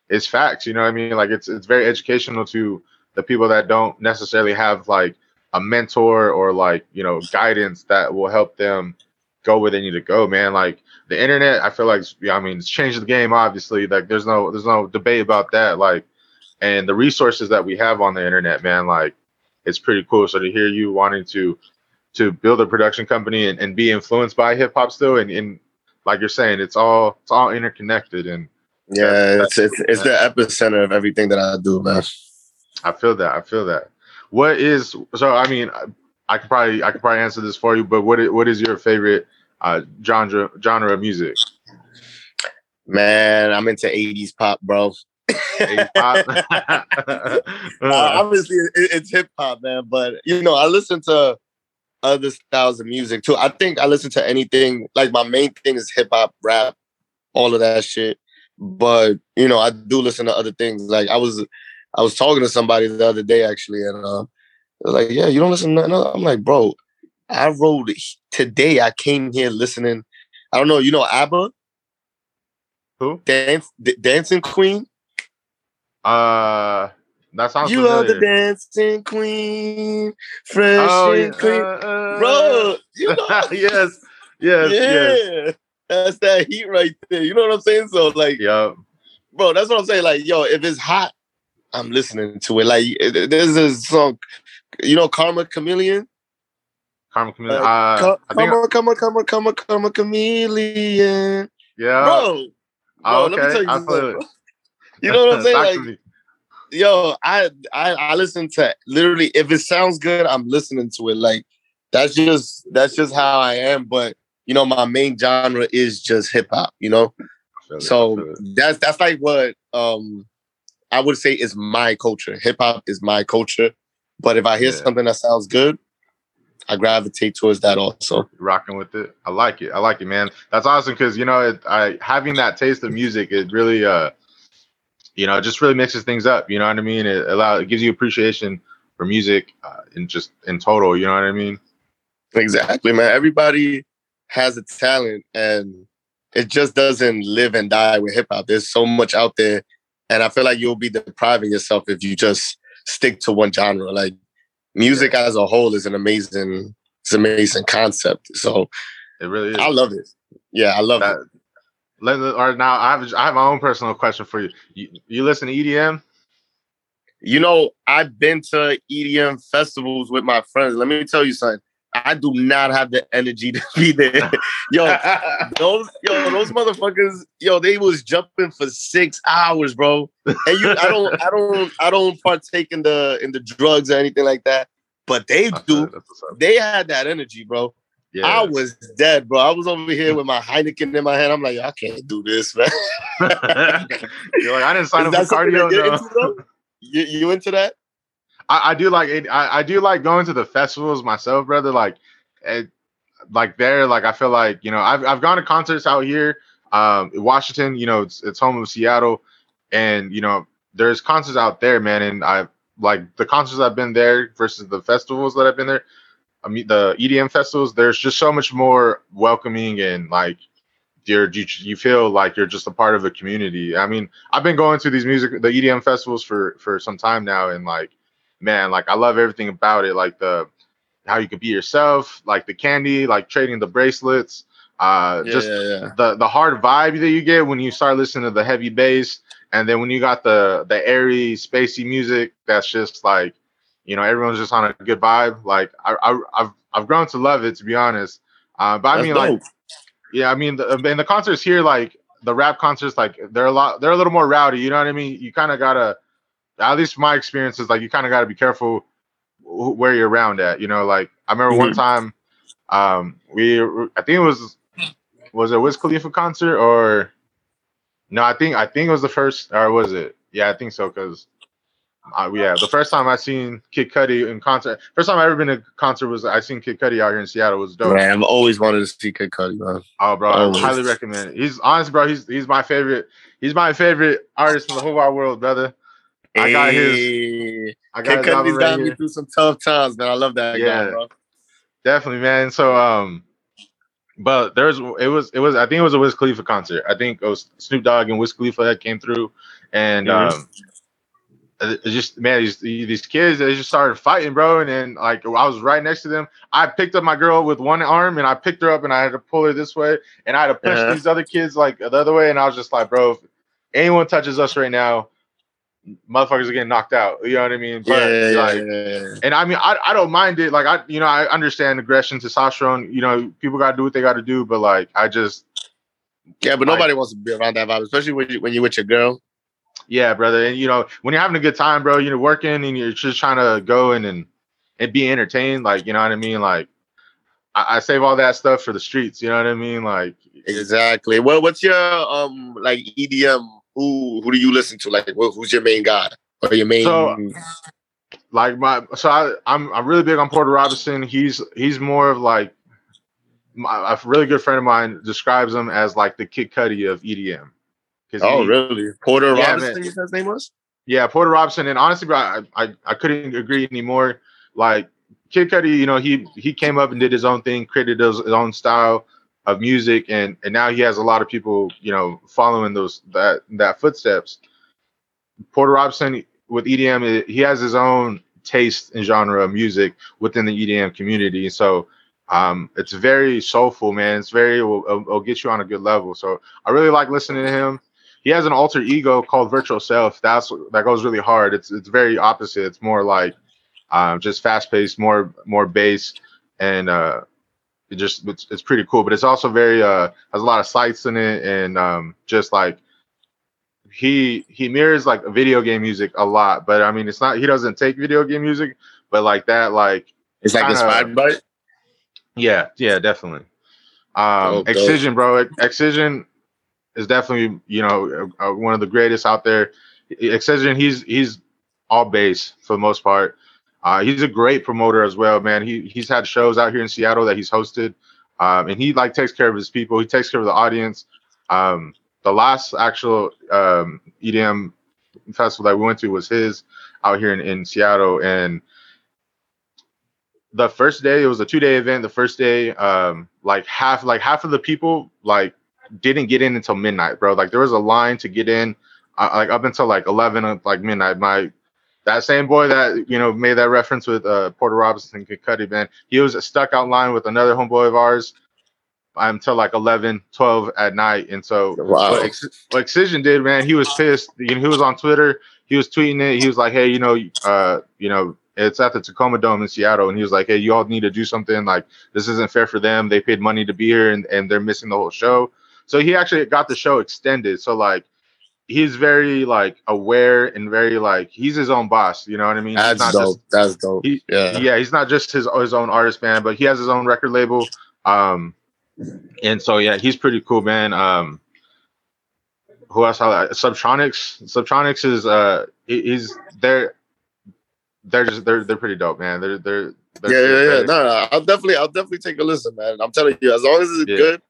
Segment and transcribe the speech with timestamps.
[0.09, 0.65] it's facts.
[0.65, 1.11] You know what I mean?
[1.11, 2.81] Like it's it's very educational to
[3.17, 5.15] the people that don't necessarily have like
[5.51, 8.95] a mentor or like you know guidance that will help them
[9.43, 10.53] go where they need to go man.
[10.53, 13.87] Like the internet i feel like i mean it's changed the game obviously.
[13.87, 16.05] Like there's no there's no debate about that like
[16.61, 19.13] and the resources that we have on the internet man like
[19.65, 20.29] it's pretty cool.
[20.29, 21.59] So to hear you wanting to
[22.13, 25.59] to build a production company and, and be influenced by hip hop still and, and
[26.07, 28.47] like you're saying, it's all it's all interconnected, and
[28.87, 32.01] yeah, it's it's it's the epicenter of everything that I do, man.
[32.83, 33.33] I feel that.
[33.33, 33.89] I feel that.
[34.29, 35.35] What is so?
[35.35, 35.69] I mean,
[36.29, 38.59] I could probably I could probably answer this for you, but what is, what is
[38.59, 39.27] your favorite
[39.61, 41.35] uh, genre genre of music?
[42.85, 44.93] Man, I'm into 80s pop, bro.
[45.29, 46.27] 80s pop.
[47.81, 49.83] uh, obviously, it, it's hip hop, man.
[49.87, 51.37] But you know, I listen to
[52.03, 53.35] other styles of music too.
[53.35, 54.87] I think I listen to anything.
[54.95, 56.75] Like my main thing is hip hop, rap,
[57.33, 58.17] all of that shit.
[58.57, 60.83] But you know, I do listen to other things.
[60.83, 61.45] Like I was,
[61.97, 64.25] I was talking to somebody the other day actually, and uh,
[64.81, 66.75] they're like, "Yeah, you don't listen to nothing." I'm like, "Bro,
[67.27, 67.89] I wrote
[68.31, 68.79] today.
[68.79, 70.03] I came here listening.
[70.53, 70.77] I don't know.
[70.77, 71.51] You know ABBA?
[72.99, 73.21] Who?
[73.25, 74.85] Dance, D- Dancing Queen.
[76.03, 76.89] Uh,
[77.33, 77.71] that sounds.
[77.71, 77.97] You familiar.
[77.97, 80.13] are the dancing queen,
[80.45, 81.39] fresh oh, and yeah.
[81.39, 82.75] clean, uh, uh, bro.
[82.95, 83.27] You know?
[83.51, 83.99] yes, yes,
[84.39, 84.67] yeah.
[84.69, 85.55] Yes.
[85.89, 87.23] That's that heat right there.
[87.23, 87.89] You know what I'm saying?
[87.89, 88.71] So like, yeah,
[89.33, 89.53] bro.
[89.53, 90.03] That's what I'm saying.
[90.03, 91.13] Like, yo, if it's hot,
[91.77, 92.65] I'm listening to it.
[92.65, 92.85] Like,
[93.29, 94.19] there's a song,
[94.83, 96.07] you know, Karma Chameleon.
[97.13, 97.61] Karma Chameleon.
[97.61, 101.49] Uh, uh, come, come on, come on, come come on, come on, Chameleon.
[101.77, 102.47] Yeah, bro.
[103.05, 103.35] Oh, okay.
[103.35, 104.19] Let me tell you,
[105.01, 105.87] you know what I'm saying?
[105.87, 105.99] Like,
[106.71, 111.17] yo, I, I I listen to literally if it sounds good, I'm listening to it.
[111.17, 111.45] Like
[111.91, 113.85] that's just that's just how I am.
[113.85, 116.73] But you know, my main genre is just hip hop.
[116.79, 117.13] You know,
[117.79, 120.25] so that's that's like what um
[120.91, 122.37] I would say is my culture.
[122.39, 123.71] Hip hop is my culture.
[124.19, 124.75] But if I hear yeah.
[124.75, 125.77] something that sounds good,
[126.69, 128.29] I gravitate towards that also.
[128.39, 129.71] Rocking with it, I like it.
[129.71, 130.29] I like it, man.
[130.51, 134.11] That's awesome because you know, it, I having that taste of music, it really, uh,
[135.15, 136.49] you know, it just really mixes things up.
[136.49, 137.05] You know what I mean?
[137.05, 138.59] It allow it gives you appreciation
[138.97, 140.97] for music uh, in just in total.
[140.97, 141.59] You know what I mean?
[142.33, 143.11] Exactly, man.
[143.11, 143.85] Everybody
[144.27, 145.87] has a talent, and
[146.35, 148.47] it just doesn't live and die with hip hop.
[148.47, 149.63] There's so much out there,
[150.09, 153.91] and I feel like you'll be depriving yourself if you just stick to one genre.
[153.91, 154.13] Like
[154.75, 158.27] music as a whole is an amazing, it's an amazing concept.
[158.33, 158.69] So
[159.19, 159.57] it really is.
[159.57, 160.09] I love it.
[160.51, 161.27] Yeah, I love that, it.
[161.99, 164.49] Let, or now I have I have my own personal question for you.
[164.73, 166.01] You, you listen to EDM?
[167.19, 170.75] You know, I've been to EDM festivals with my friends.
[170.75, 171.59] Let me tell you something.
[172.07, 174.31] I do not have the energy to be there.
[174.71, 174.85] yo,
[175.59, 180.09] those yo, those motherfuckers, yo, they was jumping for six hours, bro.
[180.25, 183.97] And you I don't I don't I don't partake in the in the drugs or
[183.97, 184.69] anything like that.
[185.05, 185.89] But they do.
[186.37, 187.73] They had that energy, bro.
[188.13, 188.25] Yeah.
[188.25, 189.39] I was dead, bro.
[189.39, 191.31] I was over here with my Heineken in my hand.
[191.31, 192.67] I'm like, I can't do this, man.
[193.19, 195.65] You're like, I didn't sign up for cardio.
[195.65, 196.45] Into,
[196.79, 197.75] you, you into that?
[198.49, 199.27] I, I do like it.
[199.27, 201.71] I, I do like going to the festivals myself, brother.
[201.71, 201.97] Like,
[202.43, 202.69] it,
[203.31, 206.37] like there, like I feel like you know I've I've gone to concerts out here,
[206.71, 207.75] um, Washington.
[207.75, 209.21] You know, it's it's home of Seattle,
[209.71, 212.01] and you know there's concerts out there, man.
[212.01, 212.47] And I
[212.79, 215.83] like the concerts I've been there versus the festivals that I've been there.
[216.43, 217.73] I mean, the EDM festivals.
[217.73, 220.37] There's just so much more welcoming and like
[221.05, 223.75] you're you, you feel like you're just a part of a community.
[223.75, 227.25] I mean, I've been going to these music the EDM festivals for for some time
[227.25, 227.91] now, and like
[228.39, 229.95] man, like I love everything about it.
[229.95, 230.47] Like the
[231.05, 234.45] how you could be yourself, like the candy, like trading the bracelets,
[234.79, 235.89] uh, yeah, just yeah, yeah.
[235.97, 239.19] the the hard vibe that you get when you start listening to the heavy bass,
[239.51, 243.33] and then when you got the the airy, spacey music, that's just like,
[243.85, 245.43] you know, everyone's just on a good vibe.
[245.43, 248.21] Like I, I I've I've grown to love it to be honest.
[248.59, 249.41] Uh, but I that's mean, dope.
[249.41, 249.41] like,
[250.13, 253.51] yeah, I mean, the, in the concerts here, like the rap concerts, like they're a
[253.51, 254.59] lot, they're a little more rowdy.
[254.59, 255.19] You know what I mean?
[255.19, 255.97] You kind of gotta
[256.59, 258.85] at least my experience is like you kind of got to be careful
[259.43, 260.59] where you're around at.
[260.59, 261.59] You know, like I remember mm-hmm.
[261.59, 262.13] one time,
[262.69, 264.57] um, we I think it was
[265.33, 267.11] was it Wiz Khalifa concert or
[268.09, 268.23] no?
[268.23, 270.15] I think I think it was the first or was it?
[270.31, 271.27] Yeah, I think so because.
[272.17, 275.35] Uh, yeah, the first time I seen Kid Cudi in concert, first time I ever
[275.35, 277.57] been to concert was I seen Kid Cudi out here in Seattle.
[277.57, 277.97] It was dope.
[277.97, 279.81] Man, I've always wanted to see Kid Cudi, man.
[279.99, 280.63] Oh, bro, always.
[280.63, 281.35] I highly recommend it.
[281.35, 282.07] He's honest, bro.
[282.07, 283.09] He's he's my favorite.
[283.41, 285.75] He's my favorite artist in the whole wide world, brother.
[286.39, 287.75] I got his.
[287.93, 290.09] I got Kid Cudi's got me through some tough times, man.
[290.09, 291.07] I love that yeah, guy, bro.
[291.83, 292.51] Definitely, man.
[292.51, 293.23] So, um,
[294.17, 296.83] but there's it was it was I think it was a Wiz Khalifa concert.
[296.89, 299.31] I think it was Snoop Dogg and Wiz Khalifa that came through,
[299.73, 300.35] and mm-hmm.
[300.35, 300.49] um,
[301.59, 304.59] it just man these these kids they just started fighting, bro.
[304.59, 306.27] And then like I was right next to them.
[306.51, 309.03] I picked up my girl with one arm and I picked her up and I
[309.03, 310.93] had to pull her this way, and I had to push uh-huh.
[310.93, 313.17] these other kids like the other way, and I was just like, bro, if
[313.73, 315.09] anyone touches us right now
[316.09, 317.19] motherfuckers are getting knocked out.
[317.23, 317.83] You know what I mean?
[317.83, 320.51] But yeah, like, yeah, and I mean, I, I don't mind it.
[320.51, 322.93] Like I, you know, I understand aggression, testosterone.
[322.93, 324.45] You know, people got to do what they got to do.
[324.45, 325.45] But like, I just,
[326.41, 328.77] Yeah, but nobody wants to be around that vibe, especially when you when you're with
[328.77, 329.21] your girl.
[329.87, 330.45] Yeah, brother.
[330.45, 333.19] And you know, when you're having a good time, bro, you're working and you're just
[333.19, 334.25] trying to go in and
[334.79, 336.41] and be entertained, like you know what I mean?
[336.41, 336.67] Like
[337.55, 339.83] I, I save all that stuff for the streets, you know what I mean?
[339.83, 340.15] Like
[340.47, 341.19] Exactly.
[341.19, 343.56] Well, what's your um like EDM?
[343.77, 344.89] Who who do you listen to?
[344.89, 346.09] Like who's your main guy
[346.41, 347.15] or your main so,
[348.31, 351.03] like my so I, I'm I'm really big on Porter Robinson.
[351.03, 352.55] He's he's more of like
[353.53, 357.03] my, a really good friend of mine describes him as like the Kid Cudi of
[357.03, 357.51] EDM.
[358.23, 358.93] Oh, he, really?
[359.05, 359.93] Porter yeah, Robinson, man.
[359.95, 360.51] his name was?
[360.87, 361.67] Yeah, Porter Robinson.
[361.67, 364.21] And honestly, bro, I, I, I couldn't agree anymore.
[364.55, 364.89] Like
[365.29, 368.17] Kid Cudi, you know, he he came up and did his own thing, created his,
[368.17, 369.05] his own style
[369.47, 373.01] of music, and and now he has a lot of people, you know, following those
[373.11, 374.39] that that footsteps.
[375.51, 380.67] Porter Robinson with EDM, he has his own taste and genre of music within the
[380.67, 381.49] EDM community.
[381.49, 381.87] So
[382.29, 384.19] um, it's very soulful, man.
[384.19, 386.13] It's very it'll, it'll, get you on a good level.
[386.13, 387.79] So I really like listening to him.
[388.23, 390.19] He has an alter ego called Virtual Self.
[390.21, 391.53] That's that goes really hard.
[391.53, 392.65] It's it's very opposite.
[392.65, 393.33] It's more like
[393.91, 396.13] um, just fast paced, more more bass,
[396.59, 397.21] and uh,
[397.89, 399.03] it just it's, it's pretty cool.
[399.03, 402.51] But it's also very uh, has a lot of sights in it, and um, just
[402.51, 402.77] like
[403.91, 406.65] he he mirrors like video game music a lot.
[406.65, 408.77] But I mean, it's not he doesn't take video game music,
[409.09, 411.41] but like that like it's like kinda, inspired by it.
[412.35, 413.45] Yeah, yeah, definitely.
[414.15, 415.47] Um, oh, Excision, bro.
[415.59, 416.25] Excision
[416.95, 419.71] is definitely you know uh, one of the greatest out there.
[420.09, 421.39] Excision, he's he's
[421.89, 423.37] all bass for the most part.
[423.83, 425.65] Uh, he's a great promoter as well, man.
[425.65, 427.93] He he's had shows out here in Seattle that he's hosted,
[428.39, 429.99] um, and he like takes care of his people.
[429.99, 431.05] He takes care of the audience.
[431.49, 434.73] Um, the last actual um, EDM
[435.33, 436.63] festival that we went to was his
[437.03, 438.61] out here in, in Seattle, and
[440.53, 442.01] the first day it was a two day event.
[442.01, 445.53] The first day, um, like half like half of the people like
[446.01, 447.33] didn't get in until midnight, bro.
[447.33, 448.75] Like there was a line to get in,
[449.17, 451.19] uh, like up until like eleven, like midnight.
[451.19, 451.51] My
[452.07, 455.69] that same boy that you know made that reference with uh, Porter Robinson Kid Cudi,
[455.69, 458.33] man, he was stuck out line with another homeboy of ours
[459.17, 461.27] until like 11, 12 at night.
[461.29, 462.11] And so wow.
[462.11, 464.29] what, Ex- what Excision did, man, he was pissed.
[464.37, 466.41] You know, he was on Twitter, he was tweeting it.
[466.41, 469.67] He was like, hey, you know, uh, you know, it's at the Tacoma Dome in
[469.67, 471.63] Seattle, and he was like, "Hey, you all need to do something.
[471.63, 473.07] Like, this isn't fair for them.
[473.07, 475.51] They paid money to be here, and, and they're missing the whole show."
[475.85, 477.61] So he actually got the show extended.
[477.61, 478.03] So like,
[478.67, 482.27] he's very like aware and very like he's his own boss.
[482.27, 482.75] You know what I mean?
[482.75, 483.37] That's dope.
[483.37, 484.05] Just, That's dope.
[484.05, 484.77] He, yeah, yeah.
[484.77, 487.67] He's not just his his own artist, man, but he has his own record label.
[488.05, 488.53] Um,
[489.43, 490.93] and so yeah, he's pretty cool, man.
[490.93, 491.39] Um,
[492.89, 493.19] who else?
[493.19, 494.43] Subtronics.
[494.43, 496.95] Subtronics is uh, he's there.
[498.03, 499.41] They're just they're they're pretty dope, man.
[499.41, 500.83] They're they're, they're yeah yeah yeah.
[500.83, 502.97] No, no, I'll definitely I'll definitely take a listen, man.
[503.01, 504.17] I'm telling you, as long as it's yeah.
[504.17, 504.41] good,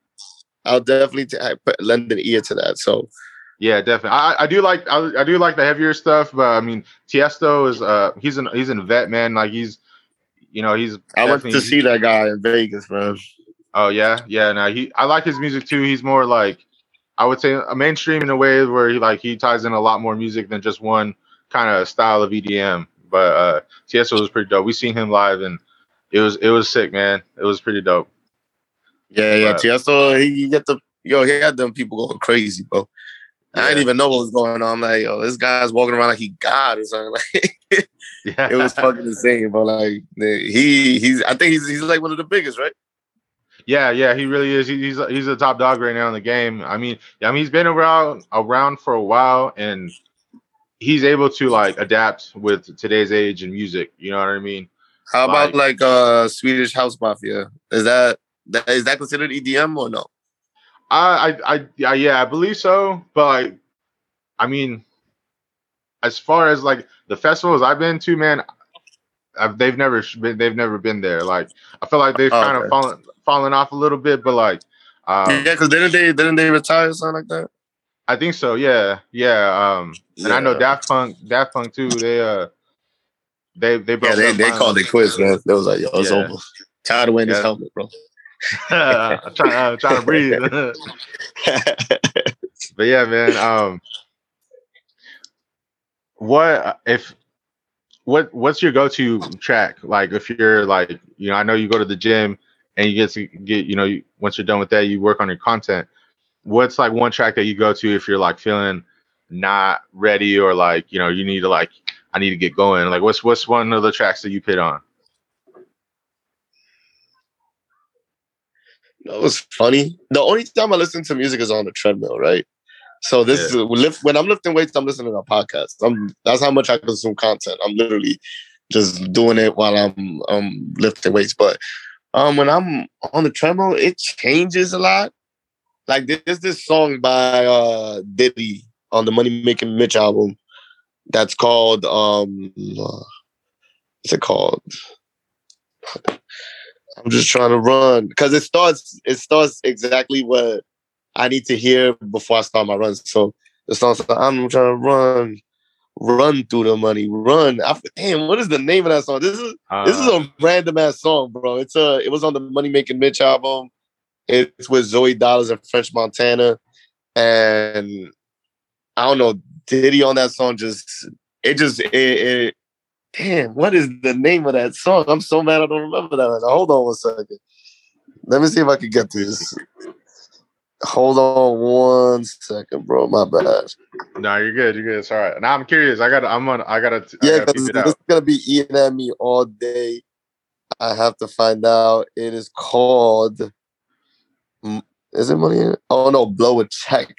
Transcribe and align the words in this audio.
I'll 0.66 0.80
definitely 0.80 1.26
t- 1.26 1.38
lend 1.80 2.12
an 2.12 2.20
ear 2.22 2.42
to 2.42 2.56
that. 2.56 2.78
So 2.78 3.10
yeah, 3.60 3.82
definitely. 3.82 4.18
I, 4.18 4.36
I 4.40 4.48
do 4.48 4.62
like 4.62 4.88
I, 4.90 5.12
I 5.20 5.24
do 5.24 5.38
like 5.38 5.56
the 5.56 5.66
heavier 5.66 5.94
stuff, 5.94 6.32
but 6.34 6.50
I 6.58 6.62
mean 6.62 6.84
Tiesto 7.08 7.70
is 7.70 7.82
uh 7.82 8.12
he's 8.20 8.38
an 8.38 8.50
he's 8.54 8.70
an 8.70 8.86
vet 8.86 9.10
man. 9.10 9.34
Like 9.34 9.52
he's 9.52 9.80
you 10.52 10.62
know 10.62 10.76
he's 10.76 10.98
I 11.16 11.26
went 11.26 11.44
to 11.44 11.62
see 11.62 11.82
that 11.82 12.02
guy 12.02 12.28
in 12.28 12.42
Vegas, 12.42 12.90
man. 12.90 13.18
Oh 13.74 13.90
yeah, 13.90 14.20
yeah. 14.28 14.52
Now 14.52 14.68
he 14.68 14.92
I 14.96 15.06
like 15.06 15.24
his 15.24 15.40
music 15.40 15.66
too. 15.66 15.82
He's 15.82 16.04
more 16.04 16.26
like 16.26 16.60
I 17.18 17.26
would 17.26 17.42
say 17.42 17.54
a 17.54 17.76
mainstream 17.76 18.22
in 18.22 18.30
a 18.30 18.36
way 18.38 18.64
where 18.66 18.90
he 18.90 19.00
like 19.00 19.22
he 19.22 19.38
ties 19.38 19.66
in 19.66 19.74
a 19.74 19.80
lot 19.80 20.02
more 20.02 20.16
music 20.16 20.50
than 20.50 20.62
just 20.62 20.82
one 20.82 21.16
kind 21.50 21.70
of 21.70 21.90
style 21.90 22.22
of 22.22 22.32
EDM. 22.32 22.88
But 23.10 23.34
uh 23.36 23.62
Tiesto 23.90 24.20
was 24.20 24.30
pretty 24.30 24.50
dope. 24.50 24.66
We 24.66 24.74
seen 24.74 24.96
him 24.96 25.10
live 25.10 25.42
and 25.42 25.60
it 26.12 26.20
was 26.20 26.36
it 26.38 26.50
was 26.50 26.70
sick, 26.70 26.92
man. 26.92 27.24
It 27.38 27.46
was 27.46 27.60
pretty 27.62 27.82
dope. 27.82 28.10
Yeah, 29.10 29.36
yeah. 29.36 29.54
But, 29.54 29.62
Tiesto, 29.64 30.20
he 30.22 30.48
get 30.50 30.66
the 30.68 30.80
yo, 31.04 31.24
he 31.26 31.32
had 31.40 31.58
them 31.58 31.74
people 31.74 32.08
going 32.08 32.20
crazy, 32.20 32.64
bro. 32.64 32.88
Yeah. 33.58 33.66
I 33.66 33.70
didn't 33.70 33.84
even 33.84 33.98
know 33.98 34.10
what 34.10 34.20
was 34.20 34.32
going 34.32 34.62
on. 34.62 34.64
I'm 34.64 34.82
like, 34.82 35.04
yo, 35.04 35.20
this 35.22 35.38
guy's 35.38 35.74
walking 35.74 35.96
around 35.96 36.10
like 36.10 36.20
he 36.20 36.30
God 36.40 36.80
or 36.80 36.86
something. 36.86 37.22
Like, 37.70 37.90
yeah. 38.24 38.50
it 38.50 38.56
was 38.56 38.74
fucking 38.74 39.06
insane, 39.06 39.50
but 39.50 39.66
like 39.66 40.04
he 40.18 41.00
he's 41.00 41.22
I 41.24 41.34
think 41.34 41.52
he's 41.52 41.68
he's 41.68 41.82
like 41.82 42.02
one 42.02 42.12
of 42.12 42.18
the 42.18 42.24
biggest, 42.24 42.58
right? 42.58 42.74
Yeah, 43.66 43.92
yeah, 43.92 44.16
he 44.16 44.26
really 44.26 44.52
is. 44.52 44.68
He, 44.68 44.82
he's 44.82 44.98
he's 45.08 45.28
a 45.28 45.36
top 45.36 45.60
dog 45.60 45.80
right 45.82 45.94
now 45.94 46.08
in 46.08 46.14
the 46.14 46.22
game. 46.22 46.62
I 46.62 46.78
mean, 46.78 46.98
I 47.22 47.32
mean, 47.32 47.40
he's 47.40 47.50
been 47.50 47.68
around 47.68 48.26
around 48.32 48.80
for 48.80 48.94
a 48.94 49.02
while, 49.02 49.54
and 49.58 49.92
he's 50.80 51.04
able 51.04 51.30
to 51.30 51.50
like 51.50 51.78
adapt 51.78 52.32
with 52.36 52.78
today's 52.78 53.12
age 53.12 53.44
and 53.44 53.52
music. 53.52 53.92
You 53.98 54.12
know 54.12 54.18
what 54.18 54.30
I 54.30 54.40
mean? 54.40 54.70
How 55.12 55.26
about 55.26 55.54
like, 55.54 55.80
like 55.80 55.82
uh 55.82 56.28
Swedish 56.28 56.74
House 56.74 57.00
Mafia? 57.00 57.52
Is 57.72 57.84
that, 57.86 58.20
that 58.48 58.68
is 58.70 58.84
that 58.86 58.98
considered 58.98 59.32
EDM 59.32 59.78
or 59.78 59.90
no? 59.90 60.06
I, 60.90 61.38
I, 61.46 61.66
I, 61.86 61.94
yeah, 61.96 62.22
I 62.22 62.26
believe 62.26 62.58
so. 62.58 63.04
But 63.14 63.56
I 64.40 64.48
mean, 64.48 64.84
as 66.04 66.18
far 66.18 66.48
as 66.48 66.64
like 66.64 66.88
the 67.08 67.18
festivals 67.18 67.62
I've 67.62 67.80
been 67.80 68.00
to, 68.00 68.16
man, 68.16 68.44
I've, 69.40 69.58
they've 69.58 69.78
never 69.78 70.04
been, 70.20 70.38
they've 70.38 70.56
never 70.56 70.78
been 70.78 71.02
there. 71.02 71.22
Like, 71.22 71.50
I 71.82 71.88
feel 71.88 72.00
like 72.00 72.18
they've 72.18 72.32
oh, 72.32 72.44
kind 72.44 72.58
okay. 72.58 72.66
of 72.66 72.70
fallen, 72.70 73.04
fallen 73.26 73.54
off 73.54 73.72
a 73.72 73.76
little 73.76 73.98
bit, 73.98 74.24
but 74.24 74.34
like, 74.34 74.62
um, 75.06 75.30
yeah, 75.30 75.54
because 75.54 75.70
didn't 75.70 75.92
they, 75.92 76.08
didn't 76.14 76.36
they 76.36 76.50
retire 76.50 76.90
or 76.90 76.94
something 76.94 77.16
like 77.16 77.28
that? 77.28 77.50
I 78.08 78.16
think 78.16 78.34
so. 78.34 78.56
Yeah, 78.56 79.00
yeah. 79.12 79.78
Um, 79.80 79.94
and 80.18 80.28
yeah. 80.28 80.36
I 80.36 80.40
know 80.40 80.58
Daft 80.58 80.88
Punk, 80.88 81.18
Daft 81.28 81.54
Punk 81.54 81.74
too. 81.74 81.90
They, 81.90 82.22
uh, 82.22 82.48
they, 83.56 83.78
they, 83.78 83.98
yeah, 84.02 84.16
they, 84.16 84.32
they 84.32 84.50
called 84.52 84.78
it 84.78 84.90
quits, 84.90 85.20
man. 85.20 85.40
They 85.46 85.54
was 85.54 85.66
like, 85.66 85.80
yo, 85.80 85.90
it's 85.94 86.10
yeah. 86.10 86.18
over. 86.18 86.34
Tired 86.84 87.10
of 87.10 87.16
wearing 87.16 87.28
yeah. 87.28 87.36
this 87.36 87.44
helmet, 87.44 87.74
bro. 87.74 87.90
I'm 88.70 89.34
trying, 89.34 89.54
uh, 89.54 89.78
trying 89.78 90.00
to 90.00 90.06
breathe. 90.06 90.40
but 92.76 92.84
yeah, 92.84 93.06
man. 93.06 93.38
Um, 93.38 93.82
what 96.16 96.80
if 96.86 97.16
what 98.06 98.34
what's 98.34 98.62
your 98.62 98.72
go-to 98.72 99.20
track? 99.40 99.78
Like 99.84 100.12
if 100.12 100.30
you're 100.30 100.66
like 100.66 101.00
you 101.18 101.30
know, 101.30 101.36
I 101.36 101.44
know 101.44 101.56
you 101.56 101.68
go 101.68 101.78
to 101.78 101.86
the 101.86 101.96
gym 101.96 102.38
and 102.76 102.88
you 102.88 102.96
get 102.96 103.12
to 103.12 103.28
get 103.28 103.66
you 103.66 103.76
know 103.76 103.86
you, 103.86 104.04
once 104.20 104.38
you're 104.38 104.46
done 104.46 104.60
with 104.60 104.70
that, 104.70 104.88
you 104.88 105.02
work 105.02 105.20
on 105.20 105.28
your 105.28 105.38
content. 105.38 105.88
What's 106.44 106.80
like 106.80 106.94
one 106.94 107.12
track 107.12 107.36
that 107.36 107.46
you 107.46 107.56
go 107.56 107.74
to 107.74 107.96
if 107.96 108.08
you're 108.08 108.18
like 108.18 108.40
feeling 108.40 108.84
not 109.30 109.82
ready 109.92 110.40
or 110.40 110.54
like 110.54 110.92
you 110.92 111.00
know 111.00 111.10
you 111.10 111.26
need 111.26 111.42
to 111.42 111.50
like 111.50 111.72
I 112.14 112.20
need 112.20 112.30
to 112.30 112.38
get 112.38 112.56
going? 112.56 112.90
Like 112.90 113.02
what's 113.02 113.24
what's 113.24 113.48
one 113.48 113.74
of 113.74 113.84
the 113.84 113.92
tracks 113.92 114.22
that 114.22 114.32
you 114.32 114.42
put 114.42 114.58
on? 114.58 114.82
That 119.08 119.22
was 119.22 119.40
funny. 119.40 119.98
The 120.10 120.22
only 120.22 120.44
time 120.44 120.74
I 120.74 120.76
listen 120.76 121.04
to 121.06 121.16
music 121.16 121.40
is 121.40 121.52
on 121.52 121.66
the 121.66 121.72
treadmill, 121.72 122.20
right? 122.20 122.46
So 123.02 123.24
this 123.24 123.40
yeah. 123.40 123.46
is 123.46 123.56
lift, 123.56 124.04
when 124.04 124.18
I'm 124.18 124.28
lifting 124.28 124.54
weights, 124.54 124.76
I'm 124.76 124.86
listening 124.86 125.14
to 125.14 125.20
a 125.20 125.26
podcast. 125.26 125.76
I'm 125.84 126.14
that's 126.26 126.42
how 126.42 126.52
much 126.52 126.70
I 126.70 126.78
consume 126.78 127.16
content. 127.16 127.60
I'm 127.64 127.76
literally 127.76 128.20
just 128.72 129.12
doing 129.14 129.38
it 129.38 129.56
while 129.56 129.78
I'm 129.78 130.22
um 130.28 130.74
lifting 130.78 131.14
weights. 131.14 131.34
But 131.34 131.58
um 132.14 132.38
when 132.38 132.50
I'm 132.50 132.88
on 133.14 133.24
the 133.24 133.32
treadmill, 133.32 133.74
it 133.74 133.98
changes 133.98 134.74
a 134.74 134.80
lot. 134.80 135.14
Like 135.88 136.08
there's 136.08 136.40
this 136.40 136.66
song 136.66 137.00
by 137.00 137.46
uh 137.46 138.02
Diddy 138.16 138.64
on 138.92 139.06
the 139.06 139.12
Money 139.12 139.42
Making 139.44 139.78
Mitch 139.78 139.96
album 139.96 140.38
that's 141.10 141.34
called 141.34 141.86
um 141.86 142.52
what's 142.56 144.14
it 144.14 144.22
called? 144.22 144.62
I'm 146.98 147.12
just 147.12 147.30
trying 147.30 147.50
to 147.50 147.60
run 147.60 148.08
because 148.08 148.34
it 148.34 148.44
starts. 148.44 149.00
It 149.06 149.16
starts 149.16 149.60
exactly 149.64 150.24
what 150.24 150.64
I 151.16 151.28
need 151.28 151.46
to 151.46 151.58
hear 151.58 151.94
before 151.94 152.38
I 152.38 152.42
start 152.42 152.68
my 152.68 152.76
run. 152.76 152.96
So 152.96 153.34
the 153.68 153.76
song 153.76 153.96
says, 153.96 154.06
"I'm 154.10 154.50
trying 154.50 154.74
to 154.74 154.76
run, 154.76 155.38
run 156.00 156.46
through 156.46 156.64
the 156.64 156.78
money, 156.78 157.08
run." 157.10 157.62
I, 157.62 157.80
damn, 157.96 158.28
what 158.28 158.40
is 158.40 158.50
the 158.50 158.60
name 158.60 158.86
of 158.86 158.92
that 158.92 159.04
song? 159.04 159.20
This 159.20 159.38
is 159.38 159.56
uh, 159.70 159.86
this 159.86 159.98
is 159.98 160.08
a 160.08 160.16
uh. 160.16 160.28
random 160.42 160.78
ass 160.78 161.02
song, 161.02 161.32
bro. 161.32 161.58
It's 161.58 161.76
a. 161.76 162.00
It 162.00 162.12
was 162.12 162.24
on 162.24 162.34
the 162.34 162.40
Money 162.40 162.70
Making 162.70 163.00
Mitch 163.00 163.22
album. 163.22 163.70
It's 164.28 164.70
with 164.70 164.92
Zoey 164.92 165.18
Dollaz 165.18 165.52
and 165.52 165.60
French 165.70 165.94
Montana, 165.94 166.60
and 167.16 168.12
I 168.96 169.06
don't 169.06 169.18
know. 169.18 169.40
Diddy 169.68 170.02
on 170.02 170.16
that 170.16 170.32
song 170.32 170.56
just 170.56 171.10
it 171.44 171.58
just 171.58 171.82
it, 171.82 171.94
it 171.94 172.56
damn, 173.14 173.54
what 173.54 173.74
is 173.74 173.90
the 174.02 174.14
name 174.14 174.46
of 174.46 174.54
that 174.54 174.76
song? 174.76 175.06
I'm 175.08 175.22
so 175.22 175.44
mad 175.44 175.62
I 175.62 175.66
don't 175.66 175.92
remember 175.92 176.16
that. 176.18 176.42
Hold 176.46 176.72
on 176.72 176.86
one 176.86 176.94
second. 176.96 177.40
Let 178.26 178.42
me 178.42 178.48
see 178.48 178.62
if 178.62 178.68
I 178.68 178.76
can 178.76 178.90
get 178.90 179.12
this. 179.12 179.56
Hold 180.84 181.18
on 181.18 181.60
one 181.60 182.26
second, 182.26 182.86
bro. 182.86 183.08
My 183.08 183.26
bad. 183.26 183.66
No, 184.18 184.38
you're 184.38 184.54
good. 184.54 184.76
You're 184.76 184.84
good. 184.84 185.00
It's 185.00 185.12
all 185.12 185.18
right. 185.18 185.42
Now 185.42 185.56
I'm 185.56 185.66
curious. 185.66 186.00
I 186.00 186.10
got. 186.10 186.24
I'm 186.24 186.46
gonna. 186.46 186.66
I 186.68 186.80
gotta. 186.80 187.06
Yeah, 187.22 187.46
because 187.46 187.70
it's 187.70 187.96
gonna 188.08 188.22
be 188.22 188.40
eating 188.46 188.76
at 188.76 188.94
me 188.94 189.12
all 189.20 189.46
day. 189.46 190.04
I 190.80 190.94
have 190.94 191.18
to 191.18 191.28
find 191.28 191.66
out. 191.66 192.08
It 192.16 192.34
is 192.34 192.50
called. 192.50 193.52
Mm, 194.64 194.84
is 195.14 195.30
it 195.30 195.38
money? 195.38 195.76
Oh 195.90 196.10
no, 196.12 196.26
blow 196.28 196.60
a 196.60 196.68
check. 196.68 197.16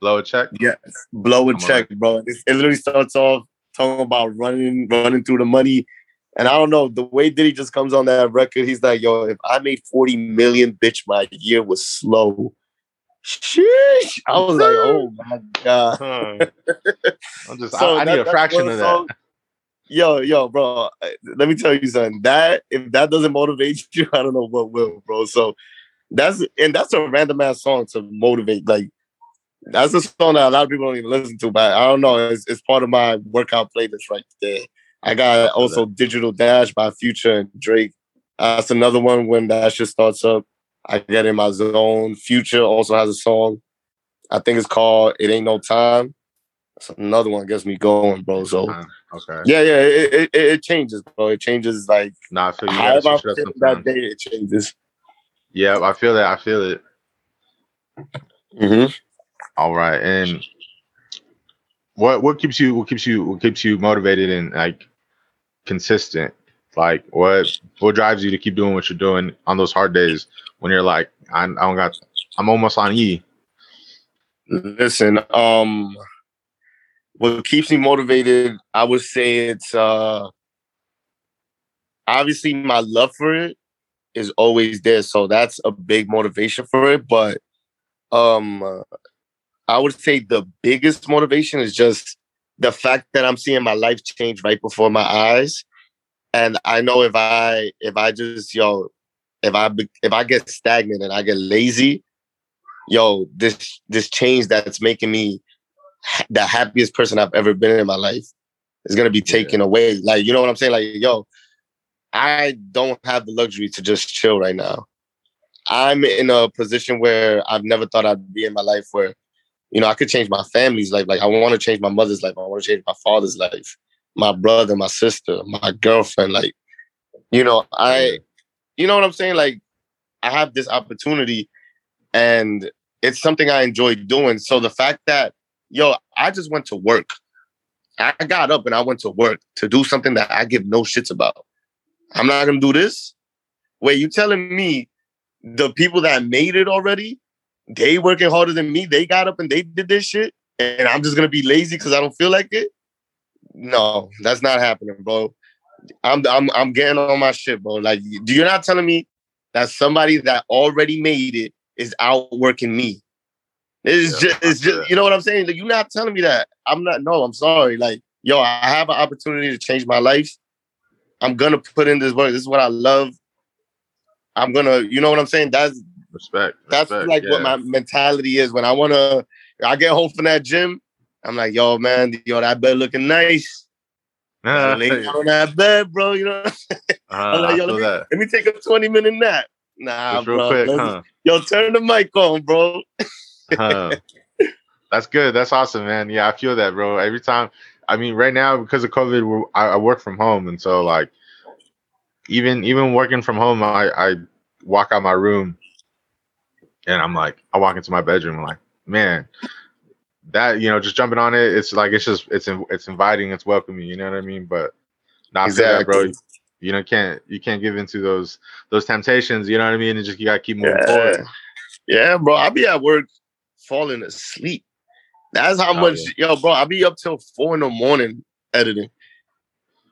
Blow 0.00 0.18
a 0.18 0.22
check. 0.22 0.48
Yes, 0.58 0.78
blow 1.12 1.48
a 1.48 1.52
I'm 1.52 1.60
check, 1.60 1.88
bro. 1.90 2.22
It, 2.26 2.36
it 2.46 2.54
literally 2.54 2.76
starts 2.76 3.14
off 3.14 3.44
talking 3.76 4.04
about 4.04 4.36
running, 4.36 4.88
running 4.88 5.24
through 5.24 5.38
the 5.38 5.44
money. 5.44 5.86
And 6.36 6.48
I 6.48 6.52
don't 6.52 6.70
know, 6.70 6.88
the 6.88 7.04
way 7.04 7.28
Diddy 7.28 7.52
just 7.52 7.72
comes 7.72 7.92
on 7.92 8.06
that 8.06 8.32
record, 8.32 8.66
he's 8.66 8.82
like, 8.82 9.02
yo, 9.02 9.24
if 9.24 9.36
I 9.44 9.58
made 9.58 9.82
40 9.90 10.16
million, 10.16 10.72
bitch, 10.72 11.02
my 11.06 11.28
year 11.30 11.62
was 11.62 11.86
slow. 11.86 12.54
Sheesh. 13.24 14.20
I 14.26 14.38
was 14.38 14.56
like, 14.56 14.76
oh 14.76 15.12
my 15.14 15.40
God. 15.62 16.00
I'm 17.50 17.58
just, 17.58 17.78
so 17.78 17.96
I, 17.96 18.00
I 18.00 18.04
that, 18.04 18.12
need 18.12 18.20
a 18.20 18.24
fraction 18.24 18.68
of 18.68 18.78
that. 18.78 19.06
Yo, 19.88 20.20
yo, 20.20 20.48
bro, 20.48 20.88
let 21.36 21.48
me 21.48 21.54
tell 21.54 21.74
you 21.74 21.86
something. 21.86 22.22
That, 22.22 22.62
if 22.70 22.90
that 22.92 23.10
doesn't 23.10 23.32
motivate 23.32 23.86
you, 23.94 24.08
I 24.12 24.22
don't 24.22 24.32
know 24.32 24.48
what 24.48 24.72
will, 24.72 25.02
bro. 25.06 25.26
So 25.26 25.54
that's, 26.10 26.42
and 26.58 26.74
that's 26.74 26.94
a 26.94 27.06
random 27.08 27.42
ass 27.42 27.62
song 27.62 27.86
to 27.92 28.02
motivate. 28.10 28.66
Like, 28.66 28.90
that's 29.64 29.94
a 29.94 30.00
song 30.00 30.34
that 30.34 30.48
a 30.48 30.50
lot 30.50 30.64
of 30.64 30.68
people 30.68 30.86
don't 30.86 30.96
even 30.96 31.10
listen 31.10 31.38
to, 31.38 31.50
but 31.50 31.72
I 31.72 31.86
don't 31.86 32.00
know. 32.00 32.28
It's, 32.28 32.46
it's 32.48 32.62
part 32.62 32.82
of 32.82 32.88
my 32.88 33.16
workout 33.16 33.70
playlist 33.76 34.10
right 34.10 34.24
there. 34.40 34.60
I 35.02 35.14
got 35.14 35.50
also 35.52 35.86
Digital 35.86 36.32
Dash 36.32 36.72
by 36.72 36.90
Future 36.90 37.32
and 37.32 37.50
Drake. 37.58 37.92
That's 38.38 38.70
another 38.70 39.00
one 39.00 39.26
when 39.26 39.48
that 39.48 39.72
shit 39.72 39.88
starts 39.88 40.24
up. 40.24 40.44
I 40.86 40.98
get 40.98 41.26
in 41.26 41.36
my 41.36 41.50
zone. 41.50 42.14
Future 42.14 42.62
also 42.62 42.96
has 42.96 43.08
a 43.08 43.14
song. 43.14 43.62
I 44.30 44.40
think 44.40 44.58
it's 44.58 44.66
called 44.66 45.14
"It 45.20 45.30
Ain't 45.30 45.44
No 45.44 45.58
Time." 45.58 46.14
That's 46.76 46.98
another 46.98 47.30
one 47.30 47.46
gets 47.46 47.64
me 47.64 47.76
going, 47.76 48.22
bro. 48.22 48.44
So 48.44 48.70
okay, 48.70 49.42
yeah, 49.44 49.62
yeah, 49.62 49.80
it, 49.80 50.14
it, 50.14 50.30
it 50.34 50.62
changes, 50.62 51.02
bro. 51.16 51.28
It 51.28 51.40
changes 51.40 51.86
like 51.88 52.14
nah, 52.30 52.48
I 52.48 52.52
feel 52.52 52.72
you. 52.72 52.74
However 52.76 53.08
I 53.08 53.18
feel 53.18 53.34
that 53.56 53.82
day, 53.84 53.98
it 53.98 54.18
changes. 54.18 54.74
Yeah, 55.52 55.78
I 55.80 55.92
feel 55.92 56.14
that. 56.14 56.26
I 56.26 56.36
feel 56.36 56.70
it. 56.70 56.82
Mm-hmm. 58.58 58.92
All 59.56 59.74
right, 59.74 60.00
and 60.00 60.44
what 61.94 62.22
what 62.22 62.38
keeps 62.38 62.58
you 62.58 62.74
what 62.74 62.88
keeps 62.88 63.06
you 63.06 63.24
what 63.24 63.40
keeps 63.40 63.64
you 63.64 63.78
motivated 63.78 64.30
and 64.30 64.52
like 64.52 64.84
consistent? 65.66 66.32
Like 66.76 67.04
what 67.10 67.46
what 67.80 67.94
drives 67.94 68.24
you 68.24 68.30
to 68.30 68.38
keep 68.38 68.54
doing 68.54 68.74
what 68.74 68.88
you're 68.88 68.98
doing 68.98 69.34
on 69.46 69.56
those 69.56 69.72
hard 69.72 69.92
days 69.92 70.26
when 70.60 70.72
you're 70.72 70.82
like 70.82 71.10
I, 71.32 71.44
I 71.44 71.46
don't 71.46 71.76
got 71.76 71.98
I'm 72.38 72.48
almost 72.48 72.78
on 72.78 72.92
E. 72.92 73.22
Listen, 74.48 75.18
um, 75.30 75.96
what 77.14 77.46
keeps 77.46 77.70
me 77.70 77.76
motivated, 77.76 78.56
I 78.74 78.84
would 78.84 79.02
say 79.02 79.48
it's 79.48 79.74
uh 79.74 80.28
obviously 82.06 82.54
my 82.54 82.80
love 82.80 83.12
for 83.16 83.34
it 83.34 83.56
is 84.14 84.30
always 84.36 84.80
there, 84.82 85.02
so 85.02 85.26
that's 85.26 85.60
a 85.64 85.70
big 85.70 86.08
motivation 86.08 86.66
for 86.66 86.92
it. 86.92 87.06
But 87.06 87.38
um, 88.10 88.82
I 89.72 89.78
would 89.78 89.98
say 89.98 90.18
the 90.20 90.46
biggest 90.62 91.08
motivation 91.08 91.58
is 91.58 91.74
just 91.74 92.18
the 92.58 92.72
fact 92.72 93.06
that 93.14 93.24
I'm 93.24 93.38
seeing 93.38 93.62
my 93.62 93.72
life 93.72 94.04
change 94.04 94.44
right 94.44 94.60
before 94.60 94.90
my 94.90 95.00
eyes. 95.00 95.64
And 96.34 96.58
I 96.66 96.82
know 96.82 97.00
if 97.02 97.12
I 97.14 97.72
if 97.80 97.96
I 97.96 98.12
just 98.12 98.54
yo 98.54 98.88
if 99.42 99.54
I 99.54 99.70
if 100.02 100.12
I 100.12 100.24
get 100.24 100.50
stagnant 100.50 101.02
and 101.02 101.10
I 101.10 101.22
get 101.22 101.38
lazy, 101.38 102.04
yo, 102.86 103.26
this 103.34 103.80
this 103.88 104.10
change 104.10 104.48
that's 104.48 104.82
making 104.82 105.10
me 105.10 105.40
the 106.28 106.44
happiest 106.44 106.92
person 106.92 107.18
I've 107.18 107.32
ever 107.32 107.54
been 107.54 107.80
in 107.80 107.86
my 107.86 107.96
life 107.96 108.26
is 108.84 108.94
gonna 108.94 109.08
be 109.08 109.22
taken 109.22 109.60
yeah. 109.60 109.66
away. 109.66 109.94
Like, 110.02 110.26
you 110.26 110.34
know 110.34 110.42
what 110.42 110.50
I'm 110.50 110.56
saying? 110.56 110.72
Like, 110.72 110.88
yo, 110.92 111.26
I 112.12 112.58
don't 112.72 113.00
have 113.04 113.24
the 113.24 113.32
luxury 113.32 113.70
to 113.70 113.80
just 113.80 114.06
chill 114.08 114.38
right 114.38 114.54
now. 114.54 114.84
I'm 115.70 116.04
in 116.04 116.28
a 116.28 116.50
position 116.50 117.00
where 117.00 117.42
I've 117.50 117.64
never 117.64 117.86
thought 117.86 118.04
I'd 118.04 118.34
be 118.34 118.44
in 118.44 118.52
my 118.52 118.60
life 118.60 118.88
where 118.92 119.14
you 119.72 119.80
know, 119.80 119.88
I 119.88 119.94
could 119.94 120.08
change 120.08 120.28
my 120.28 120.44
family's 120.52 120.92
life. 120.92 121.06
Like 121.08 121.20
I 121.20 121.26
want 121.26 121.52
to 121.52 121.58
change 121.58 121.80
my 121.80 121.88
mother's 121.88 122.22
life. 122.22 122.34
I 122.36 122.42
want 122.42 122.62
to 122.62 122.68
change 122.68 122.84
my 122.86 122.94
father's 123.02 123.38
life, 123.38 123.76
my 124.14 124.30
brother, 124.30 124.76
my 124.76 124.86
sister, 124.86 125.40
my 125.46 125.72
girlfriend. 125.80 126.34
Like, 126.34 126.52
you 127.30 127.42
know, 127.42 127.64
I, 127.72 128.18
you 128.76 128.86
know 128.86 128.94
what 128.94 129.02
I'm 129.02 129.12
saying? 129.12 129.34
Like, 129.34 129.60
I 130.22 130.30
have 130.30 130.52
this 130.52 130.68
opportunity, 130.68 131.48
and 132.12 132.70
it's 133.00 133.20
something 133.20 133.48
I 133.48 133.62
enjoy 133.62 133.94
doing. 133.94 134.38
So 134.38 134.60
the 134.60 134.70
fact 134.70 135.00
that, 135.06 135.32
yo, 135.70 135.94
I 136.16 136.30
just 136.30 136.52
went 136.52 136.66
to 136.66 136.76
work. 136.76 137.08
I 137.98 138.12
got 138.26 138.50
up 138.50 138.66
and 138.66 138.74
I 138.74 138.82
went 138.82 139.00
to 139.00 139.10
work 139.10 139.40
to 139.56 139.68
do 139.68 139.84
something 139.84 140.14
that 140.14 140.30
I 140.30 140.44
give 140.44 140.66
no 140.66 140.82
shits 140.82 141.10
about. 141.10 141.46
I'm 142.14 142.26
not 142.26 142.44
gonna 142.44 142.60
do 142.60 142.72
this. 142.72 143.14
Wait, 143.80 143.98
you 143.98 144.08
telling 144.08 144.54
me 144.54 144.88
the 145.42 145.72
people 145.72 146.02
that 146.02 146.24
made 146.24 146.56
it 146.56 146.68
already 146.68 147.18
they 147.68 147.98
working 147.98 148.30
harder 148.30 148.52
than 148.52 148.72
me. 148.72 148.86
They 148.86 149.06
got 149.06 149.28
up 149.28 149.38
and 149.40 149.50
they 149.50 149.62
did 149.62 149.88
this 149.88 150.04
shit, 150.04 150.34
and 150.58 150.88
I'm 150.88 151.02
just 151.02 151.16
gonna 151.16 151.28
be 151.28 151.42
lazy 151.42 151.76
because 151.76 151.92
I 151.92 152.00
don't 152.00 152.16
feel 152.16 152.30
like 152.30 152.48
it. 152.52 152.68
No, 153.54 154.10
that's 154.22 154.42
not 154.42 154.60
happening, 154.60 154.96
bro. 155.00 155.34
I'm 156.04 156.26
I'm 156.26 156.50
I'm 156.50 156.72
getting 156.72 156.98
on 156.98 157.18
my 157.18 157.32
shit, 157.32 157.62
bro. 157.62 157.74
Like, 157.74 158.00
do 158.24 158.34
you're 158.34 158.46
not 158.46 158.64
telling 158.64 158.86
me 158.86 159.06
that 159.54 159.68
somebody 159.68 160.18
that 160.18 160.44
already 160.48 161.00
made 161.00 161.34
it 161.34 161.52
is 161.76 161.94
outworking 162.00 162.76
me? 162.76 163.02
It's 163.84 164.12
yeah, 164.22 164.28
just 164.28 164.44
it's 164.44 164.60
just 164.60 164.90
you 164.90 164.96
know 164.96 165.02
what 165.02 165.12
I'm 165.12 165.20
saying. 165.20 165.46
Like, 165.46 165.56
you're 165.56 165.66
not 165.66 165.90
telling 165.90 166.14
me 166.14 166.22
that. 166.22 166.48
I'm 166.66 166.84
not. 166.84 167.02
No, 167.02 167.22
I'm 167.22 167.32
sorry. 167.32 167.76
Like, 167.76 168.00
yo, 168.22 168.40
I 168.40 168.68
have 168.68 168.88
an 168.88 168.96
opportunity 168.96 169.50
to 169.50 169.58
change 169.58 169.86
my 169.86 169.98
life. 169.98 170.30
I'm 171.20 171.36
gonna 171.36 171.58
put 171.58 171.88
in 171.88 171.98
this 171.98 172.12
work. 172.12 172.32
This 172.32 172.42
is 172.42 172.48
what 172.48 172.60
I 172.60 172.68
love. 172.68 173.14
I'm 174.34 174.52
gonna, 174.52 174.80
you 174.80 175.00
know 175.00 175.10
what 175.10 175.18
I'm 175.18 175.26
saying? 175.26 175.50
That's 175.50 175.80
Respect. 176.12 176.58
That's 176.68 176.90
respect, 176.90 177.08
like 177.08 177.22
yeah. 177.24 177.30
what 177.30 177.42
my 177.42 177.56
mentality 177.56 178.38
is 178.38 178.52
when 178.52 178.64
I 178.64 178.72
wanna. 178.72 179.26
I 179.64 179.76
get 179.76 179.92
home 179.92 180.10
from 180.10 180.24
that 180.26 180.42
gym. 180.44 180.80
I'm 181.24 181.36
like, 181.36 181.54
yo, 181.54 181.78
man, 181.78 182.14
yo, 182.26 182.40
that 182.40 182.60
bed 182.60 182.78
looking 182.78 183.06
nice. 183.06 183.66
Uh, 184.44 184.74
lay 184.76 184.88
down 184.88 185.06
on 185.16 185.24
that 185.26 185.54
bed, 185.54 185.92
bro. 185.92 186.12
You 186.12 186.24
know. 186.24 186.42
uh, 187.10 187.40
like, 187.40 187.56
yo, 187.56 187.66
let 187.66 187.76
me, 187.76 187.82
let 187.82 188.12
me, 188.12 188.26
take 188.26 188.46
a 188.46 188.52
20 188.52 188.88
minute 188.88 189.14
nap. 189.14 189.46
Nah, 189.78 190.14
Just 190.14 190.24
bro. 190.26 190.48
Quick, 190.48 190.68
huh? 190.68 191.02
Yo, 191.24 191.40
turn 191.40 191.72
the 191.72 191.80
mic 191.80 192.14
on, 192.16 192.42
bro. 192.42 192.82
huh. 193.52 193.92
That's 194.90 195.06
good. 195.06 195.34
That's 195.34 195.52
awesome, 195.52 195.86
man. 195.86 196.10
Yeah, 196.10 196.28
I 196.28 196.36
feel 196.36 196.56
that, 196.56 196.74
bro. 196.74 196.98
Every 196.98 197.20
time. 197.20 197.50
I 197.88 197.96
mean, 197.96 198.14
right 198.14 198.32
now 198.32 198.56
because 198.56 198.84
of 198.84 198.90
COVID, 198.90 199.44
I, 199.54 199.68
I 199.68 199.76
work 199.76 200.00
from 200.00 200.16
home, 200.16 200.48
and 200.48 200.60
so 200.60 200.82
like, 200.82 201.10
even 202.28 202.64
even 202.64 202.94
working 202.94 203.22
from 203.22 203.36
home, 203.36 203.62
I 203.62 203.90
I 203.96 204.14
walk 204.64 204.88
out 204.92 205.02
my 205.02 205.12
room 205.12 205.58
and 206.86 207.00
I'm 207.00 207.14
like, 207.14 207.42
I 207.52 207.58
walk 207.58 207.76
into 207.76 207.90
my 207.90 208.00
bedroom, 208.00 208.38
I'm 208.38 208.44
like, 208.44 208.58
man, 208.86 209.28
that 210.30 210.60
you 210.60 210.68
know, 210.68 210.80
just 210.80 210.96
jumping 210.96 211.18
on 211.18 211.34
it, 211.34 211.54
it's 211.54 211.72
like 211.72 211.92
it's 211.92 212.04
just 212.04 212.28
it's 212.30 212.48
it's 212.70 212.88
inviting, 212.88 213.32
it's 213.32 213.46
welcoming, 213.46 213.86
you 213.86 213.96
know 213.96 214.10
what 214.10 214.16
I 214.16 214.20
mean? 214.20 214.44
But 214.46 214.74
not 215.32 215.48
exactly. 215.48 215.78
that, 215.78 215.86
bro. 215.86 216.12
you 216.60 216.72
know 216.72 216.82
can't 216.82 217.20
you 217.26 217.40
can't 217.40 217.60
give 217.60 217.76
into 217.76 218.00
those 218.00 218.38
those 218.70 218.84
temptations. 218.84 219.48
You 219.48 219.58
know 219.58 219.64
what 219.64 219.74
I 219.74 219.78
mean? 219.78 219.96
And 219.96 220.06
just 220.06 220.18
you 220.18 220.26
gotta 220.26 220.38
keep 220.40 220.56
moving 220.56 220.78
Yeah. 220.78 220.86
forward. 220.86 221.26
Yeah, 221.88 222.16
bro. 222.18 222.34
I'll 222.34 222.50
be 222.50 222.66
at 222.66 222.80
work 222.80 223.06
falling 223.68 224.02
asleep. 224.02 224.64
That's 225.32 225.60
how 225.60 225.72
Oh, 225.72 225.80
much, 225.80 225.98
yeah. 226.16 226.28
yo, 226.28 226.36
bro. 226.36 226.52
I'll 226.52 226.66
be 226.66 226.84
up 226.84 226.96
till 226.96 227.18
four 227.34 227.54
in 227.54 227.60
the 227.60 227.70
morning 227.70 228.24
editing, 228.52 228.90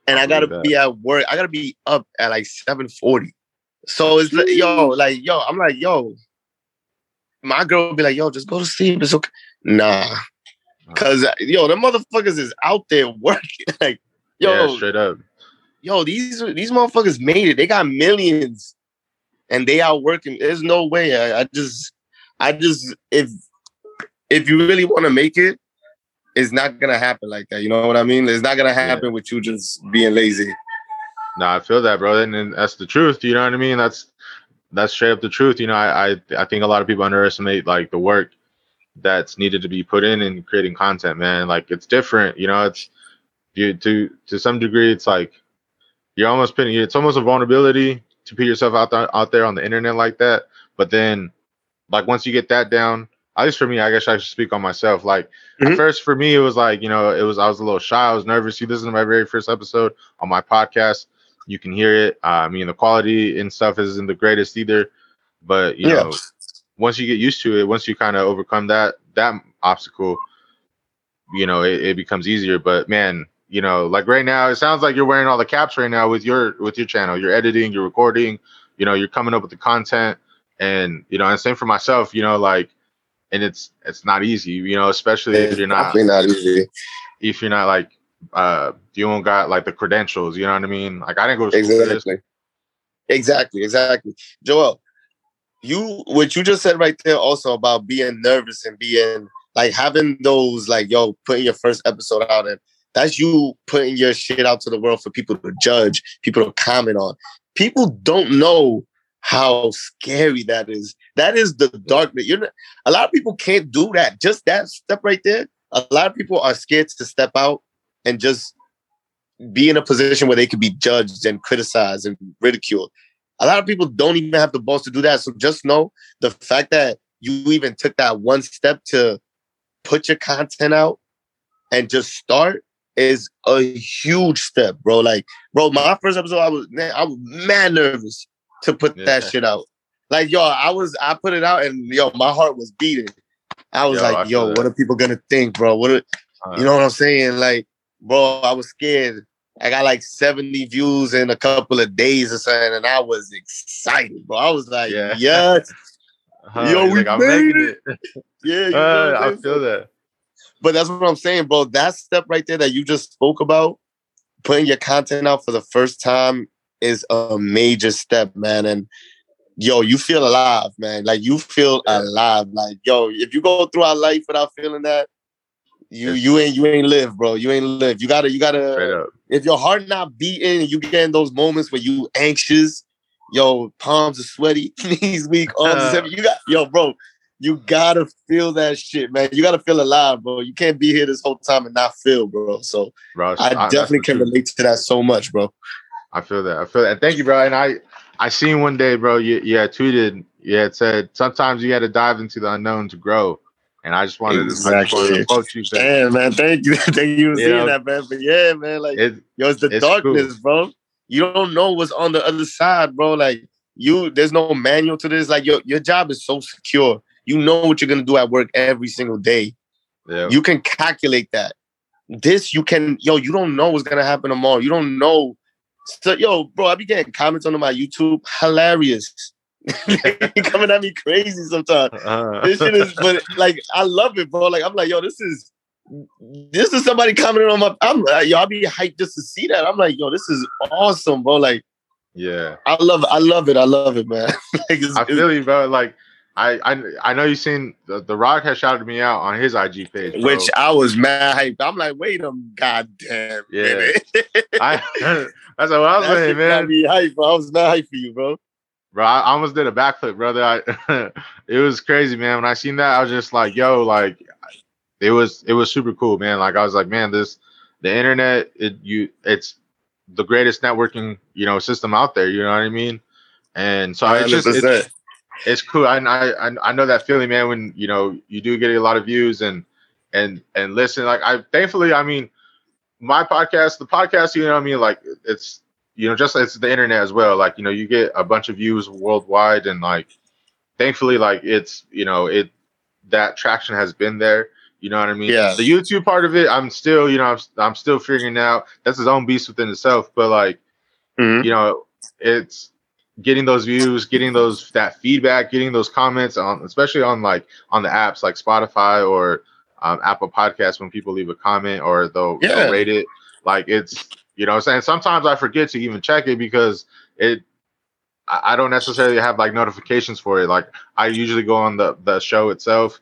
and 0.07 0.19
I 0.19 0.23
I 0.23 0.27
gotta 0.27 0.61
be 0.61 0.75
at 0.75 0.99
work. 0.99 1.25
I 1.27 1.35
gotta 1.35 1.47
be 1.47 1.75
up 1.85 2.07
at 2.19 2.29
like 2.29 2.45
seven 2.45 2.87
forty. 2.87 3.33
So 3.87 4.19
it's 4.19 4.31
like, 4.31 4.47
yo, 4.49 4.87
like 4.89 5.23
yo, 5.25 5.39
I'm 5.39 5.57
like 5.57 5.75
yo. 5.77 6.15
My 7.43 7.63
girl 7.65 7.89
will 7.89 7.95
be 7.95 8.03
like, 8.03 8.15
yo, 8.15 8.29
just 8.29 8.47
go 8.47 8.59
to 8.59 8.65
sleep. 8.65 9.01
It's 9.01 9.13
okay. 9.13 9.29
Nah, 9.63 10.15
cause 10.95 11.25
yo, 11.39 11.67
the 11.67 11.75
motherfuckers 11.75 12.37
is 12.37 12.53
out 12.63 12.87
there 12.89 13.09
working. 13.09 13.65
like, 13.81 13.99
yo, 14.39 14.67
yeah, 14.67 14.75
straight 14.75 14.95
up. 14.95 15.17
yo, 15.81 16.03
these 16.03 16.39
these 16.39 16.71
motherfuckers 16.71 17.19
made 17.19 17.49
it. 17.49 17.57
They 17.57 17.67
got 17.67 17.87
millions, 17.87 18.75
and 19.49 19.67
they 19.67 19.81
out 19.81 20.03
working. 20.03 20.37
There's 20.39 20.63
no 20.63 20.85
way. 20.85 21.15
I, 21.15 21.41
I 21.41 21.47
just, 21.53 21.93
I 22.39 22.51
just, 22.53 22.95
if 23.11 23.29
if 24.29 24.49
you 24.49 24.65
really 24.65 24.85
want 24.85 25.05
to 25.05 25.11
make 25.11 25.37
it, 25.37 25.59
it's 26.35 26.51
not 26.51 26.79
gonna 26.79 26.97
happen 26.97 27.29
like 27.29 27.47
that. 27.49 27.61
You 27.61 27.69
know 27.69 27.85
what 27.87 27.97
I 27.97 28.03
mean? 28.03 28.27
It's 28.27 28.43
not 28.43 28.57
gonna 28.57 28.73
happen 28.73 29.13
with 29.13 29.31
you 29.31 29.41
just 29.41 29.81
being 29.91 30.13
lazy. 30.13 30.53
No, 31.37 31.47
I 31.47 31.59
feel 31.59 31.81
that, 31.81 31.99
bro, 31.99 32.21
and, 32.21 32.35
and 32.35 32.53
that's 32.53 32.75
the 32.75 32.85
truth. 32.85 33.23
You 33.23 33.33
know 33.33 33.43
what 33.43 33.53
I 33.53 33.57
mean? 33.57 33.77
That's 33.77 34.07
that's 34.73 34.93
straight 34.93 35.11
up 35.11 35.21
the 35.21 35.29
truth. 35.29 35.59
You 35.59 35.67
know, 35.67 35.73
I, 35.73 36.11
I 36.11 36.15
I 36.39 36.45
think 36.45 36.63
a 36.63 36.67
lot 36.67 36.81
of 36.81 36.87
people 36.87 37.03
underestimate 37.03 37.67
like 37.67 37.91
the 37.91 37.99
work 37.99 38.31
that's 39.01 39.37
needed 39.37 39.61
to 39.61 39.69
be 39.69 39.83
put 39.83 40.03
in 40.03 40.21
in 40.21 40.43
creating 40.43 40.73
content, 40.75 41.17
man. 41.17 41.47
Like 41.47 41.71
it's 41.71 41.85
different. 41.85 42.37
You 42.37 42.47
know, 42.47 42.65
it's 42.65 42.89
you 43.53 43.73
to 43.73 44.09
to 44.27 44.39
some 44.39 44.59
degree, 44.59 44.91
it's 44.91 45.07
like 45.07 45.33
you're 46.15 46.29
almost 46.29 46.55
putting 46.55 46.75
it's 46.75 46.95
almost 46.95 47.17
a 47.17 47.21
vulnerability 47.21 48.03
to 48.25 48.35
put 48.35 48.45
yourself 48.45 48.73
out 48.73 48.91
there 48.91 49.13
out 49.15 49.31
there 49.31 49.45
on 49.45 49.55
the 49.55 49.63
internet 49.65 49.95
like 49.95 50.17
that. 50.19 50.43
But 50.77 50.89
then, 50.91 51.31
like 51.89 52.07
once 52.07 52.25
you 52.25 52.31
get 52.33 52.49
that 52.49 52.69
down, 52.69 53.07
at 53.37 53.45
least 53.45 53.57
for 53.57 53.67
me, 53.67 53.79
I 53.79 53.91
guess 53.91 54.07
I 54.07 54.17
should 54.17 54.29
speak 54.29 54.53
on 54.53 54.61
myself. 54.61 55.03
Like 55.03 55.29
Mhm. 55.61 55.71
at 55.71 55.75
first, 55.77 56.03
for 56.03 56.15
me, 56.15 56.33
it 56.35 56.39
was 56.39 56.55
like 56.57 56.81
you 56.81 56.89
know, 56.89 57.11
it 57.15 57.23
was 57.23 57.37
I 57.37 57.47
was 57.47 57.59
a 57.59 57.63
little 57.63 57.79
shy. 57.79 58.09
I 58.09 58.13
was 58.13 58.25
nervous. 58.25 58.59
You 58.61 58.67
listen 58.67 58.87
to 58.87 58.91
my 58.91 59.03
very 59.03 59.25
first 59.25 59.49
episode 59.49 59.93
on 60.19 60.29
my 60.29 60.41
podcast 60.41 61.07
you 61.47 61.59
can 61.59 61.71
hear 61.71 61.93
it. 61.93 62.19
Uh, 62.23 62.45
I 62.45 62.47
mean, 62.49 62.67
the 62.67 62.73
quality 62.73 63.39
and 63.39 63.51
stuff 63.51 63.79
isn't 63.79 64.07
the 64.07 64.13
greatest 64.15 64.57
either, 64.57 64.91
but 65.43 65.77
you 65.77 65.87
Yeah. 65.89 66.03
know, 66.03 66.11
once 66.77 66.97
you 66.97 67.07
get 67.07 67.19
used 67.19 67.41
to 67.43 67.57
it, 67.59 67.67
once 67.67 67.87
you 67.87 67.95
kind 67.95 68.15
of 68.15 68.27
overcome 68.27 68.67
that 68.67 68.95
that 69.15 69.33
obstacle, 69.63 70.17
you 71.35 71.45
know, 71.45 71.63
it, 71.63 71.83
it 71.83 71.95
becomes 71.95 72.27
easier. 72.27 72.59
But 72.59 72.89
man, 72.89 73.25
you 73.49 73.61
know, 73.61 73.87
like 73.87 74.07
right 74.07 74.25
now, 74.25 74.47
it 74.49 74.55
sounds 74.55 74.81
like 74.81 74.95
you're 74.95 75.05
wearing 75.05 75.27
all 75.27 75.37
the 75.37 75.45
caps 75.45 75.77
right 75.77 75.91
now 75.91 76.09
with 76.09 76.23
your 76.23 76.55
with 76.59 76.77
your 76.77 76.87
channel. 76.87 77.19
You're 77.19 77.33
editing, 77.33 77.71
you're 77.71 77.83
recording, 77.83 78.39
you 78.77 78.85
know, 78.85 78.93
you're 78.93 79.07
coming 79.07 79.33
up 79.33 79.41
with 79.41 79.51
the 79.51 79.57
content, 79.57 80.17
and 80.59 81.05
you 81.09 81.17
know, 81.17 81.25
and 81.25 81.39
same 81.39 81.55
for 81.55 81.65
myself. 81.65 82.15
You 82.15 82.21
know, 82.21 82.37
like, 82.37 82.69
and 83.31 83.43
it's 83.43 83.71
it's 83.85 84.05
not 84.05 84.23
easy. 84.23 84.51
You 84.53 84.75
know, 84.75 84.89
especially 84.89 85.37
if 85.37 85.57
you're 85.57 85.67
not 85.67 85.95
not 85.95 86.25
easy. 86.25 86.67
if 87.19 87.41
you're 87.41 87.49
not 87.49 87.67
like 87.67 87.97
uh 88.33 88.71
you 88.93 89.05
don't 89.05 89.23
got 89.23 89.49
like 89.49 89.65
the 89.65 89.71
credentials. 89.71 90.37
You 90.37 90.45
know 90.45 90.53
what 90.53 90.63
I 90.63 90.67
mean? 90.67 90.99
Like 90.99 91.17
I 91.17 91.27
didn't 91.27 91.39
go 91.39 91.49
to 91.49 91.63
school. 91.63 91.81
Exactly. 91.81 92.17
Exactly. 93.09 93.63
Exactly. 93.63 94.13
Joel, 94.43 94.81
you 95.61 96.03
what 96.07 96.35
you 96.35 96.43
just 96.43 96.61
said 96.61 96.79
right 96.79 96.95
there 97.03 97.17
also 97.17 97.53
about 97.53 97.87
being 97.87 98.21
nervous 98.21 98.65
and 98.65 98.77
being 98.77 99.27
like 99.55 99.73
having 99.73 100.17
those 100.23 100.67
like 100.67 100.89
yo 100.89 101.17
putting 101.25 101.45
your 101.45 101.53
first 101.53 101.81
episode 101.85 102.23
out 102.29 102.47
and 102.47 102.59
that's 102.93 103.19
you 103.19 103.53
putting 103.67 103.95
your 103.95 104.13
shit 104.13 104.45
out 104.45 104.61
to 104.61 104.69
the 104.69 104.79
world 104.79 105.01
for 105.01 105.11
people 105.11 105.37
to 105.37 105.53
judge, 105.61 106.01
people 106.23 106.43
to 106.43 106.51
comment 106.53 106.97
on. 106.97 107.15
People 107.55 107.87
don't 108.03 108.37
know 108.37 108.85
how 109.21 109.71
scary 109.71 110.43
that 110.43 110.69
is. 110.69 110.95
That 111.15 111.37
is 111.37 111.55
the 111.55 111.69
darkness. 111.85 112.27
You're 112.27 112.39
not, 112.39 112.51
a 112.85 112.91
lot 112.91 113.05
of 113.05 113.11
people 113.11 113.35
can't 113.35 113.71
do 113.71 113.91
that. 113.93 114.19
Just 114.19 114.45
that 114.45 114.67
step 114.67 114.99
right 115.03 115.21
there. 115.23 115.47
A 115.71 115.85
lot 115.91 116.07
of 116.07 116.15
people 116.15 116.39
are 116.41 116.53
scared 116.53 116.89
to 116.89 117.05
step 117.05 117.31
out 117.35 117.61
and 118.03 118.19
just 118.19 118.55
be 119.51 119.69
in 119.69 119.77
a 119.77 119.81
position 119.81 120.27
where 120.27 120.35
they 120.35 120.47
could 120.47 120.59
be 120.59 120.71
judged 120.71 121.25
and 121.25 121.41
criticized 121.41 122.05
and 122.05 122.17
ridiculed. 122.39 122.91
A 123.39 123.45
lot 123.45 123.59
of 123.59 123.65
people 123.65 123.87
don't 123.87 124.17
even 124.17 124.33
have 124.33 124.51
the 124.51 124.59
balls 124.59 124.83
to 124.83 124.91
do 124.91 125.01
that. 125.01 125.19
So 125.21 125.31
just 125.37 125.65
know 125.65 125.91
the 126.19 126.31
fact 126.31 126.71
that 126.71 126.99
you 127.21 127.33
even 127.51 127.75
took 127.75 127.95
that 127.97 128.21
one 128.21 128.41
step 128.41 128.83
to 128.85 129.19
put 129.83 130.07
your 130.07 130.17
content 130.17 130.73
out 130.73 130.99
and 131.71 131.89
just 131.89 132.13
start 132.13 132.63
is 132.95 133.29
a 133.47 133.61
huge 133.61 134.41
step, 134.41 134.77
bro. 134.79 134.99
Like, 134.99 135.25
bro, 135.53 135.71
my 135.71 135.97
first 136.01 136.17
episode, 136.17 136.39
I 136.39 136.49
was 136.49 136.67
man, 136.69 136.91
I 136.95 137.03
was 137.03 137.17
mad 137.21 137.73
nervous 137.73 138.27
to 138.63 138.73
put 138.73 138.95
that 139.05 139.23
shit 139.23 139.43
out. 139.43 139.65
Like, 140.09 140.29
yo, 140.29 140.41
I 140.41 140.69
was 140.71 140.95
I 141.01 141.15
put 141.15 141.33
it 141.33 141.43
out 141.43 141.65
and 141.65 141.87
yo, 141.87 142.11
my 142.15 142.31
heart 142.31 142.57
was 142.57 142.71
beating. 142.71 143.07
I 143.73 143.85
was 143.85 144.01
Yo, 144.01 144.11
like, 144.11 144.27
feel 144.27 144.47
yo, 144.47 144.47
what 144.49 144.65
are 144.65 144.73
people 144.73 144.95
gonna 144.95 145.21
think, 145.29 145.57
bro? 145.57 145.75
What 145.75 145.91
are, 145.91 146.03
Uh, 146.45 146.55
you 146.57 146.63
know 146.63 146.73
what 146.73 146.83
I'm 146.83 146.89
saying? 146.89 147.37
Like, 147.37 147.65
bro, 148.01 148.41
I 148.41 148.51
was 148.51 148.67
scared. 148.67 149.25
I 149.59 149.69
got 149.69 149.83
like 149.83 150.01
70 150.01 150.65
views 150.65 151.13
in 151.13 151.29
a 151.29 151.35
couple 151.35 151.79
of 151.79 151.95
days 151.95 152.31
or 152.31 152.37
something, 152.37 152.73
and 152.73 152.85
I 152.85 152.99
was 152.99 153.31
excited, 153.33 154.25
bro. 154.25 154.37
I 154.37 154.49
was 154.51 154.67
like, 154.67 154.91
Yeah. 154.91 155.15
yes, 155.17 155.71
uh, 156.55 156.69
Yo, 156.71 156.89
we 156.89 157.03
like, 157.03 157.19
made 157.19 157.45
making 157.45 157.75
it. 157.85 157.99
yeah. 158.43 158.67
You 158.67 158.71
know 158.71 158.79
Uh, 158.79 159.19
I 159.19 159.35
feel 159.35 159.59
that. 159.59 159.89
But 160.61 160.73
that's 160.73 160.89
what 160.89 161.07
I'm 161.07 161.15
saying, 161.15 161.47
bro. 161.47 161.65
That 161.65 161.95
step 161.95 162.25
right 162.29 162.45
there 162.45 162.57
that 162.59 162.71
you 162.71 162.85
just 162.85 163.13
spoke 163.13 163.41
about, 163.41 163.79
putting 164.43 164.67
your 164.67 164.77
content 164.77 165.27
out 165.27 165.43
for 165.43 165.51
the 165.51 165.61
first 165.61 166.01
time 166.01 166.47
is 166.79 167.05
a 167.09 167.37
major 167.39 167.91
step, 167.91 168.35
man. 168.35 168.65
And 168.65 168.87
yo, 169.57 169.81
you 169.81 169.97
feel 169.97 170.27
alive, 170.27 170.71
man. 170.77 171.03
Like 171.03 171.23
you 171.23 171.39
feel 171.39 171.81
alive. 171.87 172.47
Like, 172.51 172.77
yo, 172.83 173.09
if 173.09 173.33
you 173.33 173.41
go 173.41 173.65
through 173.67 173.83
our 173.83 173.95
life 173.95 174.23
without 174.27 174.51
feeling 174.55 174.83
that, 174.83 175.07
you 175.91 176.13
you 176.13 176.39
ain't 176.39 176.55
you 176.55 176.65
ain't 176.65 176.87
live, 176.87 177.17
bro. 177.17 177.35
You 177.35 177.51
ain't 177.51 177.65
live. 177.65 178.01
You 178.01 178.07
gotta 178.07 178.31
you 178.31 178.39
gotta 178.39 179.07
if 179.29 179.45
your 179.45 179.57
heart 179.57 179.87
not 179.87 180.17
beating, 180.17 180.67
you 180.67 180.79
get 180.79 181.03
in 181.05 181.11
those 181.11 181.31
moments 181.31 181.71
where 181.71 181.81
you 181.81 182.09
anxious, 182.15 182.83
yo, 183.33 183.73
palms 183.77 184.19
are 184.19 184.23
sweaty, 184.23 184.73
knees 184.83 185.27
weak, 185.27 185.49
arms 185.59 185.91
heavy. 185.91 186.09
You 186.09 186.23
got 186.23 186.37
yo, 186.47 186.65
bro. 186.65 186.93
You 187.39 187.57
gotta 187.65 188.07
feel 188.27 188.53
that 188.53 188.77
shit, 188.77 189.11
man. 189.11 189.29
You 189.31 189.41
gotta 189.43 189.59
feel 189.59 189.81
alive, 189.81 190.23
bro. 190.23 190.41
You 190.41 190.53
can't 190.53 190.79
be 190.79 190.93
here 190.93 191.05
this 191.05 191.21
whole 191.21 191.37
time 191.37 191.65
and 191.65 191.73
not 191.73 191.95
feel, 191.95 192.27
bro. 192.27 192.61
So 192.61 192.93
Bro, 193.15 193.35
I 193.39 193.53
that's 193.53 193.73
definitely 193.73 194.01
can 194.01 194.19
relate 194.19 194.45
to 194.57 194.63
that 194.63 194.77
so 194.77 195.03
much, 195.03 195.31
bro. 195.31 195.51
I 196.13 196.21
feel 196.21 196.43
that. 196.43 196.57
I 196.57 196.65
feel 196.65 196.83
that. 196.83 197.01
Thank 197.01 197.17
you, 197.17 197.23
bro. 197.23 197.45
And 197.45 197.55
I, 197.55 197.75
I 198.19 198.29
seen 198.29 198.61
one 198.61 198.77
day, 198.77 198.95
bro. 198.95 199.17
You, 199.17 199.57
had 199.57 199.73
tweeted. 199.73 200.23
You 200.41 200.55
had 200.55 200.75
said 200.75 201.09
sometimes 201.13 201.63
you 201.63 201.69
got 201.69 201.79
to 201.79 201.89
dive 201.89 202.19
into 202.19 202.39
the 202.39 202.51
unknown 202.51 202.89
to 202.89 202.97
grow. 202.97 203.39
And 203.83 203.95
I 203.95 204.05
just 204.05 204.19
wanted, 204.19 204.35
to, 204.37 204.41
I 204.43 204.47
just 204.49 204.67
Exactly. 204.67 205.17
to 205.17 205.25
quote 205.25 205.55
you. 205.55 205.63
That 205.63 205.77
Damn, 205.79 206.13
man. 206.13 206.31
Thank 206.31 206.65
you. 206.65 206.75
Thank 206.77 207.17
you 207.17 207.33
for 207.33 207.39
You 207.41 207.47
seeing 207.47 207.49
know, 207.57 207.65
that, 207.65 207.83
man. 207.83 208.03
But 208.07 208.21
yeah, 208.21 208.53
man, 208.53 208.81
like 208.81 208.97
it, 208.97 209.15
yo, 209.37 209.49
it's 209.49 209.61
the 209.61 209.67
it's 209.67 209.85
darkness, 209.85 210.37
bro. 210.37 210.71
You 211.07 211.31
don't 211.33 211.53
know 211.53 211.71
what's 211.71 211.91
on 211.91 212.11
the 212.11 212.25
other 212.25 212.45
side, 212.45 212.95
bro. 212.95 213.13
Like 213.13 213.47
you, 213.75 214.09
there's 214.11 214.31
no 214.31 214.53
manual 214.53 214.97
to 214.97 215.09
this. 215.09 215.29
Like 215.29 215.45
your 215.45 215.61
your 215.65 215.79
job 215.79 216.11
is 216.11 216.23
so 216.23 216.39
secure. 216.41 217.01
You 217.25 217.39
know 217.39 217.65
what 217.65 217.81
you're 217.81 217.87
gonna 217.89 218.03
do 218.03 218.17
at 218.17 218.29
work 218.29 218.49
every 218.53 218.87
single 218.87 219.17
day. 219.17 219.55
yeah, 220.07 220.29
You 220.29 220.41
can 220.41 220.61
calculate 220.61 221.29
that. 221.31 221.53
This 222.07 222.53
you 222.53 222.63
can, 222.63 222.97
yo, 222.99 223.15
you 223.15 223.31
don't 223.31 223.55
know 223.55 223.69
what's 223.71 223.83
gonna 223.83 224.03
happen 224.03 224.29
tomorrow. 224.29 224.59
You 224.59 224.69
don't 224.69 224.99
know. 224.99 225.37
So, 226.03 226.13
yo, 226.13 226.45
bro, 226.45 226.67
I 226.67 226.75
be 226.75 226.85
getting 226.85 227.11
comments 227.11 227.45
on 227.45 227.59
my 227.59 227.73
YouTube, 227.73 228.21
hilarious. 228.39 229.33
coming 230.51 230.71
at 230.71 230.81
me 230.81 230.91
crazy 230.91 231.43
sometimes. 231.45 231.91
uh, 231.93 232.41
This 232.43 232.59
shit 232.59 232.75
is, 232.75 232.93
but 232.93 233.23
like, 233.37 233.59
I 233.73 233.83
love 233.83 234.17
it, 234.17 234.29
bro. 234.29 234.47
Like, 234.47 234.63
I'm 234.63 234.73
like, 234.73 234.89
yo, 234.89 235.01
this 235.01 235.19
is, 235.21 235.51
this 236.51 236.73
is 236.73 236.83
somebody 236.83 237.13
commenting 237.13 237.51
on 237.51 237.59
my. 237.59 237.75
I'm, 237.81 238.05
uh, 238.07 238.19
yo, 238.19 238.37
I 238.37 238.45
be 238.45 238.63
hyped 238.63 238.97
just 238.97 239.15
to 239.15 239.21
see 239.21 239.47
that. 239.47 239.67
I'm 239.67 239.77
like, 239.77 239.97
yo, 239.97 240.09
this 240.09 240.27
is 240.29 240.47
awesome, 240.71 241.23
bro. 241.23 241.35
Like, 241.35 241.63
yeah. 242.13 242.57
I 242.65 242.81
love, 242.81 243.05
I 243.05 243.19
love 243.19 243.49
it, 243.49 243.57
I 243.57 243.63
love 243.63 243.97
it, 243.97 244.07
man. 244.07 244.27
like, 244.53 244.63
it's, 244.69 244.95
I 244.95 245.05
feel 245.05 245.31
you, 245.31 245.43
bro. 245.43 245.67
Like 245.67 245.95
I, 246.35 246.59
I, 246.63 246.83
I 247.03 247.13
know 247.13 247.25
you 247.25 247.35
seen 247.35 247.75
the, 247.87 248.01
the 248.01 248.15
Rock 248.15 248.43
has 248.43 248.57
shouted 248.57 248.85
me 248.85 249.01
out 249.01 249.19
on 249.19 249.39
his 249.39 249.53
IG 249.53 249.91
page, 249.91 250.13
bro. 250.13 250.21
which 250.23 250.49
I 250.55 250.71
was 250.71 250.95
mad 250.95 251.37
hyped. 251.37 251.57
I'm 251.59 251.75
like, 251.75 251.95
wait 251.97 252.21
a 252.21 252.31
goddamn 252.55 253.43
Yeah. 253.51 253.63
minute. 253.63 254.03
I, 254.61 254.81
that's 255.57 255.71
what 255.71 255.71
I 255.73 255.99
was 255.99 256.07
That 256.07 256.15
saying, 256.15 256.37
man. 256.37 256.67
bro. 256.67 256.91
I 256.91 257.33
was 257.35 257.51
mad 257.51 257.77
hyped 257.77 257.89
for 257.89 257.95
you, 257.95 258.13
bro. 258.13 258.37
Bro, 258.93 259.05
I 259.05 259.21
almost 259.23 259.55
did 259.55 259.67
a 259.67 259.71
backflip, 259.71 260.17
brother. 260.17 260.43
I, 260.43 261.11
it 261.47 261.57
was 261.57 261.79
crazy, 261.79 262.15
man. 262.17 262.37
When 262.37 262.45
I 262.45 262.53
seen 262.53 262.75
that, 262.77 262.97
I 262.97 263.01
was 263.01 263.09
just 263.09 263.33
like, 263.33 263.55
"Yo!" 263.55 263.83
Like, 263.83 264.21
it 264.99 265.11
was, 265.11 265.43
it 265.47 265.53
was 265.53 265.71
super 265.71 265.93
cool, 265.93 266.17
man. 266.17 266.39
Like, 266.39 266.55
I 266.55 266.63
was 266.63 266.73
like, 266.73 266.87
"Man, 266.87 267.11
this, 267.11 267.37
the 267.81 267.93
internet, 267.95 268.51
it, 268.55 268.75
you, 268.81 269.09
it's 269.23 269.55
the 270.07 270.23
greatest 270.23 270.61
networking, 270.61 271.17
you 271.33 271.45
know, 271.45 271.59
system 271.59 271.93
out 271.93 272.15
there." 272.15 272.29
You 272.29 272.43
know 272.43 272.49
what 272.49 272.61
I 272.61 272.69
mean? 272.69 272.99
And 273.55 273.95
so 273.95 274.11
it's 274.13 274.29
just, 274.29 274.49
it's, 274.49 274.89
it's 275.45 275.61
cool. 275.61 275.87
I, 275.87 275.97
I, 275.99 276.47
I- 276.49 276.69
I 276.69 276.71
know 276.73 276.85
that 276.85 277.05
feeling, 277.05 277.29
man. 277.29 277.47
When 277.47 277.73
you 277.75 277.87
know 277.87 278.17
you 278.27 278.41
do 278.41 278.57
get 278.57 278.71
a 278.71 278.79
lot 278.79 278.97
of 278.97 279.05
views 279.05 279.41
and 279.41 279.65
and 280.13 280.41
and 280.55 280.75
listen, 280.75 281.05
like 281.05 281.21
I, 281.23 281.41
thankfully, 281.51 281.93
I 281.93 282.03
mean, 282.03 282.29
my 282.99 283.23
podcast, 283.23 283.77
the 283.79 283.85
podcast, 283.87 284.35
you 284.35 284.43
know, 284.43 284.53
what 284.53 284.61
I 284.61 284.63
mean, 284.63 284.79
like 284.79 284.99
it's 285.25 285.61
you 286.01 286.09
know, 286.09 286.15
just 286.15 286.35
it's 286.35 286.55
the 286.55 286.71
internet 286.71 286.99
as 286.99 287.13
well. 287.13 287.37
Like, 287.37 287.59
you 287.59 287.63
know, 287.63 287.69
you 287.69 287.87
get 287.87 288.11
a 288.15 288.23
bunch 288.23 288.49
of 288.49 288.55
views 288.55 288.89
worldwide, 288.89 289.67
and 289.67 289.81
like, 289.81 290.07
thankfully, 290.79 291.19
like 291.19 291.43
it's 291.43 291.83
you 291.91 292.05
know, 292.05 292.25
it 292.25 292.49
that 293.09 293.37
traction 293.37 293.75
has 293.75 293.93
been 293.93 294.17
there. 294.17 294.49
You 294.79 294.89
know 294.89 294.97
what 294.97 295.09
I 295.09 295.13
mean? 295.13 295.29
Yeah. 295.29 295.53
The 295.55 295.69
YouTube 295.69 296.03
part 296.03 296.25
of 296.25 296.35
it, 296.35 296.49
I'm 296.49 296.71
still, 296.71 297.07
you 297.07 297.19
know, 297.19 297.25
I'm, 297.25 297.37
I'm 297.57 297.75
still 297.75 297.99
figuring 297.99 298.35
out. 298.35 298.65
That's 298.83 298.97
his 298.97 299.05
own 299.05 299.27
beast 299.27 299.47
within 299.47 299.69
itself. 299.69 300.09
But 300.15 300.29
like, 300.29 300.57
Mhm. 301.19 301.43
you 301.45 301.51
know, 301.51 301.85
it's 302.19 302.71
getting 303.21 303.45
those 303.45 303.65
views, 303.65 304.05
getting 304.05 304.33
those 304.33 304.71
that 304.71 304.99
feedback, 304.99 305.51
getting 305.51 305.71
those 305.71 305.87
comments 305.87 306.35
on, 306.35 306.63
especially 306.63 307.03
on 307.03 307.21
like 307.21 307.45
on 307.69 307.83
the 307.83 307.89
apps 307.89 308.23
like 308.23 308.33
Spotify 308.33 309.07
or 309.07 309.43
um, 309.83 309.99
Apple 310.03 310.31
Podcasts 310.31 310.79
when 310.79 310.89
people 310.89 311.13
leave 311.13 311.29
a 311.29 311.35
comment 311.35 311.83
or 311.83 312.07
they'll, 312.07 312.39
they'll 312.39 312.71
rate 312.71 312.89
it. 312.89 313.05
Like 313.45 313.65
it's, 313.67 314.09
you 314.35 314.45
know, 314.45 314.53
what 314.53 314.57
I'm 314.57 314.61
saying 314.61 314.81
sometimes 314.81 315.25
I 315.25 315.35
forget 315.35 315.69
to 315.69 315.79
even 315.79 316.01
check 316.01 316.27
it 316.27 316.37
because 316.37 316.85
it. 317.17 317.43
I 318.27 318.55
don't 318.55 318.69
necessarily 318.69 319.17
have 319.17 319.37
like 319.37 319.53
notifications 319.53 320.17
for 320.19 320.39
it. 320.39 320.47
Like 320.47 320.67
I 320.95 321.07
usually 321.07 321.43
go 321.43 321.55
on 321.55 321.75
the 321.75 321.97
the 322.05 322.19
show 322.19 322.49
itself, 322.49 322.99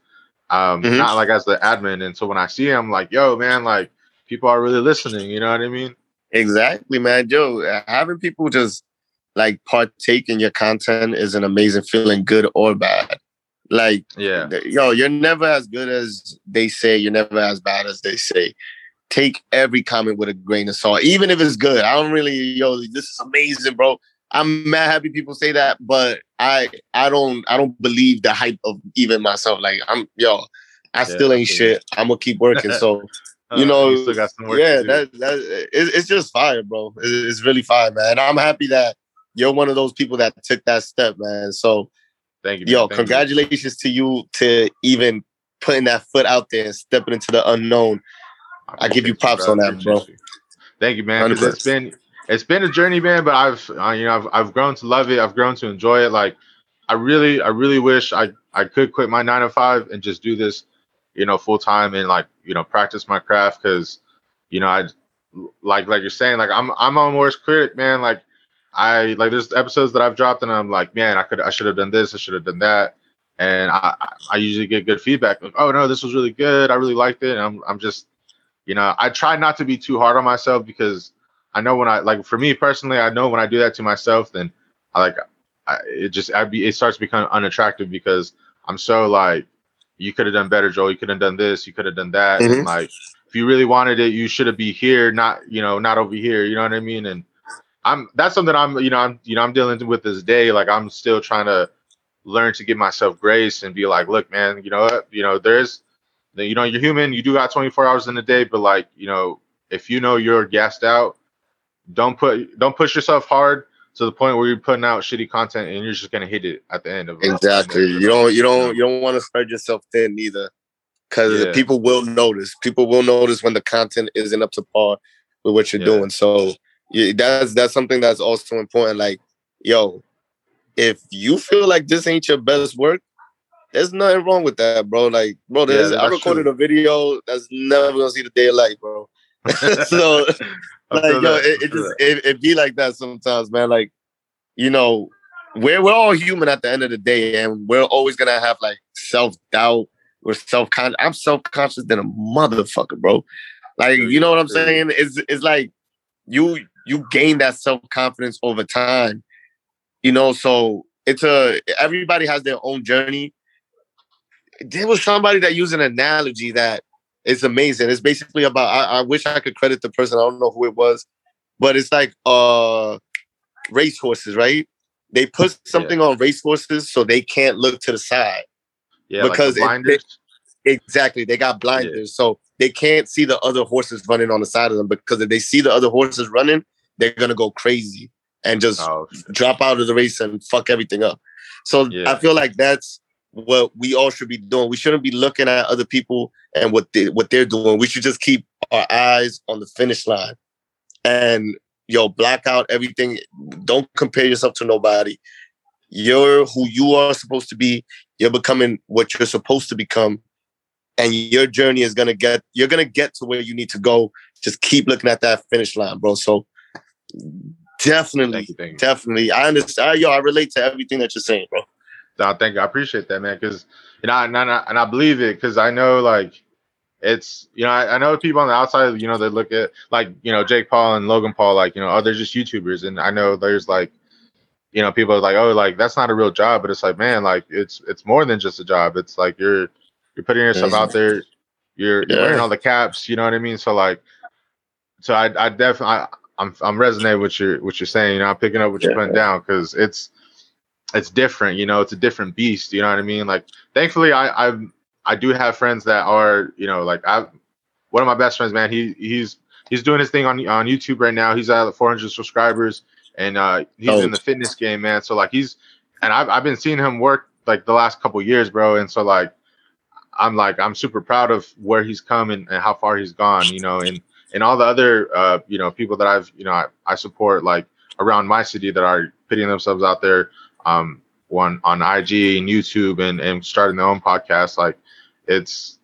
um, 0.49 0.81
Mhm. 0.81 0.97
not 0.97 1.15
like 1.15 1.29
as 1.29 1.45
the 1.45 1.57
admin. 1.61 2.03
And 2.03 2.17
so 2.17 2.25
when 2.25 2.37
I 2.37 2.47
see 2.47 2.65
him, 2.67 2.89
like, 2.89 3.11
yo, 3.11 3.35
man, 3.35 3.63
like 3.63 3.91
people 4.27 4.49
are 4.49 4.59
really 4.61 4.79
listening. 4.79 5.29
You 5.29 5.39
know 5.39 5.51
what 5.51 5.61
I 5.61 5.67
mean? 5.67 5.95
Exactly, 6.31 6.97
man. 6.97 7.29
Joe, 7.29 7.61
having 7.85 8.17
people 8.17 8.49
just 8.49 8.83
like 9.35 9.63
partake 9.65 10.29
in 10.29 10.39
your 10.39 10.49
content 10.51 11.13
is 11.13 11.35
an 11.35 11.43
amazing 11.43 11.83
feeling, 11.83 12.23
good 12.25 12.49
or 12.55 12.73
bad. 12.73 13.19
Like, 13.69 14.05
Yeah. 14.17 14.49
yo, 14.65 14.89
you're 14.91 15.09
never 15.09 15.45
as 15.45 15.67
good 15.67 15.89
as 15.89 16.39
they 16.47 16.69
say. 16.69 16.97
You're 16.97 17.11
never 17.11 17.37
as 17.37 17.59
bad 17.59 17.85
as 17.85 18.01
they 18.01 18.15
say. 18.15 18.55
Take 19.09 19.41
every 19.51 19.81
comment 19.81 20.17
with 20.17 20.29
a 20.29 20.33
grain 20.33 20.69
of 20.69 20.75
salt, 20.75 21.01
even 21.03 21.29
if 21.29 21.41
it's 21.41 21.55
good. 21.55 21.83
I 21.83 21.95
don't 21.95 22.11
really, 22.11 22.35
yo, 22.35 22.77
this 22.77 23.05
is 23.05 23.19
amazing, 23.21 23.75
bro. 23.75 23.97
I'm 24.31 24.69
mad 24.69 24.91
happy 24.91 25.09
people 25.09 25.33
say 25.33 25.51
that, 25.51 25.77
but 25.79 26.21
I, 26.37 26.69
I 26.93 27.09
don't, 27.09 27.43
I 27.47 27.57
don't 27.57 27.79
believe 27.81 28.21
the 28.21 28.33
hype 28.33 28.59
of 28.63 28.79
even 28.95 29.21
myself. 29.23 29.59
Like, 29.61 29.79
I'm, 29.87 30.07
yo, 30.15 30.45
I 30.93 31.03
still 31.05 31.33
ain't 31.33 31.47
shit. 31.47 31.83
I'm 31.97 32.07
gonna 32.09 32.19
keep 32.19 32.39
working. 32.39 32.71
So 32.73 33.01
You 33.55 33.63
Uh, 33.63 33.65
know, 33.65 33.95
still 33.95 34.13
got 34.13 34.29
some 34.31 34.47
work 34.47 34.59
yeah, 34.59 34.83
that 34.83 35.11
that 35.13 35.67
it, 35.73 35.89
it's 35.95 36.07
just 36.07 36.31
fire, 36.31 36.61
bro. 36.61 36.93
It- 36.97 37.25
it's 37.27 37.43
really 37.43 37.63
fire, 37.63 37.89
man. 37.91 38.19
I'm 38.19 38.37
happy 38.37 38.67
that 38.67 38.95
you're 39.33 39.51
one 39.53 39.69
of 39.69 39.75
those 39.75 39.91
people 39.91 40.17
that 40.17 40.33
took 40.43 40.63
that 40.65 40.83
step, 40.83 41.15
man. 41.17 41.51
So, 41.51 41.89
Thank 42.43 42.59
you. 42.59 42.65
man. 42.67 42.73
yo, 42.73 42.79
Thank 42.81 42.89
you. 42.89 42.95
congratulations 42.97 43.75
to 43.77 43.89
you 43.89 44.25
to 44.33 44.69
even 44.83 45.23
putting 45.61 45.85
that 45.85 46.03
foot 46.13 46.27
out 46.27 46.49
there 46.51 46.65
and 46.65 46.75
stepping 46.75 47.15
into 47.15 47.31
the 47.31 47.47
unknown. 47.49 48.01
I 48.79 48.87
give 48.87 49.07
you 49.07 49.15
props 49.15 49.45
bro. 49.45 49.53
on 49.53 49.57
that, 49.59 49.83
bro. 49.83 50.05
you. 50.07 50.17
Thank 50.79 50.97
you, 50.97 51.03
man. 51.03 51.31
it's 51.31 51.41
100%. 51.41 51.63
been 51.65 51.93
it's 52.29 52.43
been 52.43 52.63
a 52.63 52.69
journey, 52.69 52.99
man. 52.99 53.23
But 53.23 53.35
I've 53.35 53.69
uh, 53.71 53.91
you 53.91 54.05
know 54.05 54.15
I've 54.15 54.27
I've 54.31 54.53
grown 54.53 54.75
to 54.75 54.87
love 54.87 55.09
it. 55.09 55.19
I've 55.19 55.35
grown 55.35 55.55
to 55.55 55.67
enjoy 55.67 56.05
it. 56.05 56.11
Like 56.11 56.35
I 56.87 56.93
really 56.93 57.41
I 57.41 57.49
really 57.49 57.79
wish 57.79 58.13
I 58.13 58.29
I 58.53 58.65
could 58.65 58.93
quit 58.93 59.09
my 59.09 59.21
nine 59.21 59.41
to 59.41 59.49
five 59.49 59.89
and 59.89 60.01
just 60.01 60.21
do 60.21 60.35
this, 60.35 60.63
you 61.15 61.25
know, 61.25 61.37
full 61.37 61.57
time 61.57 61.93
and 61.93 62.07
like 62.07 62.27
you 62.43 62.53
know 62.53 62.63
practice 62.63 63.07
my 63.07 63.19
craft 63.19 63.61
because 63.61 63.99
you 64.49 64.59
know 64.59 64.67
I 64.67 64.85
like 65.61 65.87
like 65.87 66.01
you're 66.01 66.09
saying 66.09 66.37
like 66.37 66.49
I'm 66.51 66.71
I'm 66.77 66.93
my 66.93 67.13
worst 67.13 67.43
critic, 67.43 67.75
man. 67.75 68.01
Like 68.01 68.21
I 68.73 69.13
like 69.13 69.31
there's 69.31 69.53
episodes 69.53 69.93
that 69.93 70.01
I've 70.01 70.15
dropped 70.15 70.43
and 70.43 70.51
I'm 70.51 70.69
like, 70.69 70.95
man, 70.95 71.17
I 71.17 71.23
could 71.23 71.41
I 71.41 71.49
should 71.49 71.67
have 71.67 71.75
done 71.75 71.91
this, 71.91 72.13
I 72.13 72.17
should 72.17 72.33
have 72.35 72.45
done 72.45 72.59
that. 72.59 72.95
And 73.39 73.71
I, 73.71 73.95
I- 73.99 74.13
I 74.31 74.37
usually 74.37 74.67
get 74.67 74.85
good 74.85 75.01
feedback. 75.01 75.41
Like, 75.41 75.53
oh 75.57 75.71
no, 75.71 75.87
this 75.87 76.03
was 76.03 76.13
really 76.13 76.31
good. 76.31 76.69
I 76.69 76.75
really 76.75 76.93
liked 76.93 77.23
it. 77.23 77.31
And 77.31 77.39
I'm 77.39 77.61
I'm 77.67 77.79
just, 77.79 78.05
you 78.69 78.75
know, 78.75 78.93
I 78.99 79.09
try 79.09 79.35
not 79.35 79.57
to 79.57 79.65
be 79.65 79.79
too 79.79 79.97
hard 79.97 80.15
on 80.15 80.23
myself 80.23 80.63
because 80.63 81.13
I 81.55 81.61
know 81.61 81.75
when 81.75 81.89
I 81.89 82.01
like 82.01 82.23
for 82.23 82.37
me 82.37 82.53
personally, 82.53 82.99
I 82.99 83.09
know 83.09 83.27
when 83.29 83.41
I 83.41 83.47
do 83.47 83.57
that 83.59 83.73
to 83.75 83.83
myself, 83.83 84.31
then 84.31 84.53
I 84.93 85.01
like 85.01 85.17
I, 85.65 85.79
it 85.87 86.09
just 86.09 86.31
I 86.35 86.45
be 86.45 86.67
it 86.67 86.75
starts 86.75 86.97
to 86.97 87.01
become 87.01 87.27
unattractive 87.31 87.89
because 87.89 88.33
I'm 88.67 88.77
so 88.77 89.07
like, 89.07 89.47
you 89.97 90.13
could 90.13 90.27
have 90.27 90.35
done 90.35 90.49
better, 90.49 90.69
Joel. 90.69 90.91
You 90.91 90.97
could 90.97 91.09
have 91.09 91.19
done 91.19 91.35
this. 91.35 91.65
You 91.65 91.73
could 91.73 91.87
have 91.87 91.95
done 91.95 92.11
that. 92.11 92.45
Mhm. 92.45 92.59
And 92.59 92.63
like, 92.63 92.91
if 93.27 93.35
you 93.35 93.47
really 93.47 93.65
wanted 93.65 93.99
it, 93.99 94.13
you 94.13 94.27
should 94.27 94.47
have 94.47 94.57
be 94.57 94.71
here, 94.71 95.11
not 95.11 95.41
you 95.49 95.63
know, 95.63 95.79
not 95.79 95.97
over 95.97 96.13
here. 96.13 96.45
You 96.45 96.55
know 96.55 96.61
what 96.63 96.73
I 96.73 96.79
mean? 96.79 97.07
And 97.07 97.25
I'm 97.85 98.09
that's 98.15 98.35
something 98.35 98.55
I'm 98.55 98.77
you 98.79 98.91
know 98.91 98.99
I'm 98.99 99.19
you 99.23 99.35
know 99.35 99.41
I'm 99.41 99.53
dealing 99.53 99.85
with 99.87 100.03
this 100.03 100.23
day. 100.23 100.51
Like 100.51 100.69
I'm 100.69 100.91
still 100.91 101.21
trying 101.21 101.47
to 101.47 101.71
learn 102.25 102.53
to 102.53 102.65
give 102.65 102.77
myself 102.77 103.19
grace 103.19 103.63
and 103.63 103.73
be 103.73 103.87
like, 103.87 104.07
look, 104.09 104.31
man, 104.31 104.63
you 104.63 104.69
know 104.69 104.81
what? 104.83 105.07
You 105.11 105.23
know, 105.23 105.39
there's 105.39 105.81
you 106.47 106.55
know 106.55 106.63
you're 106.63 106.81
human. 106.81 107.13
You 107.13 107.21
do 107.23 107.33
got 107.33 107.51
24 107.51 107.87
hours 107.87 108.07
in 108.07 108.17
a 108.17 108.21
day, 108.21 108.43
but 108.43 108.59
like 108.59 108.87
you 108.95 109.07
know, 109.07 109.39
if 109.69 109.89
you 109.89 109.99
know 109.99 110.15
you're 110.15 110.45
gassed 110.45 110.83
out, 110.83 111.17
don't 111.93 112.17
put 112.17 112.57
don't 112.59 112.75
push 112.75 112.95
yourself 112.95 113.25
hard 113.25 113.65
to 113.95 114.05
the 114.05 114.11
point 114.11 114.37
where 114.37 114.47
you're 114.47 114.57
putting 114.57 114.85
out 114.85 115.01
shitty 115.01 115.29
content 115.29 115.67
and 115.69 115.83
you're 115.83 115.93
just 115.93 116.11
gonna 116.11 116.25
hit 116.25 116.45
it 116.45 116.63
at 116.69 116.83
the 116.83 116.91
end 116.91 117.09
of 117.09 117.21
it. 117.21 117.31
Exactly. 117.31 117.85
You 117.85 118.07
don't 118.07 118.33
you 118.33 118.41
don't 118.41 118.75
you 118.75 118.81
don't 118.83 119.01
want 119.01 119.15
to 119.15 119.21
spread 119.21 119.49
yourself 119.49 119.83
thin 119.91 120.17
either. 120.19 120.49
Cause 121.09 121.39
Yeah. 121.39 121.51
people 121.53 121.81
will 121.81 122.03
notice. 122.03 122.55
People 122.61 122.87
will 122.87 123.01
notice 123.01 123.41
when 123.41 123.53
the 123.53 123.61
content 123.61 124.11
isn't 124.13 124.41
up 124.41 124.51
to 124.51 124.61
par 124.73 124.97
with 125.43 125.55
what 125.55 125.73
you're 125.73 125.81
Yeah. 125.81 125.85
doing. 125.85 126.09
So 126.11 126.53
yeah, 126.91 127.13
that's 127.15 127.53
that's 127.53 127.73
something 127.73 127.99
that's 127.99 128.19
also 128.19 128.57
important. 128.59 128.99
Like, 128.99 129.19
yo, 129.59 130.03
if 130.77 131.01
you 131.09 131.37
feel 131.39 131.67
like 131.67 131.87
this 131.87 132.07
ain't 132.07 132.27
your 132.27 132.37
best 132.37 132.77
work, 132.77 133.01
there's 133.73 133.93
nothing 133.93 134.25
wrong 134.25 134.43
with 134.43 134.57
that, 134.57 134.89
bro. 134.89 135.07
Like, 135.07 135.37
bro, 135.49 135.65
there's, 135.65 135.91
I 135.91 136.07
recorded 136.07 136.43
true. 136.43 136.51
a 136.51 136.55
video 136.55 137.19
that's 137.27 137.47
never 137.51 137.91
gonna 137.91 138.09
see 138.09 138.23
the 138.23 138.31
day 138.31 138.47
of 138.47 138.55
light, 138.55 138.79
bro. 138.79 139.07
so 139.87 140.25
like 140.91 141.13
yo, 141.13 141.21
that. 141.21 141.41
it, 141.45 141.61
it 141.63 141.71
just 141.71 141.93
it, 141.99 142.25
it 142.25 142.41
be 142.41 142.55
like 142.55 142.75
that 142.75 142.95
sometimes, 142.95 143.51
man. 143.51 143.69
Like, 143.69 143.91
you 144.55 144.69
know, 144.69 145.09
we're 145.55 145.81
we're 145.83 145.93
all 145.93 146.11
human 146.11 146.49
at 146.49 146.61
the 146.61 146.71
end 146.71 146.83
of 146.83 146.89
the 146.89 146.97
day, 146.97 147.41
and 147.41 147.67
we're 147.67 147.83
always 147.83 148.15
gonna 148.15 148.39
have 148.39 148.57
like 148.61 148.79
self 148.95 149.35
doubt. 149.51 149.87
We're 150.23 150.33
self 150.33 150.69
conscious. 150.71 150.95
I'm 150.99 151.13
self 151.13 151.43
conscious 151.43 151.85
than 151.85 151.99
a 151.99 152.03
motherfucker, 152.03 152.97
bro. 152.97 153.23
Like, 153.77 153.99
you 153.99 154.19
know 154.19 154.29
what 154.29 154.39
I'm 154.39 154.47
saying? 154.47 154.91
It's 154.97 155.17
it's 155.29 155.43
like 155.43 155.71
you 156.25 156.65
you 156.85 157.05
gain 157.11 157.37
that 157.37 157.55
self 157.55 157.81
confidence 157.89 158.39
over 158.43 158.63
time. 158.63 159.23
You 160.01 160.11
know, 160.11 160.33
so 160.33 160.85
it's 161.05 161.23
a 161.23 161.61
everybody 161.79 162.25
has 162.25 162.43
their 162.43 162.57
own 162.63 162.83
journey. 162.83 163.33
There 164.61 164.87
was 164.87 165.03
somebody 165.03 165.39
that 165.39 165.55
used 165.55 165.73
an 165.73 165.81
analogy 165.81 166.51
that 166.51 166.83
is 167.25 167.43
amazing. 167.43 167.89
It's 167.89 168.01
basically 168.01 168.43
about 168.43 168.67
I, 168.67 168.99
I 168.99 169.01
wish 169.01 169.25
I 169.25 169.39
could 169.39 169.55
credit 169.55 169.81
the 169.81 169.89
person. 169.89 170.17
I 170.17 170.21
don't 170.21 170.39
know 170.39 170.51
who 170.51 170.65
it 170.65 170.75
was, 170.75 171.05
but 171.59 171.75
it's 171.75 171.91
like 171.91 172.13
uh 172.25 172.97
racehorses, 173.71 174.35
right? 174.35 174.67
They 175.11 175.25
put 175.25 175.57
something 175.65 176.01
on 176.01 176.17
racehorses 176.17 176.91
so 176.91 177.03
they 177.03 177.21
can't 177.21 177.57
look 177.57 177.79
to 177.81 177.91
the 177.91 177.97
side. 177.97 178.43
yeah, 179.07 179.23
like 179.23 179.31
because 179.31 179.55
the 179.55 179.61
it- 179.61 179.65
blinders. 179.65 180.19
Exactly. 180.65 181.23
They 181.23 181.37
got 181.37 181.61
blinders. 181.61 182.13
So 182.13 182.37
they 182.59 182.69
can't 182.69 183.07
see 183.07 183.23
the 183.23 183.39
other 183.39 183.63
horses 183.63 184.03
running 184.09 184.29
on 184.29 184.41
the 184.41 184.45
side 184.45 184.71
of 184.71 184.77
them 184.77 184.87
because 184.87 185.21
if 185.21 185.29
they 185.29 185.39
see 185.39 185.61
the 185.61 185.73
other 185.73 185.89
horses 185.89 186.27
running, 186.27 186.63
they're 186.97 187.13
gonna 187.13 187.33
go 187.33 187.49
crazy 187.51 188.11
and 188.43 188.59
just 188.59 188.81
oh, 188.81 189.07
drop 189.31 189.61
out 189.61 189.79
of 189.79 189.87
the 189.87 189.95
race 189.95 190.19
and 190.19 190.43
fuck 190.43 190.69
everything 190.69 191.01
up. 191.01 191.19
So 191.65 191.87
Yeah. 191.89 192.11
I 192.11 192.19
feel 192.19 192.33
like 192.35 192.55
that's 192.55 192.99
what 193.31 193.71
we 193.77 193.93
all 193.93 194.09
should 194.09 194.29
be 194.29 194.37
doing. 194.37 194.69
We 194.69 194.77
shouldn't 194.77 195.03
be 195.03 195.11
looking 195.11 195.47
at 195.47 195.65
other 195.67 195.85
people 195.85 196.31
and 196.55 196.71
what 196.71 196.91
they 196.93 197.09
what 197.09 197.29
they're 197.29 197.45
doing. 197.45 197.77
We 197.79 197.87
should 197.87 198.03
just 198.03 198.21
keep 198.21 198.45
our 198.71 198.85
eyes 198.91 199.41
on 199.47 199.59
the 199.59 199.65
finish 199.65 200.07
line 200.07 200.35
and 201.03 201.55
yo 201.87 202.09
black 202.09 202.45
out 202.47 202.65
everything. 202.69 203.19
Don't 203.65 203.89
compare 203.97 204.25
yourself 204.25 204.53
to 204.55 204.65
nobody. 204.65 205.17
You're 205.89 206.45
who 206.45 206.67
you 206.67 206.93
are 206.93 207.13
supposed 207.13 207.49
to 207.49 207.55
be. 207.55 207.83
You're 208.19 208.29
becoming 208.29 208.79
what 208.87 209.17
you're 209.17 209.25
supposed 209.25 209.69
to 209.69 209.75
become. 209.75 210.21
And 210.97 211.13
your 211.13 211.47
journey 211.47 211.81
is 211.81 211.93
gonna 211.93 212.13
get 212.13 212.41
you're 212.53 212.67
gonna 212.67 212.85
get 212.85 213.13
to 213.15 213.25
where 213.25 213.41
you 213.41 213.55
need 213.55 213.69
to 213.69 213.79
go. 213.79 214.11
Just 214.43 214.61
keep 214.61 214.87
looking 214.87 215.09
at 215.09 215.21
that 215.21 215.43
finish 215.49 215.75
line, 215.75 215.97
bro. 215.97 216.15
So 216.15 216.45
definitely 217.81 218.33
thank 218.33 218.49
you, 218.49 218.55
thank 218.55 218.71
you. 218.73 218.77
Definitely. 218.77 219.31
I 219.31 219.47
understand. 219.47 219.99
Yo, 219.99 220.11
I 220.11 220.17
relate 220.17 220.51
to 220.51 220.63
everything 220.63 220.99
that 220.99 221.15
you're 221.15 221.21
saying, 221.21 221.47
bro. 221.49 221.61
No, 222.19 222.33
think. 222.35 222.57
I 222.57 222.65
appreciate 222.65 223.07
that, 223.09 223.21
man. 223.21 223.37
Because 223.39 223.65
you 224.03 224.07
know, 224.07 224.13
and 224.23 224.37
I, 224.37 224.65
and 224.69 224.79
I 224.79 224.85
believe 224.85 225.21
it 225.21 225.37
because 225.37 225.57
I 225.57 225.71
know, 225.71 226.01
like, 226.01 226.41
it's 227.01 227.47
you 227.55 227.65
know, 227.65 227.71
I, 227.71 227.95
I 227.95 227.97
know 227.99 228.17
people 228.17 228.41
on 228.41 228.47
the 228.47 228.53
outside, 228.53 229.01
you 229.01 229.07
know, 229.07 229.17
they 229.17 229.29
look 229.29 229.51
at 229.51 229.71
like 229.91 230.09
you 230.23 230.31
know 230.31 230.43
Jake 230.43 230.69
Paul 230.69 230.95
and 230.97 231.07
Logan 231.07 231.33
Paul, 231.33 231.55
like 231.55 231.75
you 231.75 231.81
know, 231.81 231.89
oh, 231.89 232.01
they're 232.01 232.13
just 232.15 232.35
YouTubers, 232.35 232.87
and 232.87 232.99
I 232.99 233.11
know 233.11 233.35
there's 233.35 233.67
like, 233.69 233.91
you 234.73 234.81
know, 234.83 234.91
people 234.91 235.15
are 235.15 235.19
like, 235.21 235.37
oh, 235.37 235.51
like 235.53 235.77
that's 235.77 235.97
not 235.97 236.11
a 236.11 236.15
real 236.15 236.31
job, 236.31 236.61
but 236.63 236.71
it's 236.71 236.83
like, 236.83 236.97
man, 236.99 237.23
like 237.23 237.45
it's 237.49 237.81
it's 237.87 238.05
more 238.05 238.25
than 238.25 238.39
just 238.39 238.59
a 238.61 238.65
job. 238.65 238.97
It's 238.97 239.17
like 239.17 239.39
you're 239.39 239.69
you're 240.15 240.25
putting 240.25 240.43
yourself 240.43 240.73
out 240.73 240.93
there, 240.93 241.25
you're, 241.77 242.07
you're 242.09 242.19
Yeah. 242.19 242.19
wearing 242.19 242.39
all 242.39 242.49
the 242.49 242.57
caps, 242.57 243.09
you 243.09 243.15
know 243.17 243.23
what 243.25 243.33
I 243.35 243.39
mean? 243.39 243.57
So 243.59 243.73
like, 243.75 244.01
so 245.01 245.13
I 245.15 245.25
I 245.45 245.49
definitely 245.49 245.87
I, 245.87 246.07
I'm 246.39 246.55
I'm 246.61 246.79
resonating 246.79 247.21
with 247.21 247.39
your 247.39 247.63
what 247.63 247.79
you're 247.79 247.87
saying. 247.87 248.13
You 248.15 248.19
know, 248.19 248.27
I'm 248.27 248.37
picking 248.37 248.61
up 248.61 248.71
what 248.71 248.85
you're 248.85 248.93
putting 248.93 249.13
down 249.13 249.39
because 249.41 249.73
it's 249.75 250.11
it's 250.93 251.09
different. 251.09 251.57
You 251.57 251.65
know, 251.65 251.81
it's 251.81 251.93
a 251.93 251.97
different 251.97 252.35
beast. 252.35 252.73
You 252.73 252.81
know 252.81 252.89
what 252.89 252.99
I 252.99 253.03
mean? 253.03 253.27
Like, 253.27 253.45
thankfully, 253.73 254.11
I 254.11 254.49
I 254.49 254.57
I 255.05 255.15
do 255.15 255.29
have 255.29 255.57
friends 255.57 255.83
that 255.85 256.05
are 256.05 256.53
you 256.57 256.67
know 256.67 256.83
like 256.83 257.05
I 257.05 257.25
one 257.89 258.03
of 258.03 258.07
my 258.07 258.15
best 258.15 258.37
friends, 258.37 258.53
man. 258.53 258.71
He 258.71 258.93
he's 258.97 259.37
he's 259.69 259.83
doing 259.83 259.99
his 259.99 260.09
thing 260.09 260.25
on 260.25 260.45
on 260.47 260.65
YouTube 260.65 260.99
right 260.99 261.13
now. 261.13 261.35
He's 261.35 261.49
at 261.49 261.71
400 261.71 262.09
subscribers, 262.09 262.83
and 263.15 263.37
uh, 263.37 263.65
he's 263.77 263.89
oh. 263.89 264.01
in 264.01 264.11
the 264.11 264.17
fitness 264.17 264.55
game, 264.55 264.81
man. 264.81 265.01
So 265.01 265.15
like 265.15 265.31
he's, 265.31 265.57
and 266.01 266.13
I've 266.13 266.29
I've 266.29 266.43
been 266.43 266.57
seeing 266.57 266.77
him 266.77 266.99
work 266.99 267.29
like 267.45 267.65
the 267.65 267.73
last 267.73 268.01
couple 268.01 268.21
years, 268.21 268.49
bro. 268.49 268.75
And 268.77 268.89
so 268.89 269.01
like, 269.01 269.33
I'm 270.13 270.35
like 270.35 270.59
I'm 270.59 270.75
super 270.75 271.01
proud 271.01 271.31
of 271.31 271.47
where 271.61 271.83
he's 271.83 272.01
come 272.01 272.31
and, 272.31 272.47
and 272.49 272.61
how 272.61 272.73
far 272.73 272.97
he's 272.97 273.13
gone, 273.13 273.45
you 273.47 273.59
know, 273.59 273.79
and 273.81 274.01
and 274.33 274.43
all 274.43 274.57
the 274.57 274.65
other 274.65 275.09
uh, 275.15 275.39
you 275.47 275.57
know 275.57 275.71
people 275.71 275.97
that 275.97 276.07
I've 276.07 276.31
you 276.35 276.45
know 276.45 276.51
I, 276.51 276.65
I 276.85 276.95
support 276.95 277.43
like 277.43 277.65
around 277.99 278.27
my 278.27 278.43
city 278.43 278.71
that 278.71 278.83
are 278.83 279.13
putting 279.27 279.47
themselves 279.47 279.83
out 279.83 280.01
there 280.01 280.31
um 280.69 281.01
one 281.27 281.61
on 281.63 281.81
IG 281.81 282.37
and 282.37 282.49
YouTube 282.49 282.99
and 283.07 283.19
and 283.19 283.45
starting 283.45 283.77
their 283.77 283.85
own 283.85 284.01
podcast 284.01 284.57
like 284.57 284.77
it's 285.27 285.79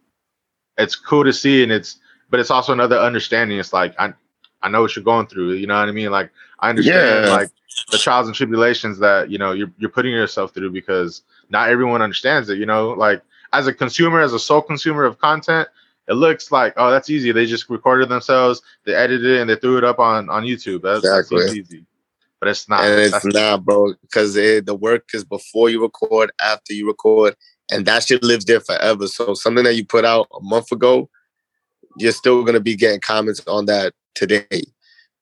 it's 0.77 0.95
cool 0.95 1.23
to 1.23 1.33
see 1.33 1.63
and 1.63 1.71
it's 1.71 1.99
but 2.29 2.39
it's 2.39 2.51
also 2.51 2.73
another 2.73 2.97
understanding. 2.97 3.59
It's 3.59 3.73
like 3.73 3.95
I 3.99 4.13
I 4.61 4.69
know 4.69 4.81
what 4.81 4.95
you're 4.95 5.05
going 5.05 5.27
through 5.27 5.53
you 5.53 5.67
know 5.67 5.79
what 5.79 5.88
I 5.88 5.91
mean? 5.91 6.11
Like 6.11 6.31
I 6.59 6.69
understand 6.69 7.25
yeah. 7.25 7.31
like 7.31 7.49
the 7.91 7.97
trials 7.97 8.27
and 8.27 8.36
tribulations 8.36 8.97
that 8.99 9.29
you 9.29 9.38
know 9.38 9.51
you're 9.51 9.71
you're 9.77 9.89
putting 9.89 10.11
yourself 10.11 10.53
through 10.53 10.71
because 10.71 11.21
not 11.49 11.69
everyone 11.69 12.01
understands 12.01 12.49
it 12.49 12.57
you 12.57 12.65
know? 12.65 12.89
Like 12.89 13.21
as 13.53 13.67
a 13.67 13.73
consumer 13.73 14.19
as 14.19 14.33
a 14.33 14.39
sole 14.39 14.61
consumer 14.61 15.05
of 15.05 15.19
content 15.19 15.69
it 16.07 16.13
looks 16.13 16.51
like 16.51 16.73
oh 16.77 16.91
that's 16.91 17.09
easy. 17.09 17.31
They 17.31 17.45
just 17.45 17.69
recorded 17.69 18.09
themselves 18.09 18.61
they 18.83 18.95
edited 18.95 19.25
it 19.25 19.41
and 19.41 19.49
they 19.49 19.55
threw 19.55 19.77
it 19.77 19.83
up 19.83 19.99
on 19.99 20.29
on 20.29 20.43
youtube. 20.43 20.81
That's, 20.81 21.05
exactly. 21.05 21.39
that's 21.39 21.53
easy 21.53 21.86
but 22.39 22.49
it's 22.49 22.67
not 22.69 22.83
and 22.83 22.99
it's 22.99 23.25
not 23.25 23.63
bro 23.63 23.93
because 24.01 24.33
the 24.33 24.77
work 24.79 25.09
is 25.13 25.23
before 25.23 25.69
you 25.69 25.81
record 25.81 26.31
after 26.41 26.73
you 26.73 26.88
record 26.88 27.36
and 27.71 27.86
that 27.86 28.03
shit 28.03 28.23
lives 28.23 28.45
there 28.45 28.59
forever 28.59 29.07
so 29.07 29.33
something 29.33 29.63
that 29.63 29.75
you 29.75 29.86
put 29.86 30.05
out 30.05 30.27
a 30.36 30.41
month 30.41 30.71
ago 30.71 31.09
you're 31.97 32.11
still 32.11 32.41
going 32.41 32.53
to 32.53 32.59
be 32.59 32.75
getting 32.75 32.99
comments 32.99 33.41
on 33.47 33.65
that 33.65 33.93
today 34.15 34.45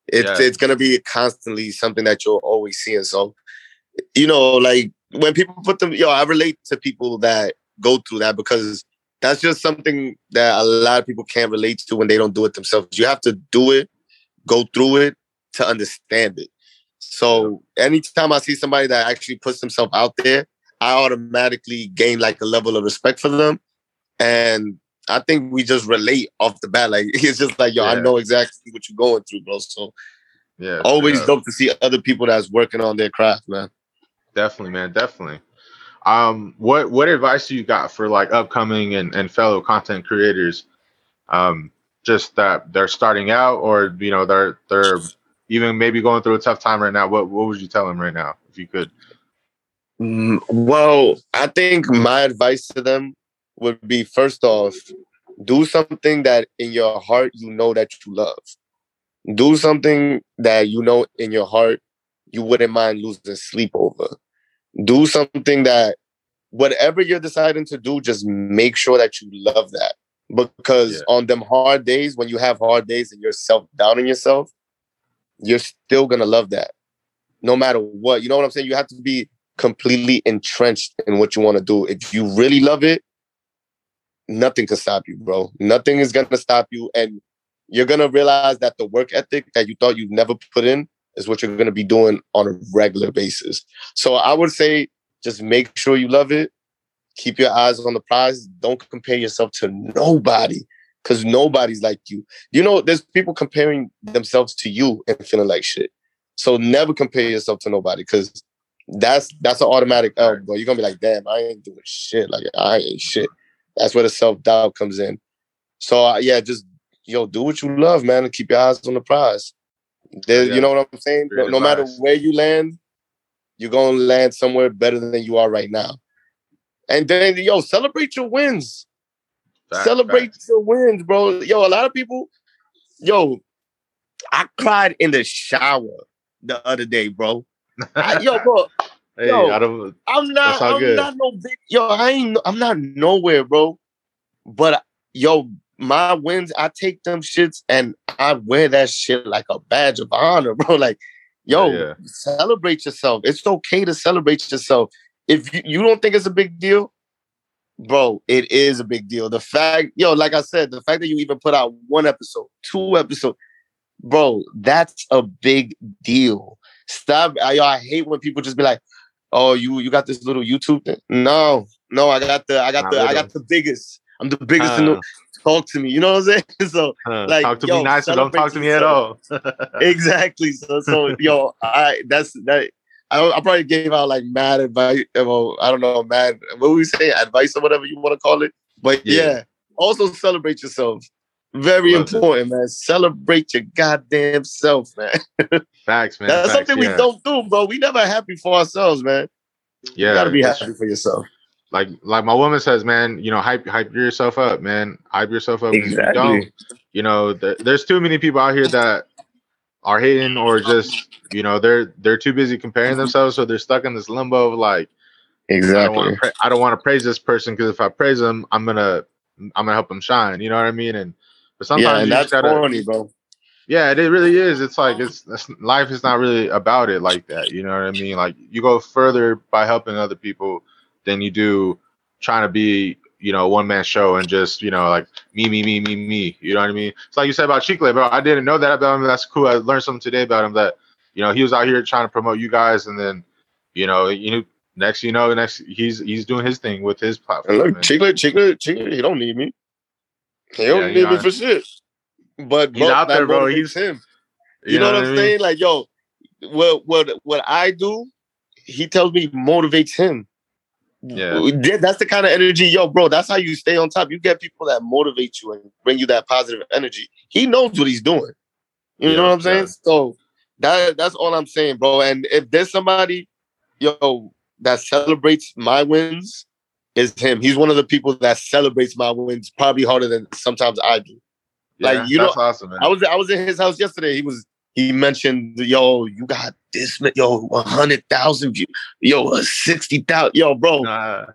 it's 0.07 0.39
yeah. 0.39 0.45
it's 0.45 0.57
going 0.57 0.69
to 0.69 0.75
be 0.75 0.99
constantly 0.99 1.71
something 1.71 2.03
that 2.03 2.25
you're 2.25 2.41
always 2.43 2.77
seeing 2.77 3.03
so 3.03 3.33
you 4.15 4.27
know 4.27 4.55
like 4.55 4.91
when 5.11 5.33
people 5.33 5.55
put 5.63 5.79
them 5.79 5.93
yo 5.93 6.09
i 6.09 6.23
relate 6.23 6.57
to 6.65 6.75
people 6.77 7.17
that 7.17 7.53
go 7.79 7.99
through 8.07 8.19
that 8.19 8.35
because 8.35 8.83
that's 9.23 9.39
just 9.39 9.61
something 9.61 10.17
that 10.31 10.61
a 10.61 10.63
lot 10.65 10.99
of 10.99 11.07
people 11.07 11.23
can't 11.23 11.49
relate 11.49 11.81
to 11.87 11.95
when 11.95 12.09
they 12.09 12.17
don't 12.17 12.35
do 12.35 12.43
it 12.43 12.55
themselves. 12.55 12.99
You 12.99 13.05
have 13.05 13.21
to 13.21 13.31
do 13.51 13.71
it, 13.71 13.89
go 14.45 14.65
through 14.73 14.97
it 14.97 15.15
to 15.53 15.65
understand 15.65 16.37
it. 16.37 16.49
So 17.13 17.61
anytime 17.77 18.31
I 18.31 18.39
see 18.39 18.55
somebody 18.55 18.87
that 18.87 19.05
actually 19.07 19.37
puts 19.37 19.59
themselves 19.59 19.91
out 19.93 20.15
there, 20.17 20.47
I 20.81 20.93
automatically 20.93 21.87
gain 21.93 22.17
like 22.17 22.41
a 22.41 22.45
level 22.45 22.75
of 22.75 22.83
respect 22.83 23.19
for 23.19 23.29
them. 23.29 23.59
And 24.19 24.79
I 25.07 25.19
think 25.19 25.53
we 25.53 25.61
just 25.61 25.85
relate 25.85 26.29
off 26.39 26.59
the 26.61 26.67
bat. 26.67 26.89
Like 26.89 27.05
it's 27.13 27.37
just 27.37 27.59
like, 27.59 27.75
yo, 27.75 27.83
yeah. 27.83 27.91
I 27.91 28.01
know 28.01 28.17
exactly 28.17 28.71
what 28.71 28.89
you're 28.89 28.95
going 28.95 29.23
through, 29.23 29.41
bro. 29.41 29.59
So 29.59 29.93
yeah, 30.57 30.81
always 30.83 31.19
yeah. 31.19 31.27
dope 31.27 31.43
to 31.45 31.51
see 31.51 31.71
other 31.83 32.01
people 32.01 32.25
that's 32.25 32.49
working 32.49 32.81
on 32.81 32.97
their 32.97 33.11
craft, 33.11 33.43
man. 33.47 33.69
Definitely, 34.33 34.71
man. 34.71 34.91
Definitely. 34.91 35.39
Um, 36.07 36.55
what 36.57 36.89
what 36.89 37.09
advice 37.09 37.47
do 37.47 37.55
you 37.55 37.63
got 37.63 37.91
for 37.91 38.09
like 38.09 38.33
upcoming 38.33 38.95
and, 38.95 39.13
and 39.13 39.29
fellow 39.29 39.61
content 39.61 40.07
creators? 40.07 40.65
Um, 41.29 41.71
just 42.01 42.35
that 42.37 42.73
they're 42.73 42.87
starting 42.87 43.29
out, 43.29 43.59
or 43.59 43.95
you 43.99 44.09
know, 44.09 44.25
they're 44.25 44.57
they're 44.67 44.97
even 45.49 45.77
maybe 45.77 46.01
going 46.01 46.23
through 46.23 46.35
a 46.35 46.39
tough 46.39 46.59
time 46.59 46.81
right 46.81 46.93
now. 46.93 47.07
What 47.07 47.29
what 47.29 47.47
would 47.47 47.61
you 47.61 47.67
tell 47.67 47.87
them 47.87 47.99
right 47.99 48.13
now, 48.13 48.35
if 48.49 48.57
you 48.57 48.67
could? 48.67 48.91
Mm, 50.01 50.41
well, 50.49 51.19
I 51.33 51.47
think 51.47 51.89
my 51.89 52.21
advice 52.21 52.67
to 52.69 52.81
them 52.81 53.15
would 53.59 53.79
be 53.87 54.03
first 54.03 54.43
off, 54.43 54.75
do 55.43 55.65
something 55.65 56.23
that 56.23 56.47
in 56.57 56.71
your 56.71 56.99
heart 56.99 57.31
you 57.33 57.51
know 57.51 57.73
that 57.73 57.91
you 58.05 58.15
love. 58.15 58.43
Do 59.35 59.55
something 59.55 60.21
that 60.37 60.67
you 60.67 60.81
know 60.81 61.05
in 61.17 61.31
your 61.31 61.45
heart 61.45 61.79
you 62.31 62.41
wouldn't 62.41 62.73
mind 62.73 63.01
losing 63.01 63.35
sleep 63.35 63.71
over 63.73 64.17
do 64.83 65.05
something 65.05 65.63
that 65.63 65.97
whatever 66.49 67.01
you're 67.01 67.19
deciding 67.19 67.65
to 67.65 67.77
do, 67.77 68.01
just 68.01 68.25
make 68.25 68.75
sure 68.75 68.97
that 68.97 69.21
you 69.21 69.29
love 69.31 69.71
that. 69.71 69.95
Because 70.33 70.93
yeah. 70.97 71.03
on 71.07 71.27
them 71.27 71.41
hard 71.41 71.85
days, 71.85 72.15
when 72.15 72.27
you 72.27 72.37
have 72.37 72.59
hard 72.59 72.87
days 72.87 73.11
and 73.11 73.21
you're 73.21 73.31
self 73.31 73.67
doubting 73.75 74.07
yourself, 74.07 74.51
you're 75.39 75.59
still 75.59 76.07
gonna 76.07 76.25
love 76.25 76.49
that. 76.51 76.71
No 77.41 77.55
matter 77.55 77.79
what. 77.79 78.23
You 78.23 78.29
know 78.29 78.37
what 78.37 78.45
I'm 78.45 78.51
saying? 78.51 78.67
You 78.67 78.75
have 78.75 78.87
to 78.87 79.01
be 79.01 79.29
completely 79.57 80.21
entrenched 80.25 80.93
in 81.05 81.19
what 81.19 81.35
you 81.35 81.41
want 81.41 81.57
to 81.57 81.63
do. 81.63 81.85
If 81.85 82.13
you 82.13 82.33
really 82.35 82.59
love 82.59 82.83
it, 82.83 83.03
nothing 84.27 84.67
can 84.67 84.77
stop 84.77 85.03
you, 85.07 85.17
bro. 85.17 85.51
Nothing 85.59 85.99
is 85.99 86.11
gonna 86.11 86.37
stop 86.37 86.67
you. 86.71 86.89
And 86.95 87.21
you're 87.67 87.85
gonna 87.85 88.09
realize 88.09 88.59
that 88.59 88.77
the 88.77 88.85
work 88.85 89.13
ethic 89.13 89.45
that 89.55 89.67
you 89.67 89.75
thought 89.79 89.97
you'd 89.97 90.11
never 90.11 90.33
put 90.53 90.63
in 90.63 90.87
is 91.15 91.27
what 91.27 91.41
you're 91.41 91.55
to 91.55 91.71
be 91.71 91.83
doing 91.83 92.21
on 92.33 92.47
a 92.47 92.59
regular 92.73 93.11
basis. 93.11 93.63
So 93.95 94.15
I 94.15 94.33
would 94.33 94.51
say 94.51 94.87
just 95.23 95.41
make 95.41 95.75
sure 95.77 95.95
you 95.95 96.07
love 96.07 96.31
it. 96.31 96.51
Keep 97.15 97.39
your 97.39 97.51
eyes 97.51 97.79
on 97.79 97.93
the 97.93 98.01
prize. 98.01 98.45
Don't 98.59 98.89
compare 98.89 99.17
yourself 99.17 99.51
to 99.59 99.67
nobody 99.67 100.61
because 101.03 101.25
nobody's 101.25 101.81
like 101.81 101.99
you. 102.07 102.25
You 102.51 102.63
know, 102.63 102.81
there's 102.81 103.01
people 103.01 103.33
comparing 103.33 103.91
themselves 104.01 104.55
to 104.55 104.69
you 104.69 105.03
and 105.07 105.25
feeling 105.25 105.47
like 105.47 105.63
shit. 105.63 105.91
So 106.35 106.57
never 106.57 106.93
compare 106.93 107.29
yourself 107.29 107.59
to 107.59 107.69
nobody 107.69 108.03
because 108.03 108.43
that's 108.87 109.29
that's 109.41 109.61
an 109.61 109.67
automatic 109.67 110.13
L, 110.17 110.37
bro. 110.43 110.55
You're 110.55 110.65
gonna 110.65 110.77
be 110.77 110.83
like, 110.83 110.99
damn, 110.99 111.27
I 111.27 111.39
ain't 111.39 111.63
doing 111.63 111.79
shit. 111.83 112.29
Like 112.29 112.43
I 112.57 112.77
ain't 112.77 113.01
shit. 113.01 113.29
That's 113.77 113.93
where 113.93 114.03
the 114.03 114.09
self 114.09 114.41
doubt 114.41 114.75
comes 114.75 114.99
in. 114.99 115.19
So 115.79 116.05
uh, 116.05 116.17
yeah, 116.17 116.39
just 116.41 116.65
yo, 117.05 117.25
do 117.25 117.43
what 117.43 117.61
you 117.61 117.77
love, 117.77 118.03
man, 118.03 118.23
and 118.23 118.33
keep 118.33 118.49
your 118.49 118.59
eyes 118.59 118.85
on 118.87 118.93
the 118.93 119.01
prize. 119.01 119.53
There, 120.27 120.45
yeah. 120.45 120.55
You 120.55 120.61
know 120.61 120.73
what 120.73 120.87
I'm 120.91 120.99
saying? 120.99 121.29
No, 121.31 121.47
no 121.47 121.59
matter 121.59 121.85
where 121.99 122.13
you 122.13 122.33
land, 122.33 122.77
you're 123.57 123.71
gonna 123.71 123.97
land 123.97 124.33
somewhere 124.33 124.69
better 124.69 124.99
than 124.99 125.23
you 125.23 125.37
are 125.37 125.49
right 125.49 125.69
now. 125.69 125.97
And 126.89 127.07
then 127.07 127.37
yo, 127.37 127.61
celebrate 127.61 128.15
your 128.15 128.29
wins. 128.29 128.85
Celebrate 129.73 130.35
your 130.47 130.59
wins, 130.59 131.03
bro. 131.03 131.41
Yo, 131.41 131.65
a 131.65 131.69
lot 131.69 131.85
of 131.85 131.93
people, 131.93 132.29
yo, 132.99 133.39
I 134.31 134.47
cried 134.59 134.95
in 134.99 135.11
the 135.11 135.23
shower 135.23 136.05
the 136.41 136.65
other 136.65 136.85
day, 136.85 137.07
bro. 137.07 137.45
I, 137.95 138.19
yo, 138.19 138.39
bro. 138.43 138.67
Hey, 139.17 139.27
yo, 139.27 139.51
I'm 140.07 140.33
not. 140.33 140.61
I'm 140.61 140.79
good. 140.79 140.95
not 140.95 141.13
no 141.17 141.31
big. 141.31 141.57
Yo, 141.69 141.85
I 141.87 142.09
ain't. 142.11 142.37
I'm 142.45 142.57
not 142.57 142.77
nowhere, 142.79 143.43
bro. 143.43 143.77
But 144.45 144.83
yo, 145.13 145.49
my 145.77 146.13
wins, 146.13 146.51
I 146.57 146.69
take 146.69 147.03
them 147.03 147.21
shits 147.21 147.63
and 147.69 147.95
I 148.19 148.33
wear 148.33 148.67
that 148.69 148.89
shit 148.89 149.25
like 149.27 149.45
a 149.49 149.59
badge 149.59 149.99
of 149.99 150.07
honor, 150.11 150.55
bro. 150.55 150.75
Like, 150.75 150.99
yo, 151.45 151.71
yeah, 151.71 151.77
yeah. 151.77 151.93
celebrate 152.05 152.85
yourself. 152.85 153.21
It's 153.23 153.45
okay 153.45 153.85
to 153.85 153.93
celebrate 153.93 154.51
yourself. 154.51 154.91
If 155.27 155.53
you, 155.53 155.61
you 155.63 155.81
don't 155.83 156.01
think 156.01 156.15
it's 156.15 156.25
a 156.25 156.31
big 156.31 156.59
deal, 156.59 156.91
bro, 157.79 158.21
it 158.27 158.51
is 158.51 158.79
a 158.79 158.83
big 158.83 159.07
deal. 159.07 159.29
The 159.29 159.39
fact, 159.39 159.91
yo, 159.95 160.13
like 160.13 160.33
I 160.33 160.41
said, 160.41 160.71
the 160.71 160.81
fact 160.81 161.01
that 161.01 161.07
you 161.07 161.17
even 161.17 161.39
put 161.39 161.53
out 161.53 161.73
one 161.87 162.05
episode, 162.05 162.47
two 162.69 162.97
episodes, 162.97 163.37
bro, 164.01 164.43
that's 164.55 165.05
a 165.11 165.21
big 165.21 165.75
deal. 166.01 166.57
Stop. 166.87 167.35
I, 167.41 167.59
I 167.59 167.79
hate 167.79 168.07
when 168.07 168.19
people 168.19 168.41
just 168.41 168.57
be 168.57 168.63
like, 168.63 168.79
"Oh, 169.31 169.53
you 169.53 169.79
you 169.79 169.89
got 169.89 170.05
this 170.05 170.23
little 170.23 170.43
YouTube 170.43 170.85
thing." 170.85 170.99
No, 171.09 171.65
no, 171.91 172.09
I 172.09 172.19
got 172.19 172.45
the 172.47 172.61
I 172.61 172.71
got 172.71 172.85
Not 172.85 172.91
the 172.91 172.97
little. 172.97 173.09
I 173.09 173.13
got 173.13 173.33
the 173.33 173.39
biggest. 173.39 174.01
I'm 174.19 174.29
the 174.29 174.37
biggest 174.37 174.73
uh, 174.73 174.77
in 174.77 174.85
the 174.85 175.01
talk 175.43 175.65
to 175.67 175.79
me. 175.79 175.89
You 175.89 175.99
know 175.99 176.13
what 176.13 176.19
I'm 176.19 176.23
saying? 176.23 176.43
So 176.69 176.93
huh, 177.05 177.25
like 177.27 177.43
talk 177.43 177.59
to 177.61 177.67
yo, 177.67 177.77
me 177.77 177.83
nice 177.83 178.05
don't 178.05 178.31
talk 178.31 178.51
to 178.53 178.59
me 178.59 178.69
at 178.69 178.83
all. 178.83 179.19
exactly. 179.81 180.51
So 180.51 180.81
so 180.81 181.15
yo, 181.19 181.53
I 181.61 182.03
that's 182.07 182.33
that 182.45 182.71
I, 183.13 183.37
I 183.37 183.41
probably 183.41 183.63
gave 183.63 183.93
out 183.93 184.09
like 184.09 184.23
mad 184.25 184.59
advice. 184.59 185.03
Well, 185.15 185.57
I 185.61 185.71
don't 185.71 185.81
know, 185.81 186.03
mad 186.03 186.39
what 186.57 186.69
we 186.69 186.83
say, 186.83 187.11
advice 187.11 187.55
or 187.55 187.61
whatever 187.61 187.85
you 187.85 187.99
want 187.99 188.13
to 188.13 188.19
call 188.19 188.41
it. 188.41 188.51
But 188.81 189.05
yeah, 189.05 189.23
yeah 189.23 189.43
also 189.75 190.11
celebrate 190.11 190.61
yourself. 190.63 191.05
Very 191.55 191.93
important, 191.93 192.51
it. 192.51 192.55
man. 192.55 192.67
Celebrate 192.67 193.53
your 193.53 193.63
goddamn 193.75 194.43
self, 194.43 194.89
man. 194.97 195.11
Facts, 195.85 196.19
man. 196.19 196.29
That's 196.29 196.51
Facts, 196.51 196.67
something 196.67 196.83
yeah. 196.83 196.91
we 196.91 196.97
don't 196.97 197.23
do, 197.23 197.43
bro. 197.47 197.65
We 197.65 197.77
never 197.77 197.99
happy 198.05 198.35
for 198.35 198.55
ourselves, 198.55 199.03
man. 199.03 199.27
Yeah, 199.95 200.09
you 200.09 200.13
gotta 200.15 200.31
be 200.31 200.41
happy 200.41 200.73
for 200.73 200.85
yourself 200.85 201.25
like 201.73 201.89
like 202.03 202.23
my 202.23 202.33
woman 202.33 202.59
says, 202.59 202.85
man, 202.85 203.19
you 203.21 203.31
know, 203.31 203.41
hype 203.41 203.67
hype 203.67 203.93
yourself 203.93 204.37
up, 204.37 204.61
man. 204.61 204.97
Hype 205.07 205.31
yourself 205.31 205.63
up. 205.63 205.73
Exactly. 205.73 206.07
You 206.07 206.13
don't, 206.13 206.53
you 206.93 207.01
know, 207.01 207.33
th- 207.33 207.57
there's 207.57 207.83
too 207.83 207.99
many 207.99 208.19
people 208.19 208.39
out 208.39 208.53
here 208.53 208.67
that 208.67 209.07
are 209.85 209.99
hating 209.99 210.37
or 210.37 210.59
just, 210.59 211.17
you 211.31 211.43
know, 211.43 211.59
they're 211.59 211.93
they're 211.97 212.17
too 212.17 212.33
busy 212.33 212.57
comparing 212.57 212.91
mm-hmm. 212.91 212.99
themselves, 212.99 213.35
so 213.35 213.45
they're 213.45 213.59
stuck 213.59 213.85
in 213.85 213.93
this 213.93 214.09
limbo 214.09 214.51
of 214.51 214.59
like, 214.59 214.89
exactly. 215.49 216.17
I 216.41 216.49
don't 216.49 216.59
want 216.59 216.73
to 216.73 216.77
pra- 216.77 216.83
praise 216.83 217.03
this 217.03 217.19
person 217.19 217.55
because 217.55 217.69
if 217.69 217.81
I 217.81 217.89
praise 217.89 218.19
them, 218.19 218.45
I'm 218.51 218.65
gonna 218.65 219.05
I'm 219.39 219.65
gonna 219.65 219.73
help 219.73 219.89
them 219.89 220.01
shine. 220.01 220.41
You 220.41 220.49
know 220.49 220.55
what 220.55 220.65
I 220.65 220.71
mean? 220.71 220.95
And 220.95 221.13
but 221.57 221.67
sometimes 221.67 221.85
yeah, 221.85 222.03
and 222.03 222.11
that's 222.11 222.31
gotta, 222.31 222.49
corny, 222.49 222.83
bro. 222.83 223.09
Yeah, 223.67 223.91
it 223.91 223.97
really 223.97 224.35
is. 224.35 224.59
It's 224.59 224.77
like 224.77 224.99
it's, 224.99 225.25
it's 225.27 225.49
life 225.61 225.89
is 225.89 226.03
not 226.03 226.19
really 226.19 226.49
about 226.49 226.89
it 226.89 227.01
like 227.01 227.27
that. 227.27 227.51
You 227.51 227.63
know 227.63 227.69
what 227.69 227.87
I 227.87 227.91
mean? 227.91 228.15
Like 228.15 228.35
you 228.37 228.61
go 228.61 228.79
further 228.79 229.35
by 229.35 229.65
helping 229.65 229.95
other 229.95 230.15
people 230.15 230.63
than 231.05 231.21
you 231.21 231.31
do 231.31 231.79
trying 232.19 232.43
to 232.43 232.49
be 232.49 232.97
you 233.23 233.31
know, 233.31 233.47
one 233.47 233.65
man 233.65 233.85
show 233.85 234.17
and 234.17 234.27
just, 234.27 234.61
you 234.61 234.69
know, 234.69 234.89
like 234.89 235.07
me, 235.33 235.47
me, 235.47 235.63
me, 235.63 235.79
me, 235.79 235.95
me. 235.95 236.37
You 236.41 236.53
know 236.55 236.59
what 236.59 236.69
I 236.69 236.73
mean? 236.73 236.91
It's 237.07 237.15
like 237.15 237.25
you 237.25 237.31
said 237.31 237.45
about 237.45 237.63
Chicle, 237.63 237.91
bro. 237.93 238.09
I 238.11 238.19
didn't 238.19 238.43
know 238.43 238.57
that 238.57 238.73
about 238.73 238.95
him. 238.97 239.03
That's 239.03 239.25
cool. 239.25 239.47
I 239.47 239.53
learned 239.53 239.83
something 239.83 240.01
today 240.01 240.23
about 240.23 240.43
him 240.43 240.51
that, 240.53 240.75
you 241.13 241.23
know, 241.23 241.31
he 241.31 241.41
was 241.41 241.53
out 241.53 241.65
here 241.65 241.81
trying 241.83 242.03
to 242.03 242.09
promote 242.11 242.37
you 242.37 242.49
guys, 242.49 242.85
and 242.87 242.99
then, 242.99 243.23
you 243.75 243.87
know, 243.87 244.09
you 244.09 244.31
know, 244.31 244.43
next 244.75 245.03
you 245.03 245.13
know, 245.13 245.33
next 245.33 245.59
he's 245.67 245.99
he's 245.99 246.25
doing 246.25 246.45
his 246.45 246.57
thing 246.57 246.81
with 246.81 246.99
his 246.99 247.17
platform. 247.17 247.61
And 247.61 247.73
look, 247.75 247.81
Chicle, 247.81 248.11
Chicle, 248.11 248.55
Chicle, 248.59 248.91
he 248.91 249.01
don't 249.01 249.19
need 249.19 249.37
me. 249.37 249.53
He 250.51 250.65
don't 250.65 250.81
Yeah, 250.81 250.87
need 250.87 250.99
you 250.99 251.07
me 251.07 251.15
know, 251.15 251.21
for 251.21 251.31
shit. 251.31 251.63
But 252.37 252.75
He's 252.75 252.85
bro, 252.85 252.93
out 252.93 253.07
there, 253.07 253.25
bro. 253.25 253.45
He's- 253.45 253.73
him. 253.73 254.01
You, 254.65 254.79
know, 254.79 254.87
what 254.87 254.95
I'm 254.95 255.03
mean? 255.05 255.15
saying? 255.17 255.39
Like, 255.39 255.59
yo, 255.59 255.85
what 256.41 256.85
what 256.85 257.09
what 257.23 257.43
I 257.47 257.71
do, 257.71 258.05
he 258.65 258.87
tells 258.87 259.13
me 259.13 259.27
motivates 259.29 259.95
him. 259.95 260.27
Yeah. 261.03 261.49
Yeah, 261.63 261.77
That's 261.77 261.99
the 261.99 262.05
kind 262.05 262.25
of 262.25 262.31
energy, 262.31 262.65
yo, 262.67 262.87
bro. 262.87 263.07
That's 263.09 263.27
how 263.27 263.35
you 263.35 263.55
stay 263.55 263.77
on 263.77 263.89
top. 263.89 264.09
You 264.11 264.19
get 264.19 264.39
people 264.41 264.67
that 264.67 264.81
motivate 264.83 265.41
you 265.41 265.51
and 265.53 265.71
bring 265.83 265.99
you 265.99 266.05
that 266.07 266.27
positive 266.27 266.65
energy. 266.71 267.09
He 267.29 267.45
knows 267.45 267.77
what 267.77 267.87
he's 267.87 268.01
doing. 268.01 268.31
You 268.99 269.09
Yeah, 269.09 269.15
know 269.17 269.23
what 269.23 269.33
I'm 269.33 269.41
saying? 269.41 269.65
yeah. 269.65 269.71
So 269.83 270.15
that 270.59 270.97
that's 270.97 271.15
all 271.15 271.33
I'm 271.33 271.47
saying, 271.47 271.77
bro. 271.77 272.01
And 272.01 272.25
if 272.31 272.49
there's 272.51 272.71
somebody, 272.71 273.27
yo, 273.79 274.33
that 274.59 274.79
celebrates 274.79 275.53
my 275.57 275.83
wins, 275.83 276.45
is 276.95 277.13
him. 277.17 277.41
He's 277.41 277.57
one 277.57 277.69
of 277.69 277.75
the 277.75 277.83
people 277.83 278.15
that 278.17 278.37
celebrates 278.37 278.95
my 278.95 279.11
wins 279.11 279.49
probably 279.49 279.83
harder 279.83 280.07
than 280.07 280.27
sometimes 280.33 280.79
I 280.83 280.99
do. 280.99 281.19
like, 281.81 281.97
Yeah, 281.97 282.05
you 282.07 282.19
know, 282.19 282.33
awesome. 282.37 282.71
I 282.81 282.87
was 282.87 283.03
I 283.03 283.15
was 283.15 283.29
in 283.29 283.45
his 283.45 283.57
house 283.59 283.79
yesterday. 283.79 284.15
He 284.15 284.21
was 284.21 284.45
he 284.73 284.91
mentioned, 284.91 285.57
yo, 285.59 286.05
you 286.05 286.25
got 286.25 286.53
this, 286.73 286.99
ma- 286.99 287.09
yo, 287.15 287.39
one 287.41 287.65
hundred 287.65 288.03
thousand 288.09 288.53
views, 288.53 288.67
yo, 288.99 289.27
uh, 289.27 289.41
sixty 289.43 289.99
thousand, 290.01 290.35
yo, 290.35 290.55
bro. 290.55 290.83
Nah, 290.83 291.25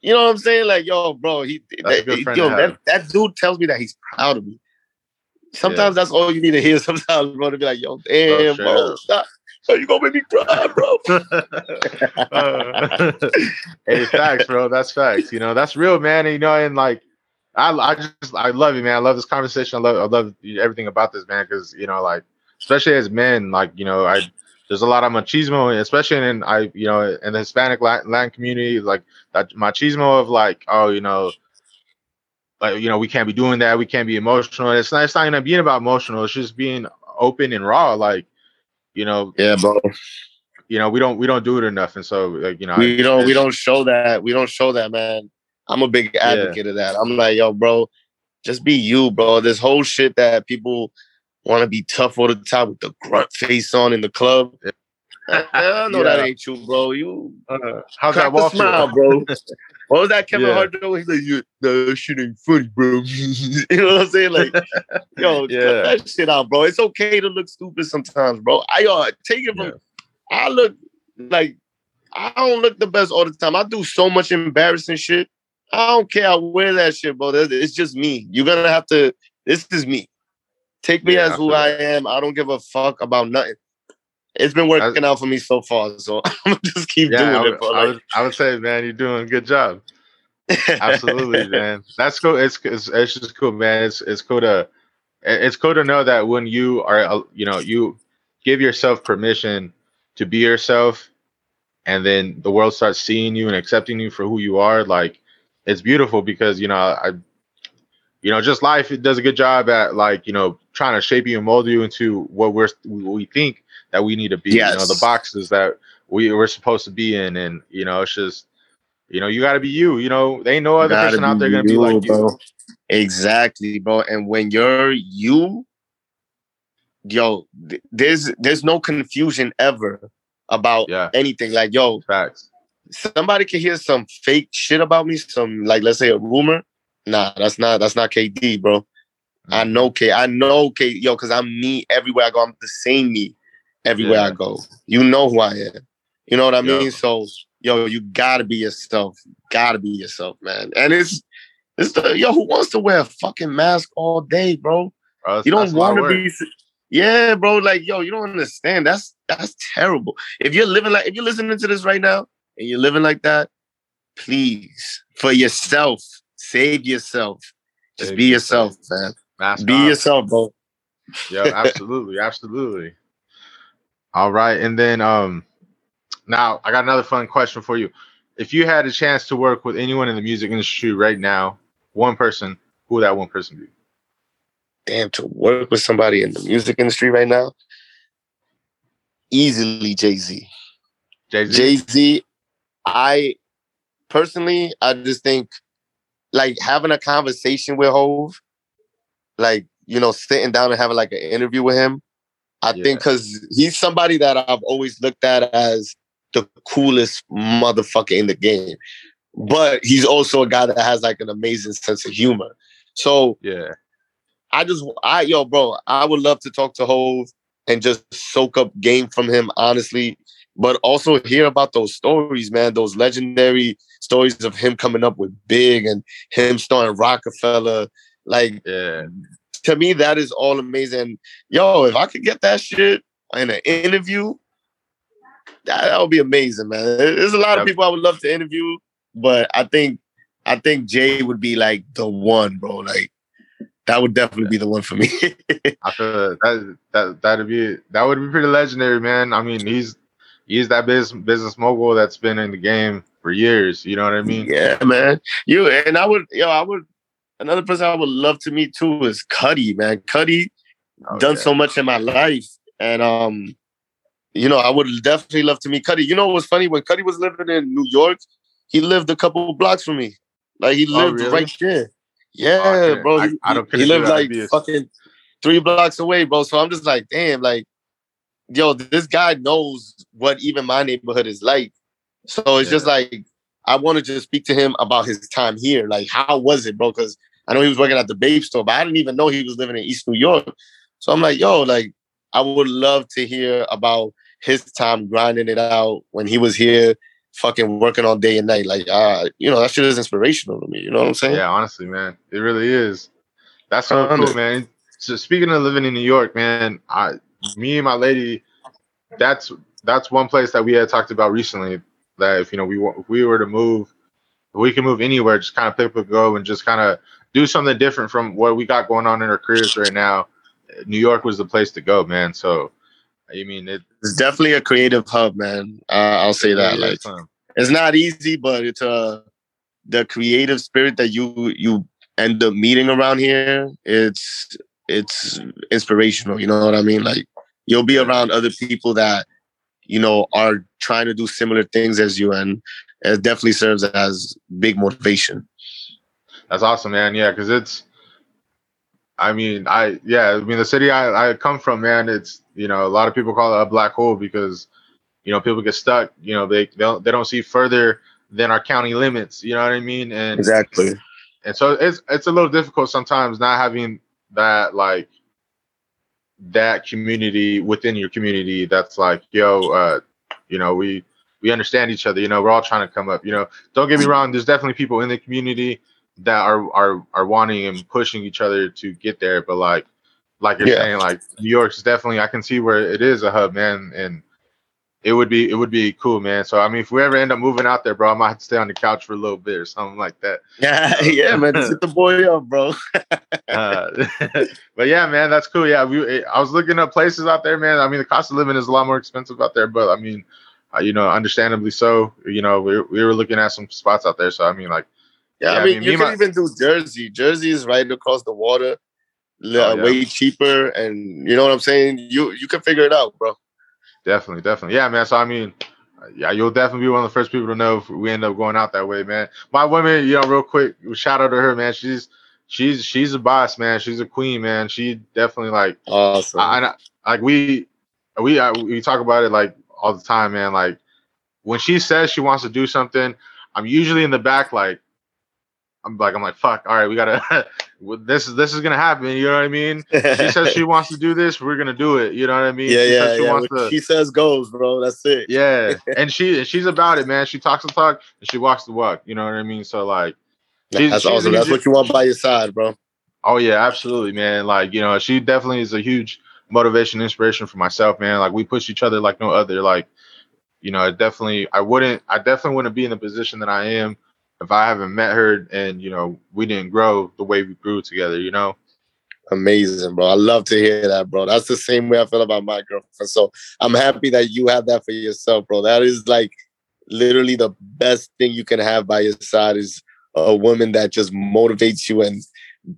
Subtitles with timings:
[0.00, 0.66] You know what I'm saying?
[0.66, 3.66] Like, yo, bro, he That's a good that, friend yo, that, that dude tells me
[3.66, 4.58] that he's proud of me.
[5.54, 6.78] Sometimes that's all you need to hear.
[6.78, 8.98] Sometimes, bro, to be like, yo, damn, bro, up.
[8.98, 9.26] stop.
[9.62, 10.98] So you gonna make me cry, bro?
[12.30, 12.88] Uh,
[13.86, 14.68] hey, facts, bro.
[14.68, 15.32] That's facts.
[15.32, 16.26] You know, that's real, man.
[16.26, 17.02] And, you know, and like,
[17.54, 18.96] I, I just, I love you, man.
[18.96, 19.78] I love this conversation.
[19.78, 21.44] I love, I love everything about this, man.
[21.44, 22.22] Because you know, like,
[22.60, 24.20] especially as men, like, you know, I
[24.68, 28.30] there's a lot of machismo, especially in I, you know, in the Hispanic Latin, Latin
[28.30, 29.02] community, like
[29.32, 31.32] that machismo of like, oh, you know.
[32.60, 33.78] Like you know, we can't be doing that.
[33.78, 34.72] We can't be emotional.
[34.72, 35.04] It's not.
[35.04, 36.24] It's not even being about emotional.
[36.24, 37.94] It's just being open and raw.
[37.94, 38.26] Like,
[38.94, 39.78] you know, Yeah, bro.
[40.66, 43.00] you know, we don't we don't do it enough, and so like you know, We
[43.00, 44.24] don't we don't show that.
[44.24, 45.30] We don't show that, man.
[45.68, 46.96] I'm a big advocate of that.
[46.96, 47.88] I'm like, yo, bro,
[48.44, 49.40] just be you, bro.
[49.40, 50.90] This whole shit that people
[51.48, 54.54] want to be tough all the time with the grunt face on in the club.
[55.28, 56.92] I know that ain't you, bro.
[56.92, 59.24] You Uh, how's that wall smile, bro.
[59.88, 60.52] What was that Kevin Yeah.
[60.52, 60.94] Hart though?
[60.94, 63.00] He's like, you, no, that shit ain't funny, bro.
[63.04, 64.32] you know what I'm saying?
[64.32, 64.54] Like,
[65.16, 65.62] yo, Yeah.
[65.62, 66.64] cut that shit out, bro.
[66.64, 68.62] It's okay to look stupid sometimes, bro.
[68.68, 69.68] I uh, take it from.
[69.68, 69.72] Yeah.
[70.30, 70.76] I look
[71.16, 71.56] like
[72.12, 73.56] I don't look the best all the time.
[73.56, 75.28] I do so much embarrassing shit.
[75.72, 76.28] I don't care.
[76.28, 77.30] I wear that shit, bro.
[77.34, 78.26] It's just me.
[78.30, 79.14] You're gonna have to.
[79.46, 80.06] This is me.
[80.82, 82.06] Take me Yeah, as I who I am.
[82.06, 83.54] I don't give a fuck about nothing.
[84.34, 87.42] It's been working out for me so far, so I'm gonna just keep Yeah, I
[87.42, 87.60] doing would, it.
[87.62, 89.82] I, Like, would, I would say, man, you're doing a good job.
[90.80, 91.82] Absolutely, man.
[91.96, 92.36] That's cool.
[92.36, 93.82] It's, it's it's just cool, man.
[93.84, 94.68] It's it's cool to
[95.22, 97.98] it's cool to know that when you are, uh, you know, you
[98.44, 99.72] give yourself permission
[100.16, 101.10] to be yourself,
[101.84, 104.84] and then the world starts seeing you and accepting you for who you are.
[104.84, 105.20] Like,
[105.66, 107.10] it's beautiful because you know I,
[108.22, 111.02] you know, just life it does a good job at like you know trying to
[111.02, 114.38] shape you and mold you into what we're what we think that we need to
[114.38, 114.52] be.
[114.52, 115.76] You know, the boxes that
[116.06, 118.46] we we're supposed to be in, and you know, it's just
[119.08, 119.98] you know, you got to be you.
[119.98, 122.08] You know, there ain't no other person out there gonna be you, like you.
[122.08, 122.38] bro.
[122.88, 124.02] Exactly, bro.
[124.02, 125.66] And when you're you,
[127.02, 130.10] yo, th- there's there's no confusion ever
[130.48, 131.52] about Yeah, anything.
[131.52, 132.50] Like, yo, facts.
[132.92, 136.62] somebody can hear some fake shit about me, some like let's say a rumor.
[137.04, 138.86] Nah, that's not that's not KD, bro.
[139.50, 140.12] I know K.
[140.12, 140.88] I know K.
[140.88, 142.42] Yo, because I'm me everywhere I go.
[142.42, 143.34] I'm the same me
[143.84, 144.58] everywhere I go.
[144.86, 145.86] You know who I am.
[146.26, 146.78] You know what I Yeah.
[146.78, 146.90] mean?
[146.90, 147.26] So,
[147.60, 149.18] yo, you gotta be yourself.
[149.50, 150.70] Gotta be yourself, man.
[150.76, 151.22] And it's
[151.78, 152.32] it's the yo.
[152.32, 154.92] Who wants to wear a fucking mask all day, bro?
[155.24, 156.30] Bro, You don't want to be.
[156.90, 157.58] Yeah, bro.
[157.58, 158.86] Like, yo, you don't understand.
[158.86, 160.16] That's that's terrible.
[160.40, 162.26] If you're living like, if you're listening to this right now
[162.56, 163.50] and you're living like that,
[164.16, 166.02] please, for yourself,
[166.36, 167.40] save yourself.
[167.98, 168.72] Just Save be yourself.
[168.72, 169.12] yourself, man.
[169.38, 169.88] Mask Be off.
[169.88, 170.52] yourself, bro.
[171.30, 172.94] Yeah, absolutely, absolutely.
[174.14, 175.44] All right, and then um,
[176.26, 177.90] now I got another fun question for you.
[178.36, 181.58] If you had a chance to work with anyone in the music industry right now,
[181.92, 183.66] one person, who would that one person be?
[184.86, 187.52] Damn, to work with somebody in the music industry right now,
[189.30, 190.48] easily Jay Z.
[191.30, 191.52] Jay Z.
[191.52, 192.24] Jay Z,
[192.86, 193.34] I
[194.08, 195.50] personally, I just think
[196.32, 198.40] like having a conversation with Hove,
[199.38, 202.02] like you know, sitting down and having like an interview with him.
[202.60, 202.82] I Yeah.
[202.82, 205.94] think because he's somebody that I've always looked at as
[206.34, 208.76] the coolest motherfucker in the game,
[209.34, 212.54] but he's also a guy that has like an amazing sense of humor.
[212.94, 213.70] So Yeah,
[214.52, 217.28] I just, I yo, bro, I would love to talk to Hove
[217.66, 220.18] and just soak up game from him, honestly.
[220.56, 222.74] But also hear about those stories, man.
[222.74, 227.88] Those legendary stories of him coming up with Big and him starting Roc-A-Fella.
[228.28, 229.06] Like yeah,
[229.64, 231.18] to me, that is all amazing.
[231.48, 233.02] Yo, if I could get that shit
[233.34, 234.34] in an interview,
[235.64, 236.84] that, that would be amazing, man.
[236.98, 238.76] There's a lot of people I would love to interview,
[239.14, 240.00] but I think
[240.46, 242.76] I think Jay would be like the one, bro.
[242.76, 243.10] Like
[243.86, 245.08] that would definitely be the one for me.
[245.82, 249.32] I feel that that that'd be that would be pretty legendary, man.
[249.32, 249.96] I mean, he's
[250.46, 253.84] he's that business business mogul that's been in the game for years.
[253.84, 254.46] You know what I mean?
[254.46, 255.20] Yeah, man.
[255.46, 256.84] You and I would, yo, I would.
[257.40, 259.98] Another person I would love to meet too is Cudi, man.
[259.98, 260.48] Cudi
[261.08, 261.40] oh, done yeah.
[261.40, 262.46] so much in my life,
[262.80, 263.54] and um,
[264.34, 266.06] you know, I would definitely love to meet Cudi.
[266.06, 266.68] You know what's funny?
[266.68, 268.18] When Cudi was living in New York,
[268.68, 270.16] he lived a couple blocks from me.
[270.60, 271.30] Like he oh, lived oh, really?
[271.30, 271.90] right there.
[272.34, 273.20] Yeah, oh, bro.
[273.20, 274.88] He, I, I he lived like fucking
[275.42, 276.42] three blocks away, bro.
[276.42, 277.64] So I'm just like, damn, like,
[278.48, 281.72] yo, this guy knows what even my neighborhood is like.
[282.26, 282.76] So it's yeah.
[282.76, 283.24] just like
[283.66, 285.88] I wanted to speak to him about his time here.
[285.88, 286.90] Like, how was it, bro?
[286.92, 287.16] Because
[287.48, 289.42] I know he was working at the Bape store, but I didn't even know he
[289.42, 290.54] was living in East New York.
[290.98, 291.92] So I'm like, yo, like,
[292.34, 296.94] I would love to hear about his time grinding it out when he was here,
[297.34, 298.66] fucking working all day and night.
[298.66, 300.80] Like, uh, you know, that shit is inspirational to me.
[300.80, 301.36] You know what I'm saying?
[301.36, 303.08] Yeah, honestly, man, it really is.
[303.70, 304.68] That's so cool, man.
[304.98, 307.12] So speaking of living in New York, man, I,
[307.56, 308.42] me and my lady,
[309.18, 309.52] that's
[309.84, 311.80] that's one place that we had talked about recently.
[312.18, 313.94] That if you know we if we were to move,
[314.54, 316.98] we can move anywhere, just kind of pick up go and just kind of
[317.34, 320.26] do something different from what we got going on in our careers right now.
[320.86, 322.34] New York was the place to go, man.
[322.34, 322.70] So,
[323.30, 325.80] I mean, it, it's definitely a creative hub, man.
[325.88, 326.78] Uh, I'll say that.
[326.78, 326.98] Like,
[327.56, 329.22] it's not easy, but it's uh
[329.86, 333.70] the creative spirit that you you end up meeting around here.
[333.84, 334.56] It's
[334.88, 336.40] it's inspirational.
[336.40, 337.02] You know what I mean?
[337.02, 337.26] Like,
[337.66, 339.26] you'll be around other people that
[339.84, 342.62] you know are trying to do similar things as you, and
[343.02, 345.46] it definitely serves as big motivation.
[346.48, 347.14] That's awesome, man.
[347.14, 347.84] Yeah, because it's.
[349.20, 352.08] I mean, I yeah, I mean the city I, I come from, man.
[352.08, 354.68] It's you know a lot of people call it a black hole because
[355.24, 356.12] you know people get stuck.
[356.20, 359.42] You know they they don't, they don't see further than our county limits.
[359.42, 360.12] You know what I mean?
[360.12, 360.92] And exactly.
[361.44, 364.00] And so it's it's a little difficult sometimes not having
[364.32, 365.08] that like
[366.50, 370.00] that community within your community that's like yo uh
[370.48, 371.04] you know we
[371.40, 373.88] we understand each other you know we're all trying to come up you know don't
[373.88, 375.80] get me wrong there's definitely people in the community
[376.18, 379.42] that are are are wanting and pushing each other to get there.
[379.42, 379.86] But like
[380.40, 380.76] like you're yeah.
[380.76, 384.22] saying, like New York's definitely I can see where it is a hub, man, and
[385.02, 386.44] it would be it would be cool, man.
[386.44, 388.38] So I mean, if we ever end up moving out there, bro, I might have
[388.38, 390.40] to stay on the couch for a little bit or something like that.
[390.58, 392.72] Yeah, yeah, man, sit the boy up, bro.
[393.48, 394.06] uh,
[394.76, 395.68] but yeah, man, that's cool.
[395.68, 397.78] Yeah, we I was looking up places out there, man.
[397.78, 400.00] I mean, the cost of living is a lot more expensive out there, but I
[400.00, 400.24] mean,
[400.74, 402.12] uh, you know, understandably so.
[402.26, 404.86] You know, we we were looking at some spots out there, so I mean, like
[405.40, 407.10] yeah, yeah I, mean, I mean, you can even do Jersey.
[407.10, 408.76] Jersey is right across the water,
[409.44, 409.82] oh, uh, yeah.
[409.82, 411.98] way cheaper, and you know what I'm saying.
[411.98, 413.34] You you can figure it out, bro.
[414.04, 415.06] Definitely, definitely, yeah, man.
[415.06, 415.52] So I mean,
[416.16, 418.36] yeah, you'll definitely be one of the first people to know if we end up
[418.36, 419.28] going out that way, man.
[419.52, 421.72] My woman, you know, real quick, shout out to her, man.
[421.72, 422.08] She's
[422.46, 423.80] she's she's a boss, man.
[423.80, 424.68] She's a queen, man.
[424.68, 426.40] She definitely like awesome.
[426.40, 426.74] I,
[427.04, 427.66] I, like we
[428.20, 430.52] we I, we talk about it like all the time, man.
[430.52, 430.78] Like
[431.42, 433.14] when she says she wants to do something,
[433.54, 434.80] I'm usually in the back like
[435.88, 436.64] I'm like, I'm like, fuck.
[436.66, 437.46] All right, we gotta.
[438.00, 439.06] this is this is gonna happen.
[439.08, 439.84] You know what I mean?
[439.90, 441.40] She says she wants to do this.
[441.40, 442.12] We're gonna do it.
[442.12, 442.70] You know what I mean?
[442.70, 443.40] Yeah, she yeah, yeah.
[443.40, 444.80] To, she says goes, bro.
[444.80, 445.30] That's it.
[445.30, 447.24] Yeah, and she she's about it, man.
[447.24, 449.02] She talks the talk and she walks the walk.
[449.06, 449.64] You know what I mean?
[449.64, 450.14] So like,
[450.70, 451.32] that's awesome.
[451.32, 452.76] That's what you want by your side, bro.
[453.24, 454.46] Oh yeah, absolutely, man.
[454.46, 456.20] Like you know, she definitely is a huge
[456.50, 458.18] motivation, inspiration for myself, man.
[458.20, 459.62] Like we push each other like no other.
[459.62, 459.86] Like,
[460.60, 463.64] you know, I definitely, I wouldn't, I definitely wouldn't be in the position that I
[463.66, 463.96] am
[464.40, 467.82] if I haven't met her and you know we didn't grow the way we grew
[467.82, 468.56] together, you know.
[469.30, 470.06] Amazing, bro.
[470.06, 471.26] I love to hear that, bro.
[471.26, 473.10] That's the same way I feel about my girlfriend.
[473.10, 473.30] So
[473.60, 475.60] I'm happy that you have that for yourself, bro.
[475.60, 476.32] That is like
[476.88, 479.82] literally the best thing you can have by your side is
[480.14, 482.22] a woman that just motivates you and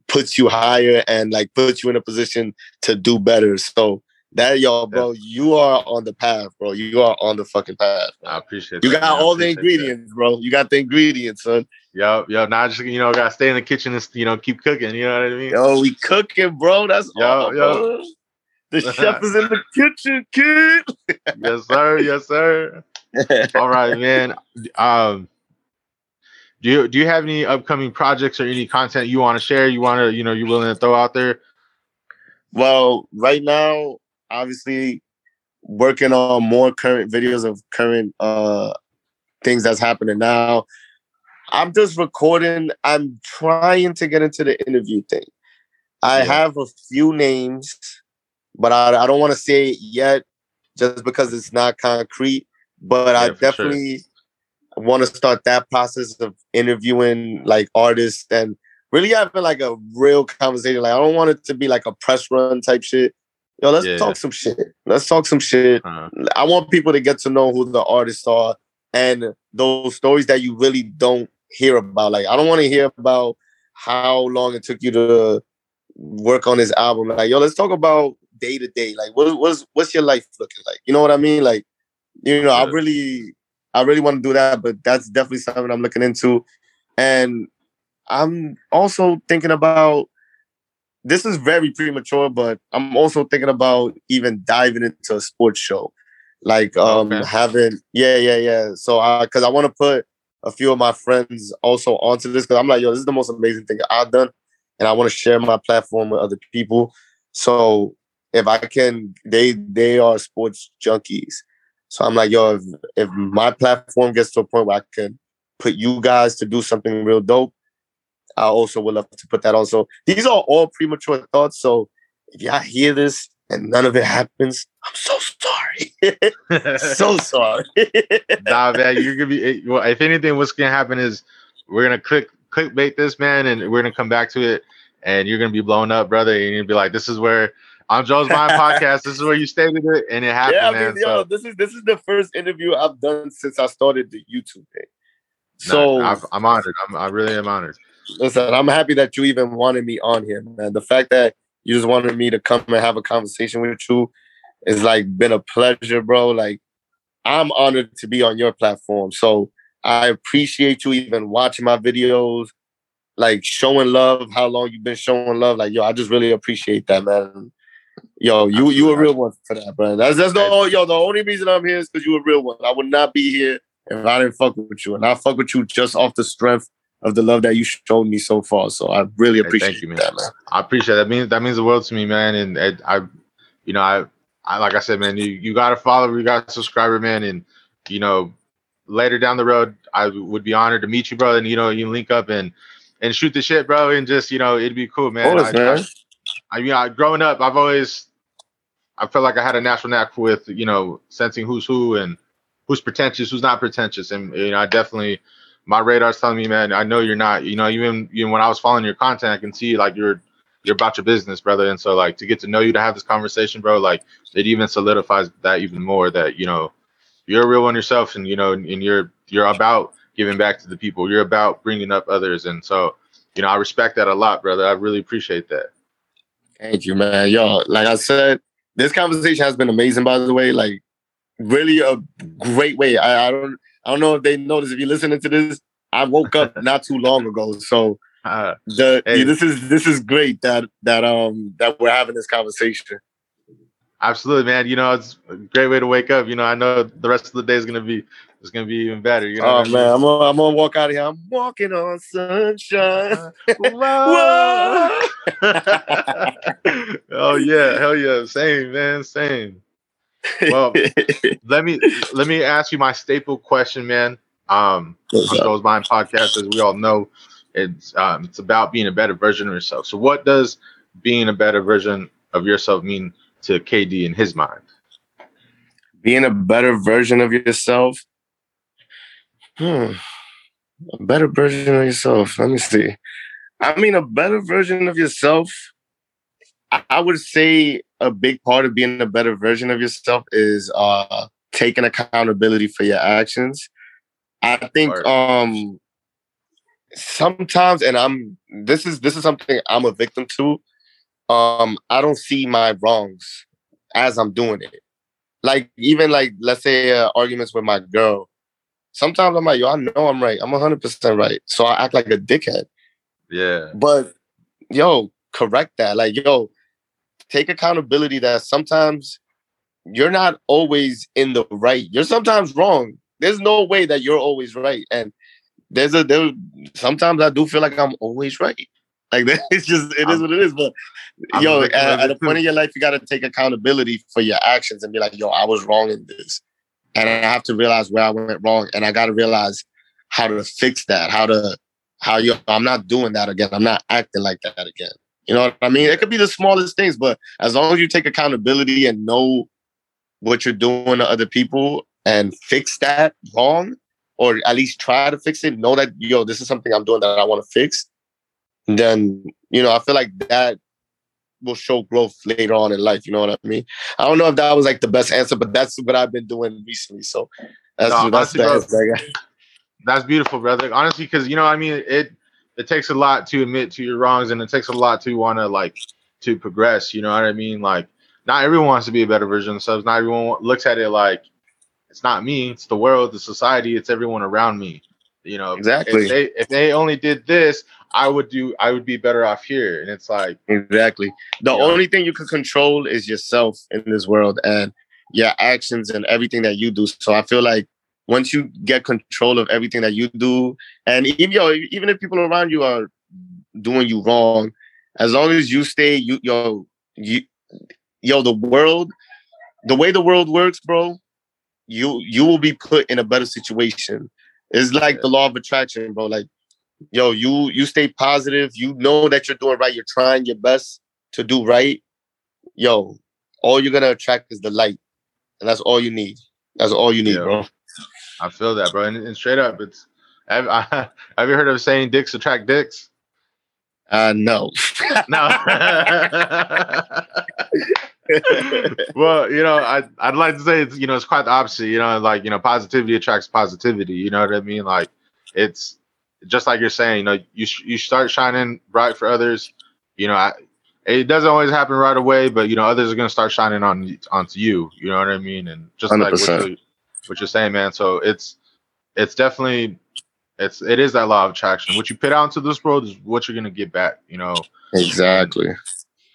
[0.09, 2.53] puts you higher and like puts you in a position
[2.83, 3.57] to do better.
[3.57, 4.03] So
[4.33, 6.73] that y'all, bro, you are on the path, bro.
[6.73, 8.11] You are on the fucking path.
[8.21, 8.31] Bro.
[8.31, 8.79] I appreciate.
[8.79, 8.85] It.
[8.85, 10.15] You got all the ingredients, that.
[10.15, 10.39] bro.
[10.39, 11.67] You got the ingredients, son.
[11.93, 14.63] Yo, yo, now just you know, gotta stay in the kitchen and you know keep
[14.63, 14.95] cooking.
[14.95, 15.51] You know what I mean?
[15.51, 16.87] Yo, we cooking, bro.
[16.87, 17.75] That's yo, all, yo.
[17.75, 18.05] Bro.
[18.71, 20.85] The chef is in the kitchen, kid.
[21.39, 21.99] yes, sir.
[21.99, 22.85] Yes, sir.
[23.57, 24.37] all right, man.
[24.77, 25.29] Um,
[26.63, 29.67] do you do you have any upcoming projects or any content you want to share?
[29.67, 31.41] You want to, you know, you're willing to throw out there?
[32.53, 33.99] Well, right now,
[34.31, 35.03] obviously
[35.63, 38.73] working on more current videos of current uh
[39.45, 40.65] things that's happening now.
[41.53, 42.71] I'm just recording.
[42.85, 45.25] I'm trying to get into the interview thing.
[46.03, 46.25] I yeah.
[46.25, 47.79] have a few names,
[48.57, 50.23] but I, I don't want to say it yet
[50.79, 52.47] just because it's not concrete.
[52.81, 54.85] But yeah, I definitely, sure.
[54.85, 58.57] want to start that process of interviewing like artists and
[58.93, 60.83] really having like a real conversation.
[60.83, 63.15] Like I don't want it to be like a press run type shit.
[63.63, 63.99] Yo, let's Yeah.
[63.99, 64.57] talk some shit.
[64.87, 65.83] Let's talk some shit.
[65.85, 68.57] Uh, I want people to get to know who the artists are
[68.93, 72.13] and those stories that you really don't hear about.
[72.13, 73.37] Like I don't want to hear about
[73.75, 75.43] how long it took you to
[75.95, 77.09] work on this album.
[77.09, 78.95] Like, yo, let's talk about day to day.
[78.97, 80.81] Like, what, what's what's your life looking like?
[80.87, 81.45] You know what I mean?
[81.45, 81.67] Like,
[82.25, 83.35] you know, I really,
[83.75, 86.45] I really want to do that, but that's definitely something I'm looking into.
[86.97, 87.49] And
[88.09, 90.09] I'm also thinking about.
[91.05, 95.93] This is very premature, but I'm also thinking about even diving into a sports show,
[96.43, 97.25] like um Okay.
[97.25, 98.71] having yeah yeah yeah.
[98.75, 100.07] So I because I want to put
[100.43, 103.13] a few of my friends also onto this because I'm like yo, this is the
[103.13, 104.31] most amazing thing I've done,
[104.79, 106.93] and I want to share my platform with other people.
[107.33, 107.95] So
[108.33, 111.35] if I can, they they are sports junkies.
[111.89, 112.63] So I'm like yo, if,
[112.97, 115.19] if my platform gets to a point where I can
[115.59, 117.53] put you guys to do something real dope,
[118.37, 119.67] I also would love to put that on.
[119.67, 121.59] So these are all premature thoughts.
[121.59, 121.89] So
[122.29, 126.79] if y'all hear this and none of it happens, I'm so sorry.
[126.79, 127.65] so sorry.
[128.47, 129.67] nah, man, you're gonna be.
[129.67, 131.23] Well, if anything, what's gonna happen is
[131.69, 134.63] we're gonna click clickbait this man, and we're gonna come back to it,
[135.03, 136.33] and you're gonna be blown up, brother.
[136.33, 137.53] And you're gonna be like, "This is where
[137.91, 139.03] on Joel's Mind podcast.
[139.03, 141.45] This is where you stated it, and it happened, yeah, I man." mean, yo, this
[141.45, 144.87] is this is the first interview I've done since I started the YouTube thing.
[145.59, 146.75] so, So nah, I'm, I'm honored.
[146.89, 147.77] I'm, I really am honored.
[148.19, 150.73] Listen, I'm happy that you even wanted me on here, man.
[150.73, 151.35] The fact that
[151.65, 154.11] you just wanted me to come and have a conversation with you
[154.67, 156.31] is like been a pleasure, bro.
[156.31, 156.61] Like
[157.25, 159.13] I'm honored to be on your platform.
[159.13, 159.51] So
[159.85, 162.49] I appreciate you even watching my videos,
[163.17, 165.59] like showing love, how long you've been showing love.
[165.59, 167.53] Like, yo, I just really appreciate that, man.
[168.19, 169.97] Yo, you you a real one for that, bro.
[169.97, 172.43] That's that's the only, yo, the only reason I'm here is because you a real
[172.43, 172.57] one.
[172.65, 174.95] I would not be here if I didn't fuck with you.
[174.95, 176.69] And I fuck with you just off the strength
[177.03, 178.71] of the love that you showed me so far.
[178.71, 179.99] So I really Hey, appreciate you, man.
[179.99, 180.31] that, man.
[180.53, 181.09] I appreciate that.
[181.09, 182.35] means that means the world to me, man.
[182.35, 183.01] And it, I,
[183.65, 184.05] you know, I,
[184.45, 187.23] I like I said, man, you, you got a follower, you got a subscriber, man,
[187.25, 187.45] and
[187.89, 188.35] you know,
[188.87, 191.37] later down the road, I would be honored to meet you, bro.
[191.37, 192.53] And you know, you link up and
[193.01, 195.39] and shoot the shit, bro, and just you know, it'd be cool, man.
[195.39, 195.87] Course, I, man.
[196.53, 198.07] I, I mean, I, growing up, I've always,
[198.99, 202.19] I felt like I had a natural knack with you know sensing who's who and
[202.69, 205.21] who's pretentious, who's not pretentious, and you know, I definitely.
[205.71, 206.73] My radar's telling me, man.
[206.73, 207.45] I know you're not.
[207.45, 210.21] You know, even even when I was following your content, I can see like you're
[210.65, 211.71] you're about your business, brother.
[211.71, 214.03] And so like to get to know you, to have this conversation, bro, like
[214.35, 216.73] it even solidifies that even more that you know
[217.27, 220.69] you're a real one yourself, and you know, and you're you're about giving back to
[220.69, 221.09] the people.
[221.09, 222.97] You're about bringing up others, and so
[223.37, 224.67] you know, I respect that a lot, brother.
[224.67, 225.67] I really appreciate that.
[226.59, 227.31] Thank you, man.
[227.31, 228.41] Yo, like I said,
[228.75, 230.51] this conversation has been amazing, by the way.
[230.51, 230.83] Like,
[231.39, 232.03] really a
[232.39, 232.99] great way.
[232.99, 235.61] I, I don't I don't know if they noticed if you're listening to this.
[235.93, 237.53] I woke up not too long ago.
[237.59, 239.25] So Uh, the Hey.
[239.25, 242.99] this is this is great that that um that we're having this conversation.
[244.03, 244.67] absolutely, man.
[244.67, 246.27] You know, it's a great way to wake up.
[246.29, 248.05] You know, I know the rest of the day is gonna be
[248.41, 249.27] it's gonna be even better.
[249.29, 249.73] You know, oh I mean?
[249.73, 251.05] man, I'm gonna, I'm gonna walk out of here.
[251.05, 253.33] I'm walking on sunshine.
[253.59, 254.89] Whoa.
[257.13, 259.63] oh yeah, hell yeah, same man, same.
[260.43, 260.73] Well,
[261.45, 261.79] let me
[262.13, 264.19] let me ask you my staple question, man.
[264.49, 265.45] Um, What's on up?
[265.45, 267.09] Joel's Mind podcast, as we all know,
[267.55, 269.87] it's um, it's about being a better version of yourself.
[269.87, 270.59] So, what does
[271.03, 273.13] being a better version of yourself mean
[273.43, 274.63] to KD in his mind?
[276.03, 277.99] Being a better version of yourself.
[279.57, 279.93] Hmm.
[280.93, 282.39] A better version of yourself.
[282.39, 282.97] Let me see.
[283.61, 285.53] I mean, a better version of yourself.
[286.73, 290.71] I, I would say a big part of being a better version of yourself is
[290.75, 293.69] uh taking accountability for your actions.
[294.43, 295.79] I think um
[296.95, 300.61] sometimes and I'm this is this is something I'm a victim to.
[301.29, 303.47] Um I don't see my wrongs
[303.95, 304.81] as I'm doing it.
[305.43, 308.29] Like even like let's say uh, arguments with my girl.
[308.93, 310.39] Sometimes I'm like, yo, I know I'm right.
[310.43, 311.41] I'm 100% right.
[311.47, 312.65] So I act like a dickhead.
[313.31, 314.13] Yeah, But
[314.69, 315.97] yo, correct that.
[315.97, 316.51] Like, yo,
[317.31, 319.19] take accountability that sometimes
[319.87, 321.87] you're not always in the right.
[321.91, 322.95] You're sometimes wrong.
[323.21, 324.85] There's no way that you're always right.
[324.91, 325.13] And
[325.71, 326.31] there's a there
[326.75, 328.57] sometimes I do feel like I'm always right.
[329.13, 330.55] Like it's just it is what it is.
[330.55, 330.73] But
[331.33, 334.39] I'm yo, at, at a point in your life, you gotta take accountability for your
[334.41, 336.41] actions and be like, yo, I was wrong in this.
[336.95, 338.69] And I have to realize where I went wrong.
[338.73, 339.65] And I gotta realize
[340.11, 341.57] how to fix that, how to
[342.01, 343.49] how you I'm not doing that again.
[343.51, 344.93] I'm not acting like that again.
[345.27, 345.89] You know what I mean?
[345.89, 349.49] It could be the smallest things, but as long as you take accountability and know
[350.21, 353.77] what you're doing to other people and fix that wrong
[354.19, 357.01] or at least try to fix it, know that yo, this is something I'm doing
[357.01, 357.87] that I want to fix,
[358.67, 360.59] then you know, I feel like that
[361.43, 363.07] will show growth later on in life.
[363.07, 363.65] You know what I mean?
[363.99, 366.27] I don't know if that was like the best answer, but that's what I've been
[366.27, 367.03] doing recently.
[367.03, 367.29] So
[367.79, 369.13] that's no, that's honestly, the
[369.87, 370.73] That's beautiful, brother.
[370.75, 372.13] Honestly, because you know, I mean, it
[372.61, 375.15] it takes a lot to admit to your wrongs, and it takes a lot to
[375.15, 375.77] want to like
[376.21, 376.93] to progress.
[376.93, 377.63] You know what I mean?
[377.63, 377.89] Like,
[378.27, 379.87] not everyone wants to be a better version of themselves.
[379.87, 381.25] Not everyone looks at it like
[381.89, 384.83] it's not me, it's the world, the society, it's everyone around me.
[385.25, 386.03] You know, exactly.
[386.03, 389.43] If they if they only did this, I would do I would be better off
[389.43, 389.81] here.
[389.81, 394.39] And it's like exactly the only thing you can control is yourself in this world
[394.45, 394.73] and
[395.13, 396.87] your actions and everything that you do.
[396.87, 397.67] So I feel like
[398.11, 402.19] once you get control of everything that you do, and even yo, even if people
[402.19, 402.91] around you are
[403.61, 404.51] doing you wrong,
[404.99, 406.67] as long as you stay, you yo,
[406.97, 407.23] you
[408.03, 408.91] yo, the world,
[409.65, 410.99] the way the world works, bro,
[411.69, 414.11] you you will be put in a better situation.
[414.51, 416.07] It's like the law of attraction, bro.
[416.07, 416.27] Like
[416.91, 418.51] yo, you you stay positive.
[418.55, 419.73] You know that you're doing right.
[419.73, 420.81] You're trying your best
[421.13, 421.81] to do right.
[422.57, 422.99] Yo,
[423.45, 424.81] all you're gonna attract is the light,
[425.41, 426.19] and that's all you need.
[426.57, 427.23] That's all you need, yeah.
[427.23, 427.47] bro.
[428.21, 428.85] I feel that, bro.
[428.85, 429.87] And, and straight up, it's
[430.29, 430.89] have, I,
[431.19, 432.91] have you heard of saying dicks attract dicks?
[433.91, 434.51] Uh, no,
[435.09, 435.29] no.
[438.95, 441.67] well, you know, I I'd like to say it's you know it's quite the opposite.
[441.67, 443.95] You know, like you know, positivity attracts positivity.
[443.95, 444.65] You know what I mean?
[444.65, 444.89] Like
[445.35, 445.79] it's
[446.27, 449.53] just like you're saying, you know, you you start shining bright for others.
[449.97, 450.33] You know, I,
[450.87, 453.99] it doesn't always happen right away, but you know, others are gonna start shining on
[454.13, 454.71] onto you.
[454.77, 455.49] You know what I mean?
[455.49, 456.49] And just 100%.
[456.49, 456.59] like
[457.11, 457.73] what you're, saying, man.
[457.73, 458.37] So it's
[458.97, 459.79] it's definitely
[460.39, 461.77] it's it is that law of attraction.
[461.77, 463.99] What you put out into this world is what you're gonna get back.
[464.09, 464.37] You know,
[464.73, 465.49] exactly.
[465.49, 465.57] And,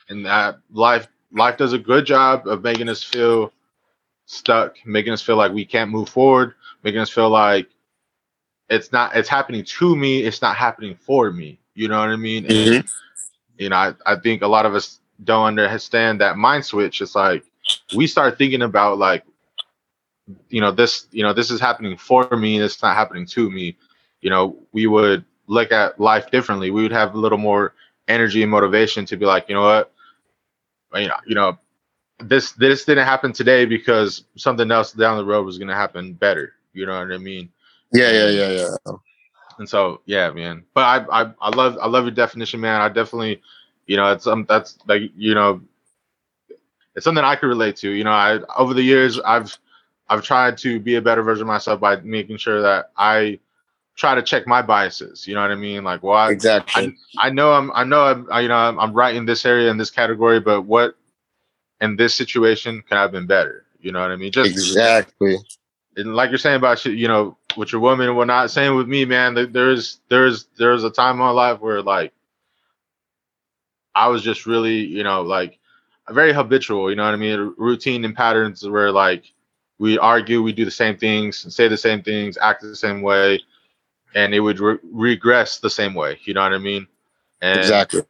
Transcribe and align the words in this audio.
and 0.09 0.25
that 0.25 0.59
life 0.71 1.07
life 1.31 1.57
does 1.57 1.73
a 1.73 1.79
good 1.79 2.05
job 2.05 2.47
of 2.47 2.63
making 2.63 2.89
us 2.89 3.03
feel 3.03 3.51
stuck, 4.25 4.75
making 4.85 5.13
us 5.13 5.21
feel 5.21 5.35
like 5.35 5.51
we 5.51 5.65
can't 5.65 5.91
move 5.91 6.09
forward, 6.09 6.55
making 6.83 7.01
us 7.01 7.09
feel 7.09 7.29
like 7.29 7.67
it's 8.69 8.91
not 8.91 9.15
it's 9.15 9.29
happening 9.29 9.63
to 9.63 9.95
me 9.95 10.23
it's 10.23 10.41
not 10.41 10.55
happening 10.55 10.95
for 10.95 11.31
me 11.31 11.59
you 11.73 11.87
know 11.87 11.99
what 11.99 12.09
i 12.09 12.15
mean 12.15 12.45
mm-hmm. 12.45 12.75
and 12.75 12.89
you 13.57 13.69
know 13.69 13.75
I, 13.75 13.93
I 14.05 14.15
think 14.15 14.41
a 14.41 14.47
lot 14.47 14.65
of 14.65 14.73
us 14.73 14.99
don't 15.23 15.59
understand 15.59 16.21
that 16.21 16.37
mind 16.37 16.65
switch 16.65 17.01
it's 17.01 17.15
like 17.15 17.43
we 17.95 18.07
start 18.07 18.37
thinking 18.37 18.63
about 18.63 18.97
like 18.97 19.23
you 20.49 20.61
know 20.61 20.71
this 20.71 21.07
you 21.11 21.23
know 21.23 21.33
this 21.33 21.51
is 21.51 21.59
happening 21.59 21.97
for 21.97 22.35
me 22.35 22.59
it's 22.59 22.81
not 22.81 22.95
happening 22.95 23.25
to 23.25 23.49
me 23.51 23.77
you 24.21 24.29
know 24.29 24.57
we 24.71 24.87
would 24.87 25.23
look 25.47 25.71
at 25.71 25.99
life 25.99 26.31
differently 26.31 26.71
we 26.71 26.81
would 26.81 26.91
have 26.91 27.13
a 27.13 27.17
little 27.17 27.37
more 27.37 27.73
energy 28.07 28.41
and 28.41 28.51
motivation 28.51 29.05
to 29.05 29.17
be 29.17 29.25
like 29.25 29.47
you 29.49 29.55
know 29.55 29.61
what 29.61 29.93
you 30.95 31.07
know 31.07 31.17
you 31.27 31.35
know 31.35 31.57
this 32.19 32.53
this 32.53 32.85
didn't 32.85 33.05
happen 33.05 33.33
today 33.33 33.65
because 33.65 34.23
something 34.35 34.71
else 34.71 34.93
down 34.93 35.17
the 35.17 35.25
road 35.25 35.45
was 35.45 35.57
going 35.57 35.67
to 35.67 35.75
happen 35.75 36.13
better 36.13 36.53
you 36.73 36.85
know 36.85 36.97
what 36.99 37.11
i 37.11 37.17
mean 37.17 37.49
yeah, 37.93 38.11
yeah, 38.11 38.29
yeah, 38.29 38.49
yeah. 38.49 38.75
And 39.57 39.69
so, 39.69 40.01
yeah, 40.05 40.31
man. 40.31 40.65
But 40.73 40.81
I, 41.09 41.23
I, 41.23 41.31
I 41.41 41.49
love, 41.55 41.77
I 41.81 41.87
love 41.87 42.05
your 42.05 42.11
definition, 42.11 42.59
man. 42.59 42.81
I 42.81 42.89
definitely, 42.89 43.41
you 43.87 43.95
know, 43.97 44.11
it's 44.11 44.27
um, 44.27 44.45
that's 44.49 44.77
like, 44.87 45.03
you 45.15 45.33
know, 45.33 45.61
it's 46.95 47.05
something 47.05 47.23
I 47.23 47.35
could 47.35 47.47
relate 47.47 47.77
to. 47.77 47.89
You 47.89 48.03
know, 48.03 48.11
I 48.11 48.39
over 48.57 48.73
the 48.73 48.81
years, 48.83 49.19
I've, 49.19 49.57
I've 50.07 50.23
tried 50.23 50.57
to 50.59 50.79
be 50.79 50.95
a 50.95 51.01
better 51.01 51.23
version 51.23 51.43
of 51.43 51.47
myself 51.47 51.79
by 51.79 51.97
making 51.97 52.37
sure 52.37 52.61
that 52.61 52.91
I 52.95 53.39
try 53.95 54.15
to 54.15 54.21
check 54.21 54.45
my 54.45 54.61
biases. 54.61 55.27
You 55.27 55.35
know 55.35 55.41
what 55.41 55.51
I 55.51 55.55
mean? 55.55 55.83
Like, 55.83 56.03
well, 56.03 56.17
I, 56.17 56.31
exactly. 56.31 56.95
I, 57.17 57.27
I 57.27 57.29
know 57.29 57.53
I'm, 57.53 57.71
I 57.73 57.83
know 57.83 58.03
I'm, 58.03 58.27
I, 58.31 58.41
you 58.41 58.47
know, 58.47 58.55
I'm, 58.55 58.79
I'm 58.79 58.93
right 58.93 59.15
in 59.15 59.25
this 59.25 59.45
area 59.45 59.71
in 59.71 59.77
this 59.77 59.89
category, 59.89 60.39
but 60.39 60.63
what 60.63 60.95
in 61.81 61.95
this 61.95 62.13
situation 62.13 62.83
could 62.87 62.97
I 62.97 63.01
have 63.01 63.11
been 63.11 63.25
better? 63.25 63.65
You 63.79 63.91
know 63.91 64.01
what 64.01 64.11
I 64.11 64.15
mean? 64.15 64.31
Just 64.31 64.51
exactly. 64.51 65.37
And 65.97 66.15
like 66.15 66.29
you're 66.29 66.39
saying 66.39 66.57
about 66.57 66.83
you 66.85 67.07
know, 67.07 67.37
with 67.57 67.71
your 67.71 67.81
woman 67.81 68.07
and 68.07 68.17
whatnot. 68.17 68.51
Same 68.51 68.75
with 68.75 68.87
me, 68.87 69.05
man. 69.05 69.51
There's 69.51 69.99
there's 70.09 70.47
there's 70.57 70.83
a 70.83 70.89
time 70.89 71.13
in 71.13 71.19
my 71.19 71.29
life 71.29 71.61
where 71.61 71.81
like 71.81 72.13
I 73.93 74.07
was 74.07 74.21
just 74.21 74.45
really, 74.45 74.79
you 74.79 75.03
know, 75.03 75.21
like 75.21 75.59
very 76.09 76.33
habitual. 76.33 76.89
You 76.89 76.95
know 76.95 77.05
what 77.05 77.13
I 77.13 77.17
mean? 77.17 77.53
Routine 77.57 78.03
and 78.05 78.15
patterns 78.15 78.67
where 78.67 78.91
like 78.91 79.31
we 79.79 79.97
argue, 79.97 80.41
we 80.41 80.53
do 80.53 80.65
the 80.65 80.71
same 80.71 80.97
things, 80.97 81.53
say 81.53 81.67
the 81.67 81.77
same 81.77 82.01
things, 82.01 82.37
act 82.41 82.61
the 82.61 82.75
same 82.75 83.01
way, 83.01 83.41
and 84.13 84.33
it 84.33 84.39
would 84.39 84.59
re- 84.59 84.77
regress 84.83 85.59
the 85.59 85.69
same 85.69 85.93
way. 85.93 86.19
You 86.23 86.33
know 86.33 86.41
what 86.41 86.53
I 86.53 86.57
mean? 86.57 86.87
And, 87.41 87.59
exactly. 87.59 88.01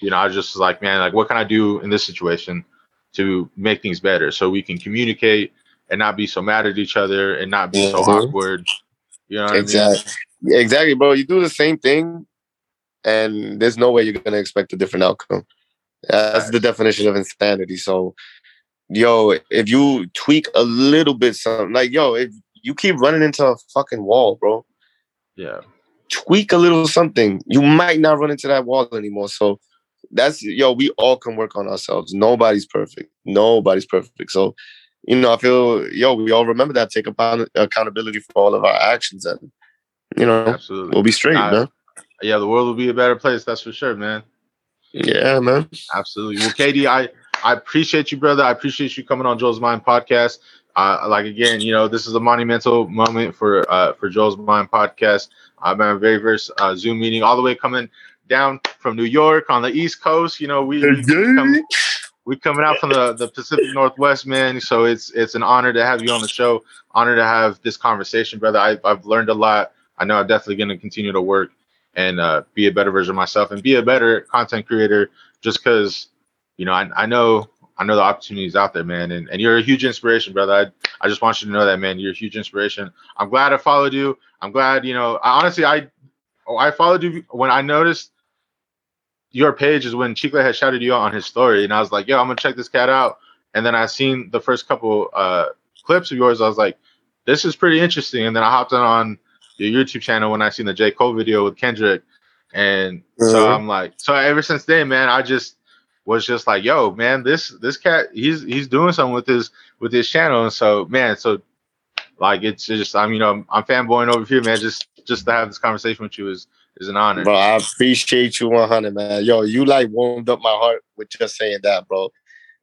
You 0.00 0.10
know, 0.10 0.16
I 0.16 0.26
was 0.26 0.34
just 0.34 0.54
like, 0.56 0.80
man, 0.80 1.00
like, 1.00 1.12
what 1.12 1.26
can 1.26 1.36
I 1.36 1.44
do 1.44 1.80
in 1.80 1.90
this 1.90 2.04
situation 2.04 2.64
to 3.14 3.50
make 3.56 3.82
things 3.82 3.98
better 3.98 4.30
so 4.30 4.48
we 4.48 4.62
can 4.62 4.78
communicate 4.78 5.52
and 5.90 5.98
not 5.98 6.16
be 6.16 6.26
so 6.26 6.40
mad 6.40 6.66
at 6.66 6.78
each 6.78 6.96
other 6.96 7.34
and 7.36 7.50
not 7.50 7.72
be 7.72 7.78
mm-hmm. 7.78 7.96
so 7.96 8.02
awkward 8.04 8.64
you 9.28 9.38
know 9.38 9.46
exactly. 9.46 9.98
I 10.00 10.12
mean? 10.42 10.60
Exactly, 10.60 10.94
bro. 10.94 11.12
You 11.12 11.24
do 11.24 11.40
the 11.40 11.50
same 11.50 11.78
thing, 11.78 12.26
and 13.04 13.60
there's 13.60 13.78
no 13.78 13.92
way 13.92 14.02
you're 14.02 14.14
gonna 14.14 14.38
expect 14.38 14.72
a 14.72 14.76
different 14.76 15.04
outcome. 15.04 15.46
That's 16.08 16.44
right. 16.44 16.52
the 16.52 16.60
definition 16.60 17.08
of 17.08 17.16
insanity. 17.16 17.76
So, 17.76 18.14
yo, 18.88 19.34
if 19.50 19.68
you 19.68 20.06
tweak 20.14 20.46
a 20.54 20.62
little 20.62 21.14
bit, 21.14 21.36
something 21.36 21.72
like 21.72 21.90
yo, 21.90 22.14
if 22.14 22.32
you 22.62 22.74
keep 22.74 22.96
running 22.96 23.22
into 23.22 23.44
a 23.44 23.56
fucking 23.72 24.02
wall, 24.02 24.36
bro. 24.36 24.64
Yeah. 25.36 25.60
Tweak 26.10 26.52
a 26.52 26.56
little 26.56 26.88
something. 26.88 27.42
You 27.46 27.62
might 27.62 28.00
not 28.00 28.18
run 28.18 28.30
into 28.30 28.48
that 28.48 28.64
wall 28.64 28.88
anymore. 28.94 29.28
So 29.28 29.60
that's 30.10 30.42
yo, 30.42 30.72
we 30.72 30.90
all 30.98 31.16
can 31.16 31.36
work 31.36 31.54
on 31.56 31.68
ourselves. 31.68 32.14
Nobody's 32.14 32.66
perfect. 32.66 33.10
Nobody's 33.24 33.86
perfect. 33.86 34.30
So 34.30 34.54
you 35.08 35.16
know, 35.16 35.32
I 35.32 35.38
feel, 35.38 35.88
yo, 35.90 36.14
we 36.14 36.32
all 36.32 36.44
remember 36.44 36.74
that. 36.74 36.90
Take 36.90 37.06
upon 37.06 37.46
accountability 37.54 38.20
for 38.20 38.32
all 38.34 38.54
of 38.54 38.64
our 38.64 38.74
actions, 38.74 39.24
and 39.24 39.50
you 40.16 40.26
know, 40.26 40.46
absolutely, 40.46 40.94
we'll 40.94 41.02
be 41.02 41.12
straight, 41.12 41.36
uh, 41.36 41.50
man. 41.50 41.68
Yeah, 42.20 42.38
the 42.38 42.46
world 42.46 42.66
will 42.66 42.74
be 42.74 42.88
a 42.88 42.94
better 42.94 43.16
place. 43.16 43.44
That's 43.44 43.62
for 43.62 43.72
sure, 43.72 43.94
man. 43.94 44.22
Yeah, 44.92 45.40
man. 45.40 45.68
Absolutely. 45.94 46.40
Well, 46.40 46.50
KD, 46.50 46.86
I 46.86 47.08
I 47.44 47.52
appreciate 47.52 48.10
you, 48.12 48.18
brother. 48.18 48.42
I 48.42 48.50
appreciate 48.50 48.96
you 48.96 49.04
coming 49.04 49.26
on 49.26 49.38
Joel's 49.38 49.60
Mind 49.60 49.84
podcast. 49.84 50.38
Uh, 50.76 51.06
like 51.08 51.26
again, 51.26 51.60
you 51.60 51.72
know, 51.72 51.88
this 51.88 52.06
is 52.06 52.14
a 52.14 52.20
monumental 52.20 52.88
moment 52.88 53.34
for 53.34 53.70
uh, 53.70 53.92
for 53.94 54.08
Joel's 54.08 54.36
Mind 54.36 54.70
podcast. 54.70 55.28
I've 55.60 55.78
been 55.78 55.88
a 55.88 55.98
very 55.98 56.18
very 56.18 56.38
uh, 56.58 56.74
Zoom 56.76 57.00
meeting 57.00 57.22
all 57.22 57.36
the 57.36 57.42
way 57.42 57.54
coming 57.54 57.88
down 58.28 58.60
from 58.78 58.94
New 58.96 59.04
York 59.04 59.46
on 59.48 59.62
the 59.62 59.68
East 59.68 60.00
Coast. 60.02 60.40
You 60.40 60.48
know, 60.48 60.64
we, 60.64 60.80
we 60.80 61.02
come, 61.02 61.56
we 62.24 62.36
coming 62.36 62.64
out 62.64 62.78
from 62.78 62.90
the, 62.90 63.14
the 63.14 63.28
Pacific 63.28 63.66
Northwest, 63.72 64.26
man. 64.26 64.60
So 64.60 64.84
it's 64.84 65.10
it's 65.12 65.34
an 65.34 65.42
honor 65.42 65.72
to 65.72 65.84
have 65.84 66.02
you 66.02 66.12
on 66.12 66.20
the 66.20 66.28
show. 66.28 66.62
Honor 66.92 67.16
to 67.16 67.24
have 67.24 67.60
this 67.62 67.76
conversation, 67.76 68.38
brother. 68.38 68.58
I, 68.58 68.78
I've 68.84 69.06
learned 69.06 69.30
a 69.30 69.34
lot. 69.34 69.72
I 69.98 70.04
know 70.04 70.16
I'm 70.16 70.26
definitely 70.26 70.56
going 70.56 70.68
to 70.68 70.78
continue 70.78 71.12
to 71.12 71.20
work 71.20 71.50
and 71.94 72.20
uh, 72.20 72.42
be 72.54 72.66
a 72.66 72.72
better 72.72 72.90
version 72.90 73.10
of 73.10 73.16
myself 73.16 73.50
and 73.50 73.62
be 73.62 73.74
a 73.74 73.82
better 73.82 74.22
content 74.22 74.66
creator. 74.66 75.10
Just 75.40 75.58
because, 75.62 76.08
you 76.58 76.66
know, 76.66 76.72
I, 76.72 76.90
I 76.94 77.06
know 77.06 77.48
I 77.78 77.84
know 77.84 77.96
the 77.96 78.02
opportunities 78.02 78.56
out 78.56 78.74
there, 78.74 78.84
man. 78.84 79.12
And, 79.12 79.28
and 79.30 79.40
you're 79.40 79.56
a 79.56 79.62
huge 79.62 79.84
inspiration, 79.84 80.32
brother. 80.34 80.52
I, 80.52 80.66
I 81.00 81.08
just 81.08 81.22
want 81.22 81.40
you 81.40 81.46
to 81.46 81.52
know 81.52 81.64
that, 81.64 81.78
man. 81.78 81.98
You're 82.00 82.12
a 82.12 82.14
huge 82.16 82.36
inspiration. 82.36 82.92
I'm 83.16 83.30
glad 83.30 83.52
I 83.52 83.56
followed 83.56 83.94
you. 83.94 84.18
I'm 84.42 84.52
glad, 84.52 84.84
you 84.84 84.94
know, 84.94 85.16
I, 85.16 85.38
honestly, 85.38 85.64
I 85.64 85.88
I 86.58 86.70
followed 86.72 87.02
you 87.04 87.24
when 87.30 87.50
I 87.50 87.62
noticed 87.62 88.10
your 89.30 89.52
page 89.52 89.84
is 89.86 89.94
when 89.94 90.14
Chicle 90.14 90.42
had 90.42 90.56
shouted 90.56 90.82
you 90.82 90.94
out 90.94 91.02
on 91.02 91.12
his 91.12 91.26
story, 91.26 91.64
and 91.64 91.72
I 91.72 91.80
was 91.80 91.92
like, 91.92 92.08
"Yo, 92.08 92.18
I'm 92.18 92.26
gonna 92.26 92.36
check 92.36 92.56
this 92.56 92.68
cat 92.68 92.88
out." 92.88 93.18
And 93.54 93.64
then 93.64 93.74
I 93.74 93.86
seen 93.86 94.30
the 94.30 94.40
first 94.40 94.66
couple 94.66 95.08
uh, 95.14 95.46
clips 95.84 96.10
of 96.10 96.16
yours. 96.16 96.40
I 96.40 96.48
was 96.48 96.56
like, 96.56 96.78
"This 97.26 97.44
is 97.44 97.54
pretty 97.54 97.78
interesting." 97.80 98.26
And 98.26 98.34
then 98.34 98.42
I 98.42 98.50
hopped 98.50 98.72
on 98.72 99.18
your 99.58 99.84
YouTube 99.84 100.00
channel 100.00 100.30
when 100.30 100.40
I 100.42 100.48
seen 100.48 100.66
the 100.66 100.74
J 100.74 100.90
Cole 100.92 101.14
video 101.14 101.44
with 101.44 101.56
Kendrick, 101.56 102.02
and 102.54 103.02
so 103.18 103.46
Mhm. 103.46 103.54
I'm 103.54 103.68
like, 103.68 103.92
so 103.98 104.14
ever 104.14 104.40
since 104.42 104.64
then, 104.64 104.88
man, 104.88 105.10
I 105.10 105.20
just 105.22 105.57
was 106.08 106.24
just 106.24 106.46
like, 106.46 106.64
yo, 106.64 106.90
man, 106.92 107.22
this 107.22 107.50
this 107.60 107.76
cat, 107.76 108.06
he's 108.14 108.42
he's 108.42 108.66
doing 108.66 108.92
something 108.92 109.12
with 109.12 109.26
his 109.26 109.50
with 109.78 109.92
his 109.92 110.08
channel, 110.08 110.42
and 110.42 110.52
so 110.52 110.86
man, 110.86 111.18
so 111.18 111.42
like 112.18 112.42
it's 112.42 112.64
just 112.64 112.96
I'm 112.96 113.12
you 113.12 113.18
know 113.18 113.30
I'm, 113.30 113.46
I'm 113.50 113.62
fanboying 113.64 114.12
over 114.12 114.24
here, 114.24 114.42
man. 114.42 114.56
Just 114.56 114.88
just 115.06 115.26
to 115.26 115.32
have 115.32 115.48
this 115.48 115.58
conversation 115.58 116.02
with 116.02 116.16
you 116.16 116.30
is 116.30 116.46
is 116.78 116.88
an 116.88 116.96
honor. 116.96 117.24
Bro, 117.24 117.34
I 117.34 117.56
appreciate 117.56 118.40
you 118.40 118.48
100, 118.48 118.94
man. 118.94 119.22
Yo, 119.22 119.42
you 119.42 119.66
like 119.66 119.90
warmed 119.90 120.30
up 120.30 120.40
my 120.40 120.50
heart 120.50 120.82
with 120.96 121.10
just 121.10 121.36
saying 121.36 121.58
that, 121.62 121.86
bro. 121.86 122.08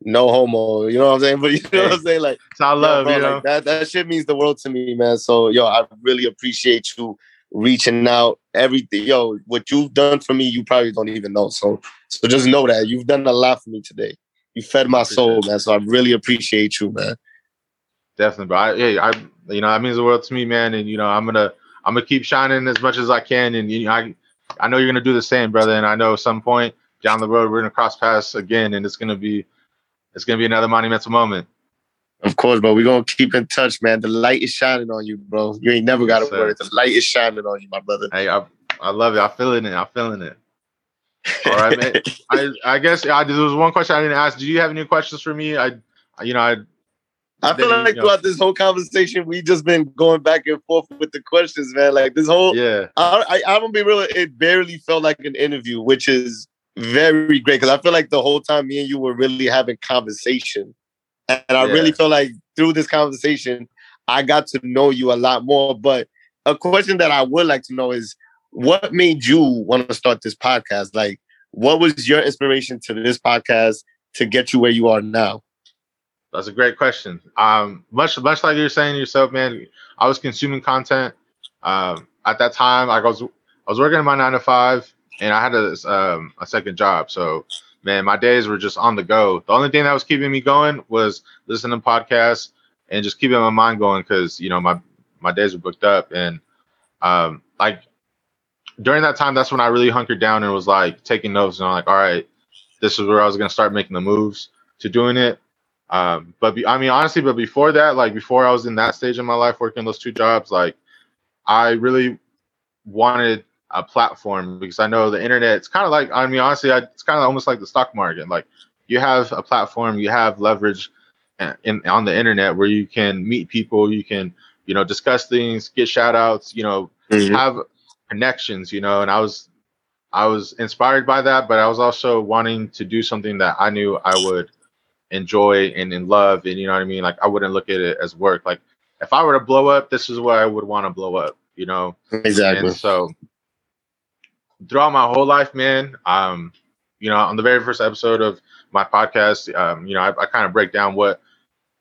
No 0.02 0.28
homo, 0.28 0.88
you 0.88 0.98
know 0.98 1.12
what 1.12 1.16
I'm 1.16 1.20
saying? 1.22 1.38
But 1.42 1.52
you 1.52 1.62
know 1.72 1.84
what 1.84 1.94
I'm 1.94 2.00
saying? 2.02 2.22
Like, 2.22 2.40
It's 2.52 2.62
all 2.62 2.78
love, 2.78 3.06
bro, 3.06 3.16
you 3.16 3.22
know. 3.22 3.34
like 3.36 3.44
that 3.44 3.66
that 3.66 3.90
shit 3.90 4.08
means 4.08 4.26
the 4.26 4.36
world 4.36 4.58
to 4.60 4.70
me, 4.72 4.96
man. 4.96 5.20
So, 5.20 5.50
yo, 5.50 5.68
I 5.68 5.86
really 6.02 6.26
appreciate 6.26 6.88
you 6.98 7.16
reaching 7.52 8.08
out. 8.08 8.40
Everything, 8.56 9.04
yo, 9.04 9.38
what 9.46 9.70
you've 9.70 9.94
done 9.94 10.20
for 10.20 10.34
me, 10.34 10.46
you 10.46 10.64
probably 10.64 10.92
don't 10.92 11.10
even 11.10 11.34
know. 11.34 11.50
So, 11.50 11.82
so 12.08 12.28
just 12.28 12.48
know 12.48 12.68
that 12.68 12.88
you've 12.88 13.08
done 13.08 13.26
a 13.28 13.32
lot 13.32 13.64
for 13.64 13.70
me 13.70 13.82
today. 13.82 14.16
You 14.54 14.62
fed 14.62 14.90
my 14.90 15.04
soul, 15.04 15.42
man. 15.46 15.60
So 15.60 15.74
I 15.74 15.78
really 15.78 16.14
appreciate 16.14 16.80
you, 16.80 16.92
man. 16.92 17.16
Definitely, 18.18 18.48
bro. 18.48 18.58
I, 18.58 18.78
hey, 18.78 18.98
I, 18.98 19.12
you 19.50 19.62
know, 19.62 19.68
that 19.68 19.82
means 19.82 19.98
the 19.98 20.04
world 20.04 20.24
to 20.24 20.34
me, 20.34 20.46
man. 20.46 20.74
And 20.74 20.90
you 20.90 20.98
know, 20.98 21.08
I'm 21.08 21.26
gonna, 21.26 21.54
I'm 21.84 21.94
gonna 21.94 22.06
keep 22.06 22.24
shining 22.24 22.68
as 22.68 22.82
much 22.82 22.98
as 22.98 23.10
I 23.10 23.20
can. 23.20 23.56
And 23.56 23.70
you 23.70 23.86
know, 23.86 23.92
I, 23.92 24.16
I 24.60 24.68
know 24.68 24.78
you're 24.78 24.88
gonna 24.88 25.02
do 25.02 25.14
the 25.14 25.22
same, 25.22 25.52
brother. 25.52 25.74
And 25.74 25.86
I 25.86 25.96
know 25.96 26.14
at 26.14 26.20
some 26.20 26.42
point 26.42 26.74
down 27.04 27.20
the 27.20 27.28
road 27.28 27.52
we're 27.52 27.60
gonna 27.60 27.70
cross 27.70 27.98
paths 27.98 28.36
again, 28.36 28.74
and 28.74 28.86
it's 28.86 28.96
gonna 28.96 29.16
be, 29.16 29.46
it's 30.14 30.24
gonna 30.24 30.38
be 30.38 30.46
another 30.46 30.68
monumental 30.68 31.12
moment. 31.12 31.48
Of 32.26 32.38
course, 32.38 32.60
bro. 32.60 32.74
We're 32.74 32.84
gonna 32.84 33.04
keep 33.04 33.36
in 33.36 33.46
touch, 33.48 33.82
man. 33.82 34.02
The 34.02 34.08
light 34.08 34.42
is 34.42 34.50
shining 34.50 34.90
on 34.90 35.06
you, 35.06 35.18
bro. 35.18 35.58
You 35.62 35.72
ain't 35.72 35.86
never 35.86 36.06
gotta 36.06 36.26
Yes, 36.26 36.32
worry. 36.32 36.54
The 36.58 36.70
light 36.74 36.90
is 36.90 37.04
shining 37.04 37.46
on 37.46 37.62
you, 37.62 37.68
my 37.72 37.80
brother. 37.80 38.10
Hey, 38.12 38.28
I, 38.28 38.44
I 38.82 38.90
love 38.90 39.16
it. 39.16 39.20
I'm 39.20 39.30
feeling 39.32 39.66
it. 39.66 39.74
I'm 39.74 39.88
feeling 39.94 40.22
it. 40.24 40.38
All 41.46 41.56
right, 41.56 41.78
man. 41.78 41.94
I, 42.32 42.50
I 42.66 42.80
guess 42.80 43.06
I, 43.06 43.24
there 43.24 43.38
was 43.40 43.54
one 43.54 43.72
question 43.72 43.96
I 43.96 44.02
didn't 44.02 44.18
ask. 44.18 44.40
Do 44.40 44.48
you 44.48 44.60
have 44.60 44.72
any 44.72 44.86
questions 44.86 45.22
for 45.22 45.34
me? 45.34 45.56
I, 45.56 45.68
I- 46.18 46.24
you 46.24 46.34
know, 46.34 46.40
I, 46.40 46.56
I 47.44 47.54
feel 47.56 47.70
like 47.70 47.90
you 47.90 47.94
know- 47.96 48.02
throughout 48.02 48.24
this 48.24 48.40
whole 48.40 48.54
conversation, 48.54 49.26
we 49.28 49.42
just 49.44 49.64
been 49.64 49.92
going 49.96 50.22
back 50.24 50.48
and 50.48 50.64
forth 50.64 50.88
with 51.00 51.12
the 51.12 51.22
questions, 51.22 51.74
man. 51.76 51.94
Like 51.94 52.16
this 52.16 52.28
whole, 52.28 52.56
yeah, 52.56 52.88
I, 52.98 53.24
I, 53.30 53.54
I'm 53.54 53.62
gonna 53.62 53.72
be 53.72 53.84
real. 53.84 54.00
It 54.00 54.38
barely 54.38 54.78
felt 54.80 55.04
like 55.04 55.20
an 55.20 55.36
interview, 55.36 55.80
which 55.82 56.08
is 56.08 56.48
very 56.78 57.40
great 57.40 57.62
because 57.62 57.70
I 57.70 57.78
feel 57.82 57.92
like 57.92 58.10
the 58.10 58.22
whole 58.22 58.42
time 58.42 58.68
me 58.68 58.80
and 58.80 58.90
you 58.90 58.98
were 58.98 59.14
really 59.14 59.46
having 59.46 59.78
conversation, 59.82 60.74
and 61.28 61.44
I 61.50 61.66
Yeah. 61.66 61.72
really 61.74 61.92
feel 61.92 62.10
like 62.10 62.32
through 62.56 62.74
this 62.74 62.88
conversation, 62.88 63.68
I 64.08 64.24
got 64.24 64.48
to 64.48 64.60
know 64.64 64.90
you 64.90 65.12
a 65.12 65.16
lot 65.16 65.46
more. 65.46 65.78
But 65.78 66.08
a 66.46 66.56
question 66.56 66.98
that 66.98 67.12
I 67.12 67.24
would 67.24 67.48
like 67.48 67.64
to 67.64 67.74
know 67.74 67.92
is, 67.92 68.16
what 68.52 68.94
made 68.94 69.26
you 69.26 69.42
want 69.42 69.90
to 69.90 69.96
start 69.96 70.22
this 70.22 70.36
podcast? 70.36 70.96
Like, 70.96 71.20
what 71.52 71.80
was 71.80 72.08
your 72.08 72.22
inspiration 72.22 72.80
to 72.86 72.94
this 72.94 73.18
podcast 73.18 73.84
to 74.16 74.26
get 74.26 74.54
you 74.54 74.60
where 74.60 74.72
you 74.72 74.88
are 74.88 75.02
now? 75.02 75.42
That's 76.32 76.48
a 76.48 76.52
great 76.52 76.78
question. 76.78 77.22
Um, 77.38 77.86
much 77.92 78.20
much 78.20 78.44
like 78.44 78.58
you're 78.58 78.70
saying 78.70 78.98
yourself, 78.98 79.32
man. 79.32 79.66
I 79.98 80.08
was 80.08 80.20
consuming 80.20 80.62
content. 80.62 81.14
Um, 81.64 82.08
at 82.26 82.40
that 82.40 82.54
time, 82.54 82.90
I 82.90 83.00
was 83.00 83.22
I 83.22 83.28
was 83.72 83.80
working 83.80 84.00
in 84.00 84.06
my 84.06 84.16
nine 84.16 84.34
to 84.34 84.40
five, 84.40 84.94
and 85.22 85.34
I 85.34 85.42
had 85.42 85.54
a 85.56 85.74
um, 85.90 86.34
a 86.40 86.46
second 86.46 86.76
job. 86.78 87.10
So, 87.10 87.46
man, 87.86 88.06
my 88.06 88.18
days 88.18 88.48
were 88.48 88.58
just 88.58 88.78
on 88.78 88.96
the 88.96 89.04
go. 89.04 89.44
The 89.48 89.54
only 89.54 89.70
thing 89.70 89.84
that 89.86 89.94
was 89.94 90.04
keeping 90.04 90.32
me 90.32 90.42
going 90.42 90.84
was 90.90 91.24
listening 91.48 91.80
to 91.80 91.86
podcasts 91.86 92.50
and 92.90 93.04
just 93.04 93.20
keeping 93.20 93.40
my 93.40 93.50
mind 93.50 93.80
going 93.80 94.02
because 94.02 94.40
you 94.40 94.50
know 94.50 94.60
my 94.60 94.80
my 95.22 95.32
days 95.32 95.54
were 95.54 95.60
booked 95.60 95.84
up 95.84 96.12
and 96.12 96.40
um, 97.02 97.42
like 97.60 97.84
during 98.82 99.04
that 99.04 99.16
time, 99.16 99.34
that's 99.36 99.52
when 99.52 99.62
I 99.62 99.68
really 99.68 99.90
hunkered 99.90 100.20
down 100.20 100.44
and 100.44 100.54
was 100.54 100.68
like 100.68 101.04
taking 101.04 101.34
notes 101.34 101.60
and 101.60 101.68
I'm 101.68 101.74
like, 101.74 101.88
all 101.88 101.96
right, 101.96 102.28
this 102.82 103.00
is 103.00 103.08
where 103.08 103.22
I 103.22 103.26
was 103.26 103.38
gonna 103.38 103.50
start 103.50 103.74
making 103.74 103.94
the 103.94 104.02
moves 104.02 104.50
to 104.80 104.90
doing 104.90 105.18
it. 105.18 105.40
Um, 105.90 106.34
but 106.40 106.56
be, 106.56 106.66
I 106.66 106.78
mean, 106.78 106.90
honestly, 106.90 107.22
but 107.22 107.36
before 107.36 107.72
that, 107.74 107.96
like 107.96 108.14
before 108.14 108.46
I 108.46 108.52
was 108.52 108.66
in 108.66 108.76
that 108.76 108.96
stage 108.96 109.20
in 109.20 109.26
my 109.26 109.36
life 109.36 109.60
working 109.60 109.86
those 109.86 110.00
two 110.00 110.12
jobs, 110.12 110.52
like 110.52 110.76
I 111.46 111.72
really 111.72 112.18
wanted 112.86 113.46
a 113.72 113.84
platform 113.84 114.60
because 114.60 114.80
I 114.80 114.88
know 114.88 115.10
the 115.10 115.24
internet. 115.24 115.58
It's 115.58 115.68
kind 115.68 115.86
of 115.86 115.92
like 115.92 116.10
I 116.14 116.26
mean, 116.28 116.40
honestly, 116.40 116.72
I, 116.72 116.80
it's 116.80 117.04
kind 117.04 117.20
of 117.20 117.26
almost 117.26 117.48
like 117.48 117.60
the 117.60 117.68
stock 117.68 117.96
market. 117.96 118.30
Like 118.30 118.46
you 118.88 119.00
have 119.00 119.32
a 119.32 119.42
platform, 119.42 120.00
you 120.00 120.10
have 120.10 120.40
leverage 120.40 120.92
uh, 121.40 121.54
in 121.64 121.82
on 121.86 122.06
the 122.06 122.16
internet 122.16 122.56
where 122.56 122.68
you 122.68 122.88
can 122.88 123.28
meet 123.28 123.50
people, 123.50 123.92
you 123.92 124.04
can 124.04 124.34
you 124.66 124.74
know 124.74 124.84
discuss 124.84 125.28
things, 125.28 125.70
get 125.70 125.90
shout 125.90 126.16
outs, 126.16 126.56
you 126.56 126.64
know, 126.64 126.90
have 127.32 127.58
connections, 128.10 128.72
you 128.72 128.82
know, 128.82 129.02
and 129.02 129.12
I 129.12 129.20
was 129.20 129.50
I 130.14 130.28
was 130.28 130.54
inspired 130.54 131.06
by 131.06 131.22
that, 131.24 131.48
but 131.48 131.60
I 131.60 131.68
was 131.68 131.80
also 131.80 132.22
wanting 132.22 132.70
to 132.70 132.86
do 132.86 133.02
something 133.02 133.38
that 133.40 133.58
I 133.60 133.70
knew 133.70 133.98
I 134.06 134.16
would 134.26 134.50
enjoy 135.12 135.68
and, 135.68 135.92
and 135.94 136.08
love 136.08 136.46
and 136.46 136.58
you 136.58 136.68
know 136.68 136.74
what 136.74 136.82
I 136.82 136.86
mean? 136.86 137.04
Like 137.04 137.18
I 137.22 137.28
wouldn't 137.28 137.54
look 137.54 137.70
at 137.70 137.80
it 137.80 137.98
as 138.02 138.16
work. 138.16 138.46
Like 138.46 138.62
if 139.02 139.12
I 139.12 139.24
were 139.24 139.38
to 139.38 139.44
blow 139.44 139.68
up, 139.68 139.90
this 139.90 140.10
is 140.10 140.20
where 140.20 140.40
I 140.40 140.46
would 140.46 140.64
want 140.64 140.86
to 140.86 140.90
blow 140.90 141.16
up, 141.16 141.38
you 141.56 141.66
know? 141.66 141.96
Exactly. 142.12 142.68
And 142.68 142.76
so 142.76 143.10
throughout 144.70 144.92
my 144.92 145.06
whole 145.06 145.26
life, 145.26 145.54
man, 145.54 145.96
um, 146.06 146.52
you 147.00 147.10
know, 147.10 147.18
on 147.18 147.36
the 147.36 147.44
very 147.44 147.64
first 147.64 147.82
episode 147.82 148.22
of 148.22 148.42
my 148.72 148.84
podcast, 148.84 149.54
um, 149.56 149.86
you 149.86 149.94
know, 149.94 150.02
I, 150.02 150.10
I 150.22 150.26
kind 150.26 150.46
of 150.46 150.54
break 150.54 150.72
down 150.72 150.96
what 150.96 151.22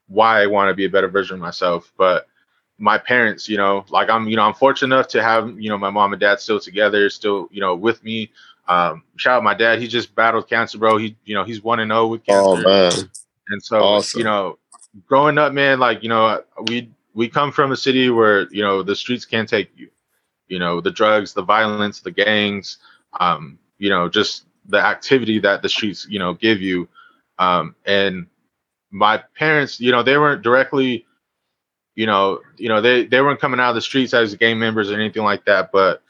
why 0.09 0.43
I 0.43 0.47
want 0.47 0.69
to 0.69 0.75
be 0.75 0.85
a 0.85 0.91
better 0.91 1.09
version 1.09 1.35
of 1.35 1.41
myself. 1.41 1.93
But 1.97 2.27
my 2.79 2.99
parents, 2.99 3.49
you 3.49 3.57
know, 3.57 3.85
like 3.89 4.11
I'm, 4.11 4.29
you 4.29 4.37
know, 4.37 4.43
I'm 4.43 4.55
fortunate 4.55 4.95
enough 4.95 5.09
to 5.09 5.23
have, 5.23 5.59
you 5.59 5.71
know, 5.71 5.79
my 5.79 5.91
mom 5.91 6.13
and 6.13 6.21
dad 6.21 6.41
still 6.41 6.61
together, 6.61 7.09
still, 7.11 7.49
you 7.51 7.61
know, 7.61 7.75
with 7.75 8.03
me. 8.05 8.31
Um, 8.67 9.05
shout 9.17 9.37
out 9.37 9.45
my 9.45 9.55
dad. 9.55 9.79
He 9.79 9.89
just 9.89 10.15
battled 10.15 10.49
cancer, 10.49 10.79
bro. 10.79 10.97
He, 10.97 11.17
you 11.25 11.35
know, 11.35 11.45
he's 11.45 11.63
one 11.63 11.81
and 11.81 11.91
zero 11.91 12.07
with 12.09 12.25
cancer. 12.25 12.43
Oh 12.43 12.57
man. 12.57 12.93
And 13.49 13.63
so, 13.63 13.79
Awesome. 13.79 14.19
you 14.19 14.25
know, 14.25 14.59
growing 15.07 15.39
up, 15.39 15.53
man, 15.53 15.79
like, 15.79 16.03
you 16.03 16.09
know, 16.09 16.43
we 16.69 16.91
we 17.15 17.29
come 17.29 17.53
from 17.53 17.73
a 17.73 17.77
city 17.77 18.11
where, 18.11 18.53
you 18.53 18.63
know, 18.63 18.83
the 18.83 18.97
streets 18.97 19.25
can't 19.25 19.49
take 19.49 19.71
you. 19.77 19.89
You 20.49 20.59
know, 20.59 20.81
the 20.81 20.91
drugs, 20.91 21.33
the 21.33 21.43
violence, 21.43 22.01
the 22.01 22.11
gangs, 22.11 22.79
um, 23.19 23.59
you 23.79 23.91
know, 23.91 24.09
just 24.09 24.45
the 24.67 24.79
activity 24.79 25.39
that 25.41 25.63
the 25.63 25.69
streets, 25.69 26.07
you 26.09 26.19
know, 26.19 26.35
give 26.35 26.61
you. 26.61 26.89
Um, 27.39 27.75
and 27.85 28.27
my 28.91 29.23
parents, 29.37 29.81
you 29.81 29.91
know, 29.91 30.03
they 30.03 30.17
weren't 30.17 30.43
directly, 30.43 31.07
you 31.95 32.07
know, 32.07 32.41
you 32.57 32.69
know, 32.69 32.81
they 32.81 33.07
they 33.07 33.21
weren't 33.21 33.41
coming 33.41 33.61
out 33.61 33.71
of 33.71 33.75
the 33.75 33.81
streets 33.81 34.15
as 34.15 34.35
gang 34.35 34.59
members 34.59 34.91
or 34.91 34.95
anything 34.95 35.23
like 35.23 35.45
that, 35.47 35.73
but 35.73 36.03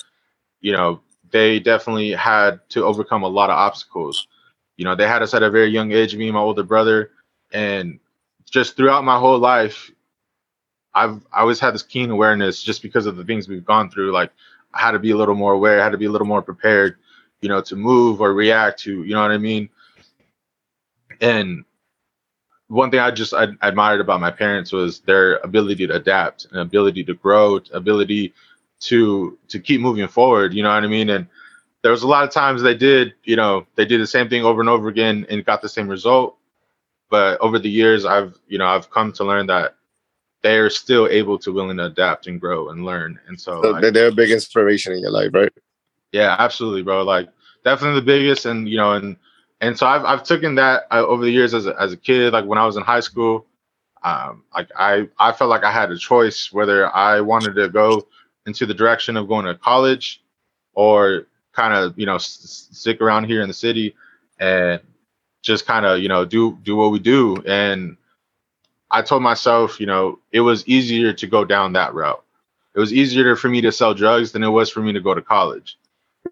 you 0.60 0.72
know, 0.72 1.00
they 1.30 1.60
definitely 1.60 2.12
had 2.12 2.60
to 2.70 2.84
overcome 2.84 3.22
a 3.22 3.28
lot 3.28 3.50
of 3.50 3.56
obstacles. 3.56 4.28
You 4.76 4.84
know, 4.84 4.94
they 4.94 5.06
had 5.06 5.22
us 5.22 5.34
at 5.34 5.42
a 5.42 5.50
very 5.50 5.68
young 5.68 5.92
age, 5.92 6.16
me 6.16 6.26
and 6.26 6.34
my 6.34 6.40
older 6.40 6.62
brother, 6.62 7.10
and 7.52 7.98
just 8.50 8.76
throughout 8.76 9.04
my 9.04 9.18
whole 9.18 9.38
life, 9.38 9.90
I've 10.94 11.26
I 11.32 11.40
always 11.40 11.60
had 11.60 11.74
this 11.74 11.82
keen 11.82 12.10
awareness 12.10 12.62
just 12.62 12.82
because 12.82 13.06
of 13.06 13.16
the 13.16 13.24
things 13.24 13.48
we've 13.48 13.64
gone 13.64 13.90
through. 13.90 14.12
Like 14.12 14.30
I 14.72 14.80
had 14.80 14.92
to 14.92 14.98
be 14.98 15.10
a 15.10 15.16
little 15.16 15.34
more 15.34 15.52
aware, 15.52 15.80
I 15.80 15.84
had 15.84 15.92
to 15.92 15.98
be 15.98 16.06
a 16.06 16.10
little 16.10 16.26
more 16.26 16.42
prepared, 16.42 16.96
you 17.40 17.48
know, 17.48 17.60
to 17.62 17.76
move 17.76 18.20
or 18.20 18.32
react 18.32 18.80
to, 18.80 19.02
you 19.04 19.14
know 19.14 19.22
what 19.22 19.30
I 19.30 19.38
mean? 19.38 19.68
And 21.20 21.64
one 22.68 22.90
thing 22.90 23.00
I 23.00 23.10
just 23.10 23.34
I, 23.34 23.48
admired 23.62 24.00
about 24.00 24.20
my 24.20 24.30
parents 24.30 24.72
was 24.72 25.00
their 25.00 25.36
ability 25.38 25.86
to 25.86 25.94
adapt 25.94 26.46
and 26.46 26.60
ability 26.60 27.04
to 27.04 27.14
grow, 27.14 27.60
ability 27.72 28.34
to 28.80 29.38
to 29.48 29.60
keep 29.60 29.80
moving 29.80 30.08
forward. 30.08 30.54
You 30.54 30.62
know 30.62 30.74
what 30.74 30.84
I 30.84 30.88
mean? 30.88 31.10
And 31.10 31.26
there 31.82 31.92
was 31.92 32.02
a 32.02 32.08
lot 32.08 32.24
of 32.24 32.30
times 32.30 32.62
they 32.62 32.74
did, 32.74 33.14
you 33.24 33.36
know, 33.36 33.66
they 33.76 33.84
did 33.84 34.00
the 34.00 34.06
same 34.06 34.28
thing 34.28 34.44
over 34.44 34.60
and 34.60 34.70
over 34.70 34.88
again 34.88 35.26
and 35.28 35.44
got 35.44 35.60
the 35.62 35.68
same 35.68 35.88
result. 35.88 36.36
But 37.10 37.40
over 37.40 37.58
the 37.58 37.70
years, 37.70 38.04
I've 38.04 38.36
you 38.48 38.58
know 38.58 38.66
I've 38.66 38.90
come 38.90 39.12
to 39.12 39.24
learn 39.24 39.46
that 39.48 39.76
they 40.44 40.58
are 40.58 40.70
still 40.70 41.08
able 41.08 41.40
to 41.40 41.52
willing 41.52 41.78
to 41.78 41.86
adapt 41.86 42.28
and 42.28 42.40
grow 42.40 42.70
and 42.70 42.86
learn. 42.86 43.20
And 43.28 43.40
so, 43.40 43.62
So 43.62 43.72
like, 43.72 43.80
they're, 43.80 43.90
they're 43.92 44.08
a 44.08 44.12
big 44.12 44.30
inspiration 44.30 44.92
in 44.92 45.00
your 45.00 45.10
life, 45.10 45.30
right? 45.34 45.52
yeah, 46.12 46.36
absolutely, 46.38 46.82
bro. 46.82 47.02
Like 47.04 47.28
definitely 47.64 48.00
the 48.00 48.06
biggest, 48.06 48.46
and 48.46 48.68
you 48.68 48.76
know, 48.76 48.92
and 48.92 49.16
and 49.60 49.78
so 49.78 49.86
I've 49.86 50.04
I've 50.04 50.24
taken 50.24 50.54
that 50.56 50.84
uh, 50.90 51.04
over 51.06 51.24
the 51.24 51.30
years 51.30 51.54
as 51.54 51.66
a, 51.66 51.80
as 51.80 51.92
a 51.92 51.96
kid. 51.96 52.32
Like 52.32 52.44
when 52.46 52.58
I 52.58 52.66
was 52.66 52.76
in 52.76 52.82
high 52.82 53.00
school, 53.00 53.46
um, 54.02 54.44
like 54.54 54.68
I 54.76 55.08
I 55.18 55.32
felt 55.32 55.50
like 55.50 55.64
I 55.64 55.72
had 55.72 55.90
a 55.90 55.98
choice 55.98 56.52
whether 56.52 56.94
I 56.94 57.20
wanted 57.20 57.54
to 57.56 57.68
go 57.68 58.06
into 58.46 58.66
the 58.66 58.74
direction 58.74 59.16
of 59.16 59.28
going 59.28 59.46
to 59.46 59.54
college, 59.56 60.22
or 60.74 61.26
kind 61.52 61.74
of 61.74 61.98
you 61.98 62.06
know 62.06 62.16
s- 62.16 62.68
stick 62.72 63.00
around 63.00 63.24
here 63.24 63.42
in 63.42 63.48
the 63.48 63.54
city 63.54 63.94
and 64.40 64.80
just 65.42 65.66
kind 65.66 65.86
of 65.86 66.00
you 66.00 66.08
know 66.08 66.24
do 66.24 66.58
do 66.62 66.76
what 66.76 66.92
we 66.92 66.98
do. 67.00 67.42
And 67.46 67.96
I 68.94 69.02
told 69.02 69.22
myself, 69.22 69.80
you 69.80 69.86
know, 69.86 70.20
it 70.30 70.40
was 70.40 70.66
easier 70.68 71.12
to 71.12 71.26
go 71.26 71.44
down 71.44 71.72
that 71.72 71.94
route. 71.94 72.22
It 72.74 72.78
was 72.78 72.92
easier 72.92 73.34
for 73.34 73.48
me 73.48 73.60
to 73.62 73.72
sell 73.72 73.92
drugs 73.92 74.30
than 74.30 74.44
it 74.44 74.48
was 74.48 74.70
for 74.70 74.80
me 74.80 74.92
to 74.92 75.00
go 75.00 75.14
to 75.14 75.20
college. 75.22 75.76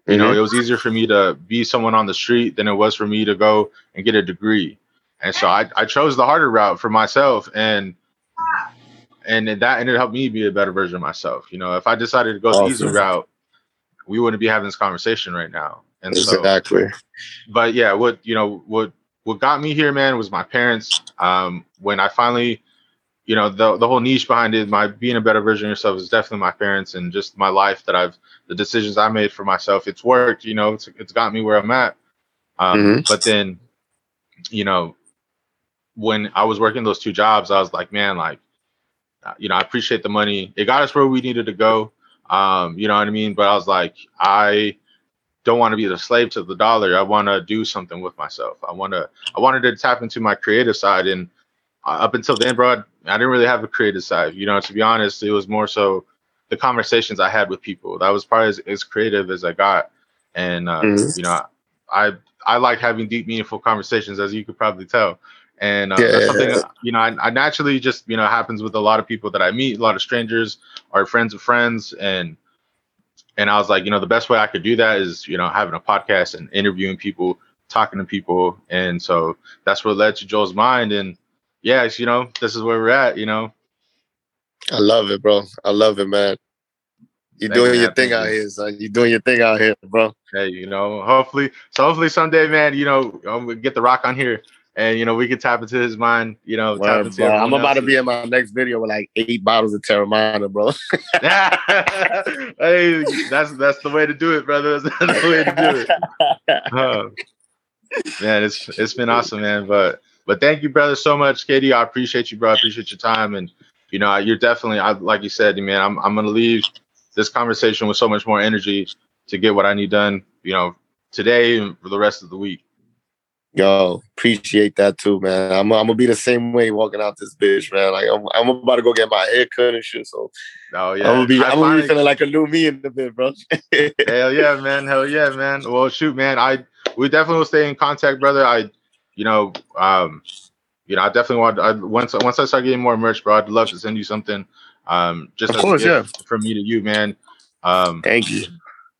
You 0.07 0.17
know, 0.17 0.31
Mhm. 0.31 0.37
it 0.37 0.39
was 0.39 0.53
easier 0.53 0.77
for 0.77 0.89
me 0.89 1.05
to 1.07 1.37
be 1.47 1.65
someone 1.65 1.93
on 1.93 2.05
the 2.05 2.13
street 2.13 2.55
than 2.55 2.67
it 2.69 2.73
was 2.73 2.95
for 2.95 3.05
me 3.05 3.25
to 3.25 3.35
go 3.35 3.69
and 3.95 4.05
get 4.05 4.15
a 4.15 4.21
degree. 4.21 4.77
And 5.21 5.35
so 5.35 5.47
I, 5.47 5.69
I 5.75 5.85
chose 5.85 6.15
the 6.15 6.25
harder 6.25 6.49
route 6.49 6.79
for 6.79 6.89
myself. 6.89 7.49
And 7.53 7.95
and 9.25 9.47
that 9.47 9.79
ended 9.79 9.95
up 9.95 9.99
helped 9.99 10.13
me 10.13 10.29
be 10.29 10.47
a 10.47 10.51
better 10.51 10.71
version 10.71 10.95
of 10.95 11.01
myself. 11.01 11.51
You 11.51 11.57
know, 11.57 11.75
if 11.77 11.85
I 11.87 11.95
decided 11.95 12.33
to 12.33 12.39
go 12.39 12.51
the 12.51 12.71
easy 12.71 12.85
route, 12.87 13.27
we 14.07 14.19
wouldn't 14.19 14.39
be 14.41 14.47
having 14.47 14.65
this 14.67 14.75
conversation 14.75 15.33
right 15.33 15.51
now. 15.51 15.81
And 16.01 16.17
so, 16.17 16.39
Exactly. 16.39 16.87
but 17.49 17.73
yeah, 17.73 17.93
what 17.93 18.19
you 18.23 18.35
know, 18.35 18.63
what 18.67 18.91
what 19.23 19.39
got 19.39 19.61
me 19.61 19.73
here, 19.73 19.91
man, 19.91 20.17
was 20.17 20.31
my 20.31 20.43
parents. 20.43 21.01
Um, 21.17 21.65
when 21.79 21.99
I 21.99 22.09
finally, 22.09 22.61
you 23.25 23.35
know, 23.35 23.49
the 23.49 23.77
the 23.77 23.87
whole 23.87 23.99
niche 23.99 24.27
behind 24.27 24.53
it, 24.53 24.67
my 24.69 24.87
being 24.87 25.15
a 25.15 25.21
better 25.21 25.41
version 25.41 25.67
of 25.67 25.71
yourself 25.71 25.97
is 25.97 26.09
definitely 26.09 26.39
my 26.39 26.51
parents 26.51 26.95
and 26.95 27.11
just 27.11 27.37
my 27.37 27.49
life 27.49 27.85
that 27.85 27.95
I've 27.95 28.17
the 28.47 28.55
decisions 28.55 28.97
I 28.97 29.07
made 29.09 29.31
for 29.31 29.45
myself. 29.45 29.87
It's 29.87 30.03
worked, 30.03 30.43
you 30.43 30.53
know, 30.53 30.73
it's 30.73 30.87
it's 30.99 31.13
got 31.13 31.33
me 31.33 31.41
where 31.41 31.57
I'm 31.57 31.71
at. 31.71 31.95
Um, 32.59 32.79
Mhm. 32.79 33.07
But 33.07 33.23
then, 33.23 33.59
you 34.49 34.65
know, 34.65 34.95
when 35.95 36.31
I 36.35 36.43
was 36.43 36.59
working 36.59 36.83
those 36.83 36.99
two 36.99 37.13
jobs, 37.13 37.51
I 37.51 37.59
was 37.59 37.71
like, 37.73 37.91
man, 37.91 38.17
like, 38.17 38.39
uh, 39.23 39.33
you 39.37 39.47
know, 39.47 39.55
I 39.55 39.61
appreciate 39.61 40.03
the 40.03 40.09
money. 40.09 40.53
It 40.55 40.65
got 40.65 40.81
us 40.81 40.93
where 40.93 41.07
we 41.07 41.21
needed 41.21 41.45
to 41.45 41.53
go. 41.53 41.91
Um, 42.29 42.77
you 42.77 42.87
know 42.87 42.95
what 42.95 43.07
I 43.07 43.11
mean? 43.11 43.33
But 43.33 43.47
I 43.47 43.53
was 43.55 43.67
like, 43.67 43.95
I 44.19 44.77
don't 45.43 45.59
want 45.59 45.73
to 45.73 45.77
be 45.77 45.85
the 45.85 45.97
slave 45.97 46.29
to 46.31 46.43
the 46.43 46.55
dollar. 46.55 46.97
I 46.97 47.01
want 47.01 47.27
to 47.27 47.41
do 47.41 47.65
something 47.65 48.01
with 48.01 48.17
myself. 48.17 48.57
I 48.67 48.71
want 48.71 48.93
to, 48.93 49.09
I 49.35 49.39
wanted 49.39 49.61
to 49.63 49.75
tap 49.75 50.01
into 50.01 50.19
my 50.19 50.35
creative 50.35 50.77
side. 50.77 51.07
And 51.07 51.29
uh, 51.85 51.97
up 51.99 52.13
until 52.13 52.37
then, 52.37 52.55
bro, 52.55 52.69
I, 52.69 52.83
I 53.05 53.17
didn't 53.17 53.29
really 53.29 53.45
have 53.45 53.63
a 53.63 53.67
creative 53.67 54.03
side. 54.03 54.35
You 54.35 54.45
know, 54.45 54.59
to 54.61 54.73
be 54.73 54.81
honest, 54.81 55.21
it 55.23 55.31
was 55.31 55.47
more 55.47 55.67
so 55.67 56.05
the 56.49 56.57
conversations 56.57 57.19
I 57.19 57.29
had 57.29 57.49
with 57.49 57.61
people. 57.61 57.97
That 57.97 58.09
was 58.09 58.23
probably 58.23 58.49
as, 58.49 58.59
as 58.59 58.83
creative 58.83 59.29
as 59.29 59.43
I 59.43 59.51
got. 59.51 59.91
And, 60.35 60.69
uh, 60.69 60.83
Mhm. 60.83 61.17
you 61.17 61.23
know, 61.23 61.45
I, 61.93 62.13
I 62.45 62.57
like 62.57 62.79
having 62.79 63.07
deep, 63.09 63.27
meaningful 63.27 63.59
conversations, 63.59 64.19
as 64.19 64.33
you 64.33 64.45
could 64.45 64.57
probably 64.57 64.85
tell. 64.85 65.19
And 65.59 65.91
uh, 65.93 65.99
Yeah. 65.99 66.11
that's 66.11 66.25
something, 66.27 66.61
you 66.83 66.91
know, 66.91 66.99
I, 66.99 67.15
I 67.21 67.29
naturally 67.29 67.79
just, 67.79 68.07
you 68.07 68.17
know, 68.17 68.25
happens 68.27 68.63
with 68.63 68.75
a 68.75 68.79
lot 68.79 68.99
of 68.99 69.07
people 69.07 69.29
that 69.31 69.41
I 69.41 69.51
meet, 69.51 69.77
a 69.77 69.81
lot 69.81 69.95
of 69.95 70.01
strangers 70.01 70.57
or 70.91 71.05
friends 71.05 71.33
of 71.33 71.41
friends. 71.41 71.93
And, 71.93 72.37
and 73.37 73.49
I 73.49 73.57
was 73.57 73.69
like, 73.69 73.85
you 73.85 73.91
know, 73.91 73.99
the 73.99 74.07
best 74.07 74.29
way 74.29 74.37
I 74.37 74.47
could 74.47 74.63
do 74.63 74.75
that 74.75 75.01
is, 75.01 75.27
you 75.27 75.37
know, 75.37 75.49
having 75.49 75.73
a 75.73 75.79
podcast 75.79 76.35
and 76.35 76.49
interviewing 76.53 76.97
people, 76.97 77.39
talking 77.69 77.99
to 77.99 78.05
people. 78.05 78.57
And 78.69 79.01
so 79.01 79.37
that's 79.65 79.83
what 79.83 79.97
led 79.97 80.15
to 80.17 80.27
Joel's 80.27 80.53
Mind. 80.53 80.91
And 80.91 81.17
it's, 81.63 81.99
you 81.99 82.05
know, 82.05 82.29
this 82.39 82.55
is 82.55 82.61
where 82.61 82.79
we're 82.79 82.89
at, 82.89 83.17
you 83.17 83.25
know. 83.25 83.53
I 84.71 84.79
love 84.79 85.09
it, 85.09 85.21
bro. 85.21 85.43
I 85.63 85.71
love 85.71 85.99
it, 85.99 86.07
man. 86.07 86.37
You're 87.37 87.49
you, 87.49 87.55
doing 87.55 87.79
your 87.81 87.93
thing 87.93 88.11
Thank 88.11 88.13
out 88.13 88.27
here, 88.27 88.47
son. 88.49 88.77
You're 88.79 88.89
doing 88.89 89.11
your 89.11 89.21
thing 89.21 89.41
out 89.41 89.59
here, 89.59 89.75
bro. 89.83 90.13
Hey, 90.31 90.49
you 90.49 90.67
know, 90.67 91.01
hopefully, 91.01 91.51
so 91.71 91.83
hopefully 91.83 92.09
someday, 92.09 92.47
man, 92.47 92.75
you 92.75 92.85
know, 92.85 93.19
we 93.45 93.55
get 93.55 93.73
the 93.73 93.81
rock 93.81 94.01
on 94.05 94.15
here 94.15 94.43
and, 94.75 94.97
you 94.97 95.05
know, 95.05 95.13
we 95.13 95.27
can 95.27 95.37
tap 95.37 95.61
into 95.61 95.77
his 95.77 95.97
mind, 95.97 96.37
you 96.43 96.57
know, 96.57 96.77
tap 96.77 97.05
into. 97.05 97.25
I'm 97.25 97.53
about 97.53 97.75
to 97.75 97.81
be 97.81 97.95
in 97.95 98.05
my 98.05 98.25
next 98.25 98.51
video 98.51 98.79
with 98.79 98.89
like 98.89 99.11
eight 99.15 99.43
bottles 99.43 99.73
of 99.73 99.81
Teremana, 99.81 100.51
bro. 100.51 100.71
hey, 102.59 103.03
that's 103.29 103.55
that's 103.57 103.79
the 103.79 103.91
way 103.93 104.05
to 104.05 104.13
do 104.13 104.37
it, 104.37 104.45
brother. 104.45 104.79
That's 104.79 104.99
the 104.99 105.29
way 105.29 105.43
to 105.43 105.55
do 105.55 105.85
it. 106.47 106.63
Oh, 106.71 107.11
man, 108.21 108.43
it's 108.43 108.67
it's 108.79 108.93
been 108.93 109.09
awesome, 109.09 109.41
man. 109.41 109.67
But 109.67 110.01
but 110.25 110.39
thank 110.39 110.63
you, 110.63 110.69
brother, 110.69 110.95
so 110.95 111.17
much, 111.17 111.47
KD. 111.47 111.73
I 111.73 111.83
appreciate 111.83 112.31
you, 112.31 112.37
bro. 112.37 112.51
I 112.51 112.53
appreciate 112.55 112.89
your 112.89 112.97
time, 112.97 113.35
and 113.35 113.51
you 113.91 113.99
know, 113.99 114.17
you're 114.17 114.37
definitely, 114.37 114.79
I 114.79 114.91
like 114.93 115.21
you 115.21 115.29
said, 115.29 115.55
man. 115.57 115.81
I'm 115.81 115.99
I'm 115.99 116.15
gonna 116.15 116.29
leave 116.29 116.63
this 117.15 117.29
conversation 117.29 117.87
with 117.87 117.97
so 117.97 118.09
much 118.09 118.25
more 118.25 118.41
energy 118.41 118.87
to 119.27 119.37
get 119.37 119.53
what 119.53 119.65
I 119.65 119.73
need 119.73 119.91
done, 119.91 120.23
you 120.41 120.53
know, 120.53 120.75
today 121.11 121.59
and 121.59 121.77
for 121.79 121.89
the 121.89 121.99
rest 121.99 122.23
of 122.23 122.29
the 122.29 122.37
week. 122.37 122.62
Yo, 123.55 124.01
appreciate 124.17 124.75
that 124.77 124.97
too, 124.97 125.19
man. 125.19 125.51
I'm, 125.51 125.71
I'm 125.71 125.85
gonna 125.85 125.93
be 125.93 126.07
the 126.07 126.15
same 126.15 126.53
way 126.53 126.71
walking 126.71 127.01
out 127.01 127.17
this 127.17 127.35
bitch, 127.35 127.71
man. 127.71 127.91
Like 127.91 128.07
I'm, 128.11 128.25
I'm 128.33 128.49
about 128.49 128.77
to 128.77 128.81
go 128.81 128.93
get 128.93 129.09
my 129.09 129.25
hair 129.25 129.45
cut 129.55 129.75
and 129.75 129.83
shit. 129.83 130.07
So 130.07 130.31
Oh 130.73 130.93
yeah, 130.93 131.09
I'm 131.09 131.15
gonna 131.17 131.27
be, 131.27 131.39
I 131.39 131.51
I'm 131.51 131.59
gonna 131.59 131.81
be 131.81 131.87
feeling 131.87 132.03
like 132.05 132.21
a 132.21 132.25
new 132.25 132.47
me 132.47 132.65
in 132.65 132.81
the 132.81 132.89
bit, 132.89 133.15
bro. 133.15 133.31
Hell 134.07 134.33
yeah, 134.33 134.59
man. 134.59 134.87
Hell 134.87 135.07
yeah, 135.07 135.29
man. 135.29 135.61
Well, 135.71 135.87
shoot, 135.89 136.15
man. 136.15 136.39
I 136.39 136.65
we 136.97 137.09
definitely 137.09 137.39
will 137.39 137.45
stay 137.45 137.69
in 137.69 137.75
contact, 137.75 138.19
brother. 138.19 138.43
I, 138.43 138.71
you 139.15 139.23
know, 139.23 139.53
um, 139.77 140.23
you 140.87 140.95
know, 140.95 141.03
I 141.03 141.07
definitely 141.09 141.37
want. 141.37 141.59
I 141.59 141.73
once 141.73 142.13
once 142.13 142.39
I 142.39 142.45
start 142.45 142.63
getting 142.63 142.79
more 142.79 142.97
merch, 142.97 143.23
bro, 143.23 143.35
I'd 143.37 143.49
love 143.49 143.69
to 143.69 143.77
send 143.77 143.97
you 143.97 144.03
something. 144.03 144.47
Um, 144.87 145.31
just 145.35 145.51
Of 145.51 145.57
as 145.57 145.61
a 145.61 145.65
course, 145.65 145.83
gift 145.83 146.27
from 146.27 146.41
me 146.41 146.55
to 146.55 146.59
you, 146.59 146.81
man. 146.81 147.15
Um, 147.61 148.01
Thank 148.01 148.31
you. 148.31 148.45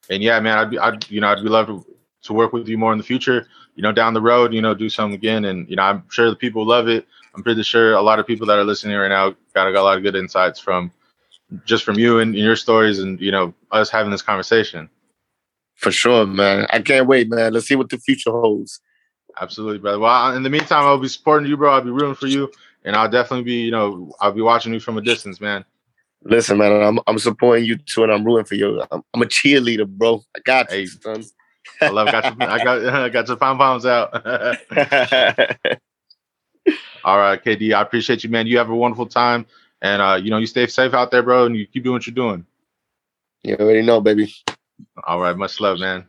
and 0.10 0.22
yeah, 0.22 0.40
man, 0.40 0.58
I'd 0.60 0.70
be, 0.70 0.80
I'd, 0.80 1.10
you 1.10 1.22
know, 1.22 1.28
I'd 1.28 1.44
be 1.44 1.50
love 1.50 1.68
to, 1.68 1.86
to 2.24 2.34
work 2.34 2.54
with 2.54 2.68
you 2.68 2.78
more 2.78 2.92
in 2.92 2.98
the 2.98 3.04
future. 3.04 3.48
You 3.76 3.84
know, 3.84 3.92
down 3.92 4.14
the 4.14 4.22
road, 4.22 4.54
you 4.54 4.62
know, 4.62 4.74
do 4.74 4.90
something 4.90 5.16
again, 5.16 5.46
and 5.46 5.70
you 5.70 5.76
know, 5.76 5.84
I'm 5.84 6.04
sure 6.10 6.30
the 6.30 6.36
people 6.36 6.66
love 6.66 6.88
it. 6.88 7.08
I'm 7.36 7.44
pretty 7.44 7.64
sure 7.64 7.94
a 7.94 8.02
lot 8.02 8.20
of 8.20 8.28
people 8.28 8.46
that 8.48 8.60
are 8.60 8.64
listening 8.64 8.96
right 8.96 9.08
now 9.08 9.32
got, 9.54 9.72
got 9.72 9.76
a 9.76 9.82
lot 9.82 9.98
of 9.98 10.04
good 10.04 10.16
insights 10.16 10.60
from 10.60 10.92
just 11.66 11.84
from 11.84 11.98
you 11.98 12.20
and, 12.20 12.36
and 12.36 12.44
your 12.44 12.56
stories, 12.56 13.00
and 13.00 13.20
you 13.20 13.32
know, 13.32 13.54
us 13.72 13.90
having 13.90 14.12
this 14.12 14.22
conversation. 14.22 14.90
For 15.76 15.92
sure, 15.92 16.26
man. 16.26 16.68
I 16.70 16.82
can't 16.82 17.08
wait, 17.08 17.30
man. 17.30 17.54
Let's 17.54 17.68
see 17.68 17.76
what 17.76 17.90
the 17.90 17.98
future 17.98 18.32
holds. 18.32 18.80
Absolutely, 19.42 19.80
brother. 19.80 20.00
Well, 20.00 20.36
in 20.36 20.44
the 20.44 20.50
meantime, 20.50 20.84
I'll 20.84 21.00
be 21.00 21.08
supporting 21.08 21.50
you, 21.50 21.58
bro. 21.58 21.74
I'll 21.74 21.82
be 21.82 21.90
rooting 21.90 22.16
for 22.16 22.28
you, 22.28 22.52
and 22.86 22.96
I'll 22.96 23.10
definitely 23.10 23.44
be, 23.44 23.62
you 23.62 23.72
know, 23.72 24.14
I'll 24.22 24.32
be 24.32 24.42
watching 24.42 24.74
you 24.74 24.80
from 24.80 24.98
a 24.98 25.02
distance, 25.02 25.42
man. 25.42 25.66
Listen, 26.24 26.58
man, 26.58 26.82
I'm 26.82 27.00
I'm 27.08 27.20
supporting 27.20 27.66
you 27.66 27.78
too, 27.78 28.04
and 28.04 28.12
I'm 28.12 28.24
rooting 28.24 28.46
for 28.46 28.56
you. 28.56 28.82
I'm, 28.92 29.04
I'm 29.14 29.22
a 29.22 29.26
cheerleader, 29.26 29.88
bro. 29.88 30.24
I 30.36 30.40
got 30.46 30.72
you, 30.72 30.88
son. 30.88 31.24
I 31.82 31.90
love 31.90 32.12
got 32.12 32.26
your, 32.26 32.50
I 32.50 32.64
got 32.64 32.86
I 32.96 33.10
got 33.10 33.28
your 33.28 33.38
pom 33.38 33.58
poms 33.58 33.86
out. 33.86 34.14
All 37.06 37.18
right, 37.18 37.44
KD, 37.44 37.74
I 37.74 37.82
appreciate 37.82 38.24
you, 38.24 38.30
man. 38.30 38.48
You 38.48 38.58
have 38.58 38.70
a 38.70 38.76
wonderful 38.76 39.08
time, 39.08 39.46
and 39.82 40.02
uh, 40.02 40.20
you 40.22 40.30
know, 40.30 40.38
you 40.38 40.48
stay 40.48 40.68
safe 40.68 40.94
out 40.94 41.12
there, 41.12 41.24
bro, 41.24 41.46
and 41.46 41.56
you 41.56 41.68
keep 41.68 41.84
doing 41.84 41.96
what 41.96 42.08
you're 42.08 42.14
doing. 42.14 42.46
you 43.44 43.56
already 43.58 43.82
know, 43.82 44.00
baby. 44.00 44.34
All 45.04 45.20
right, 45.20 45.36
much 45.36 45.60
love, 45.60 45.80
man. 45.80 46.08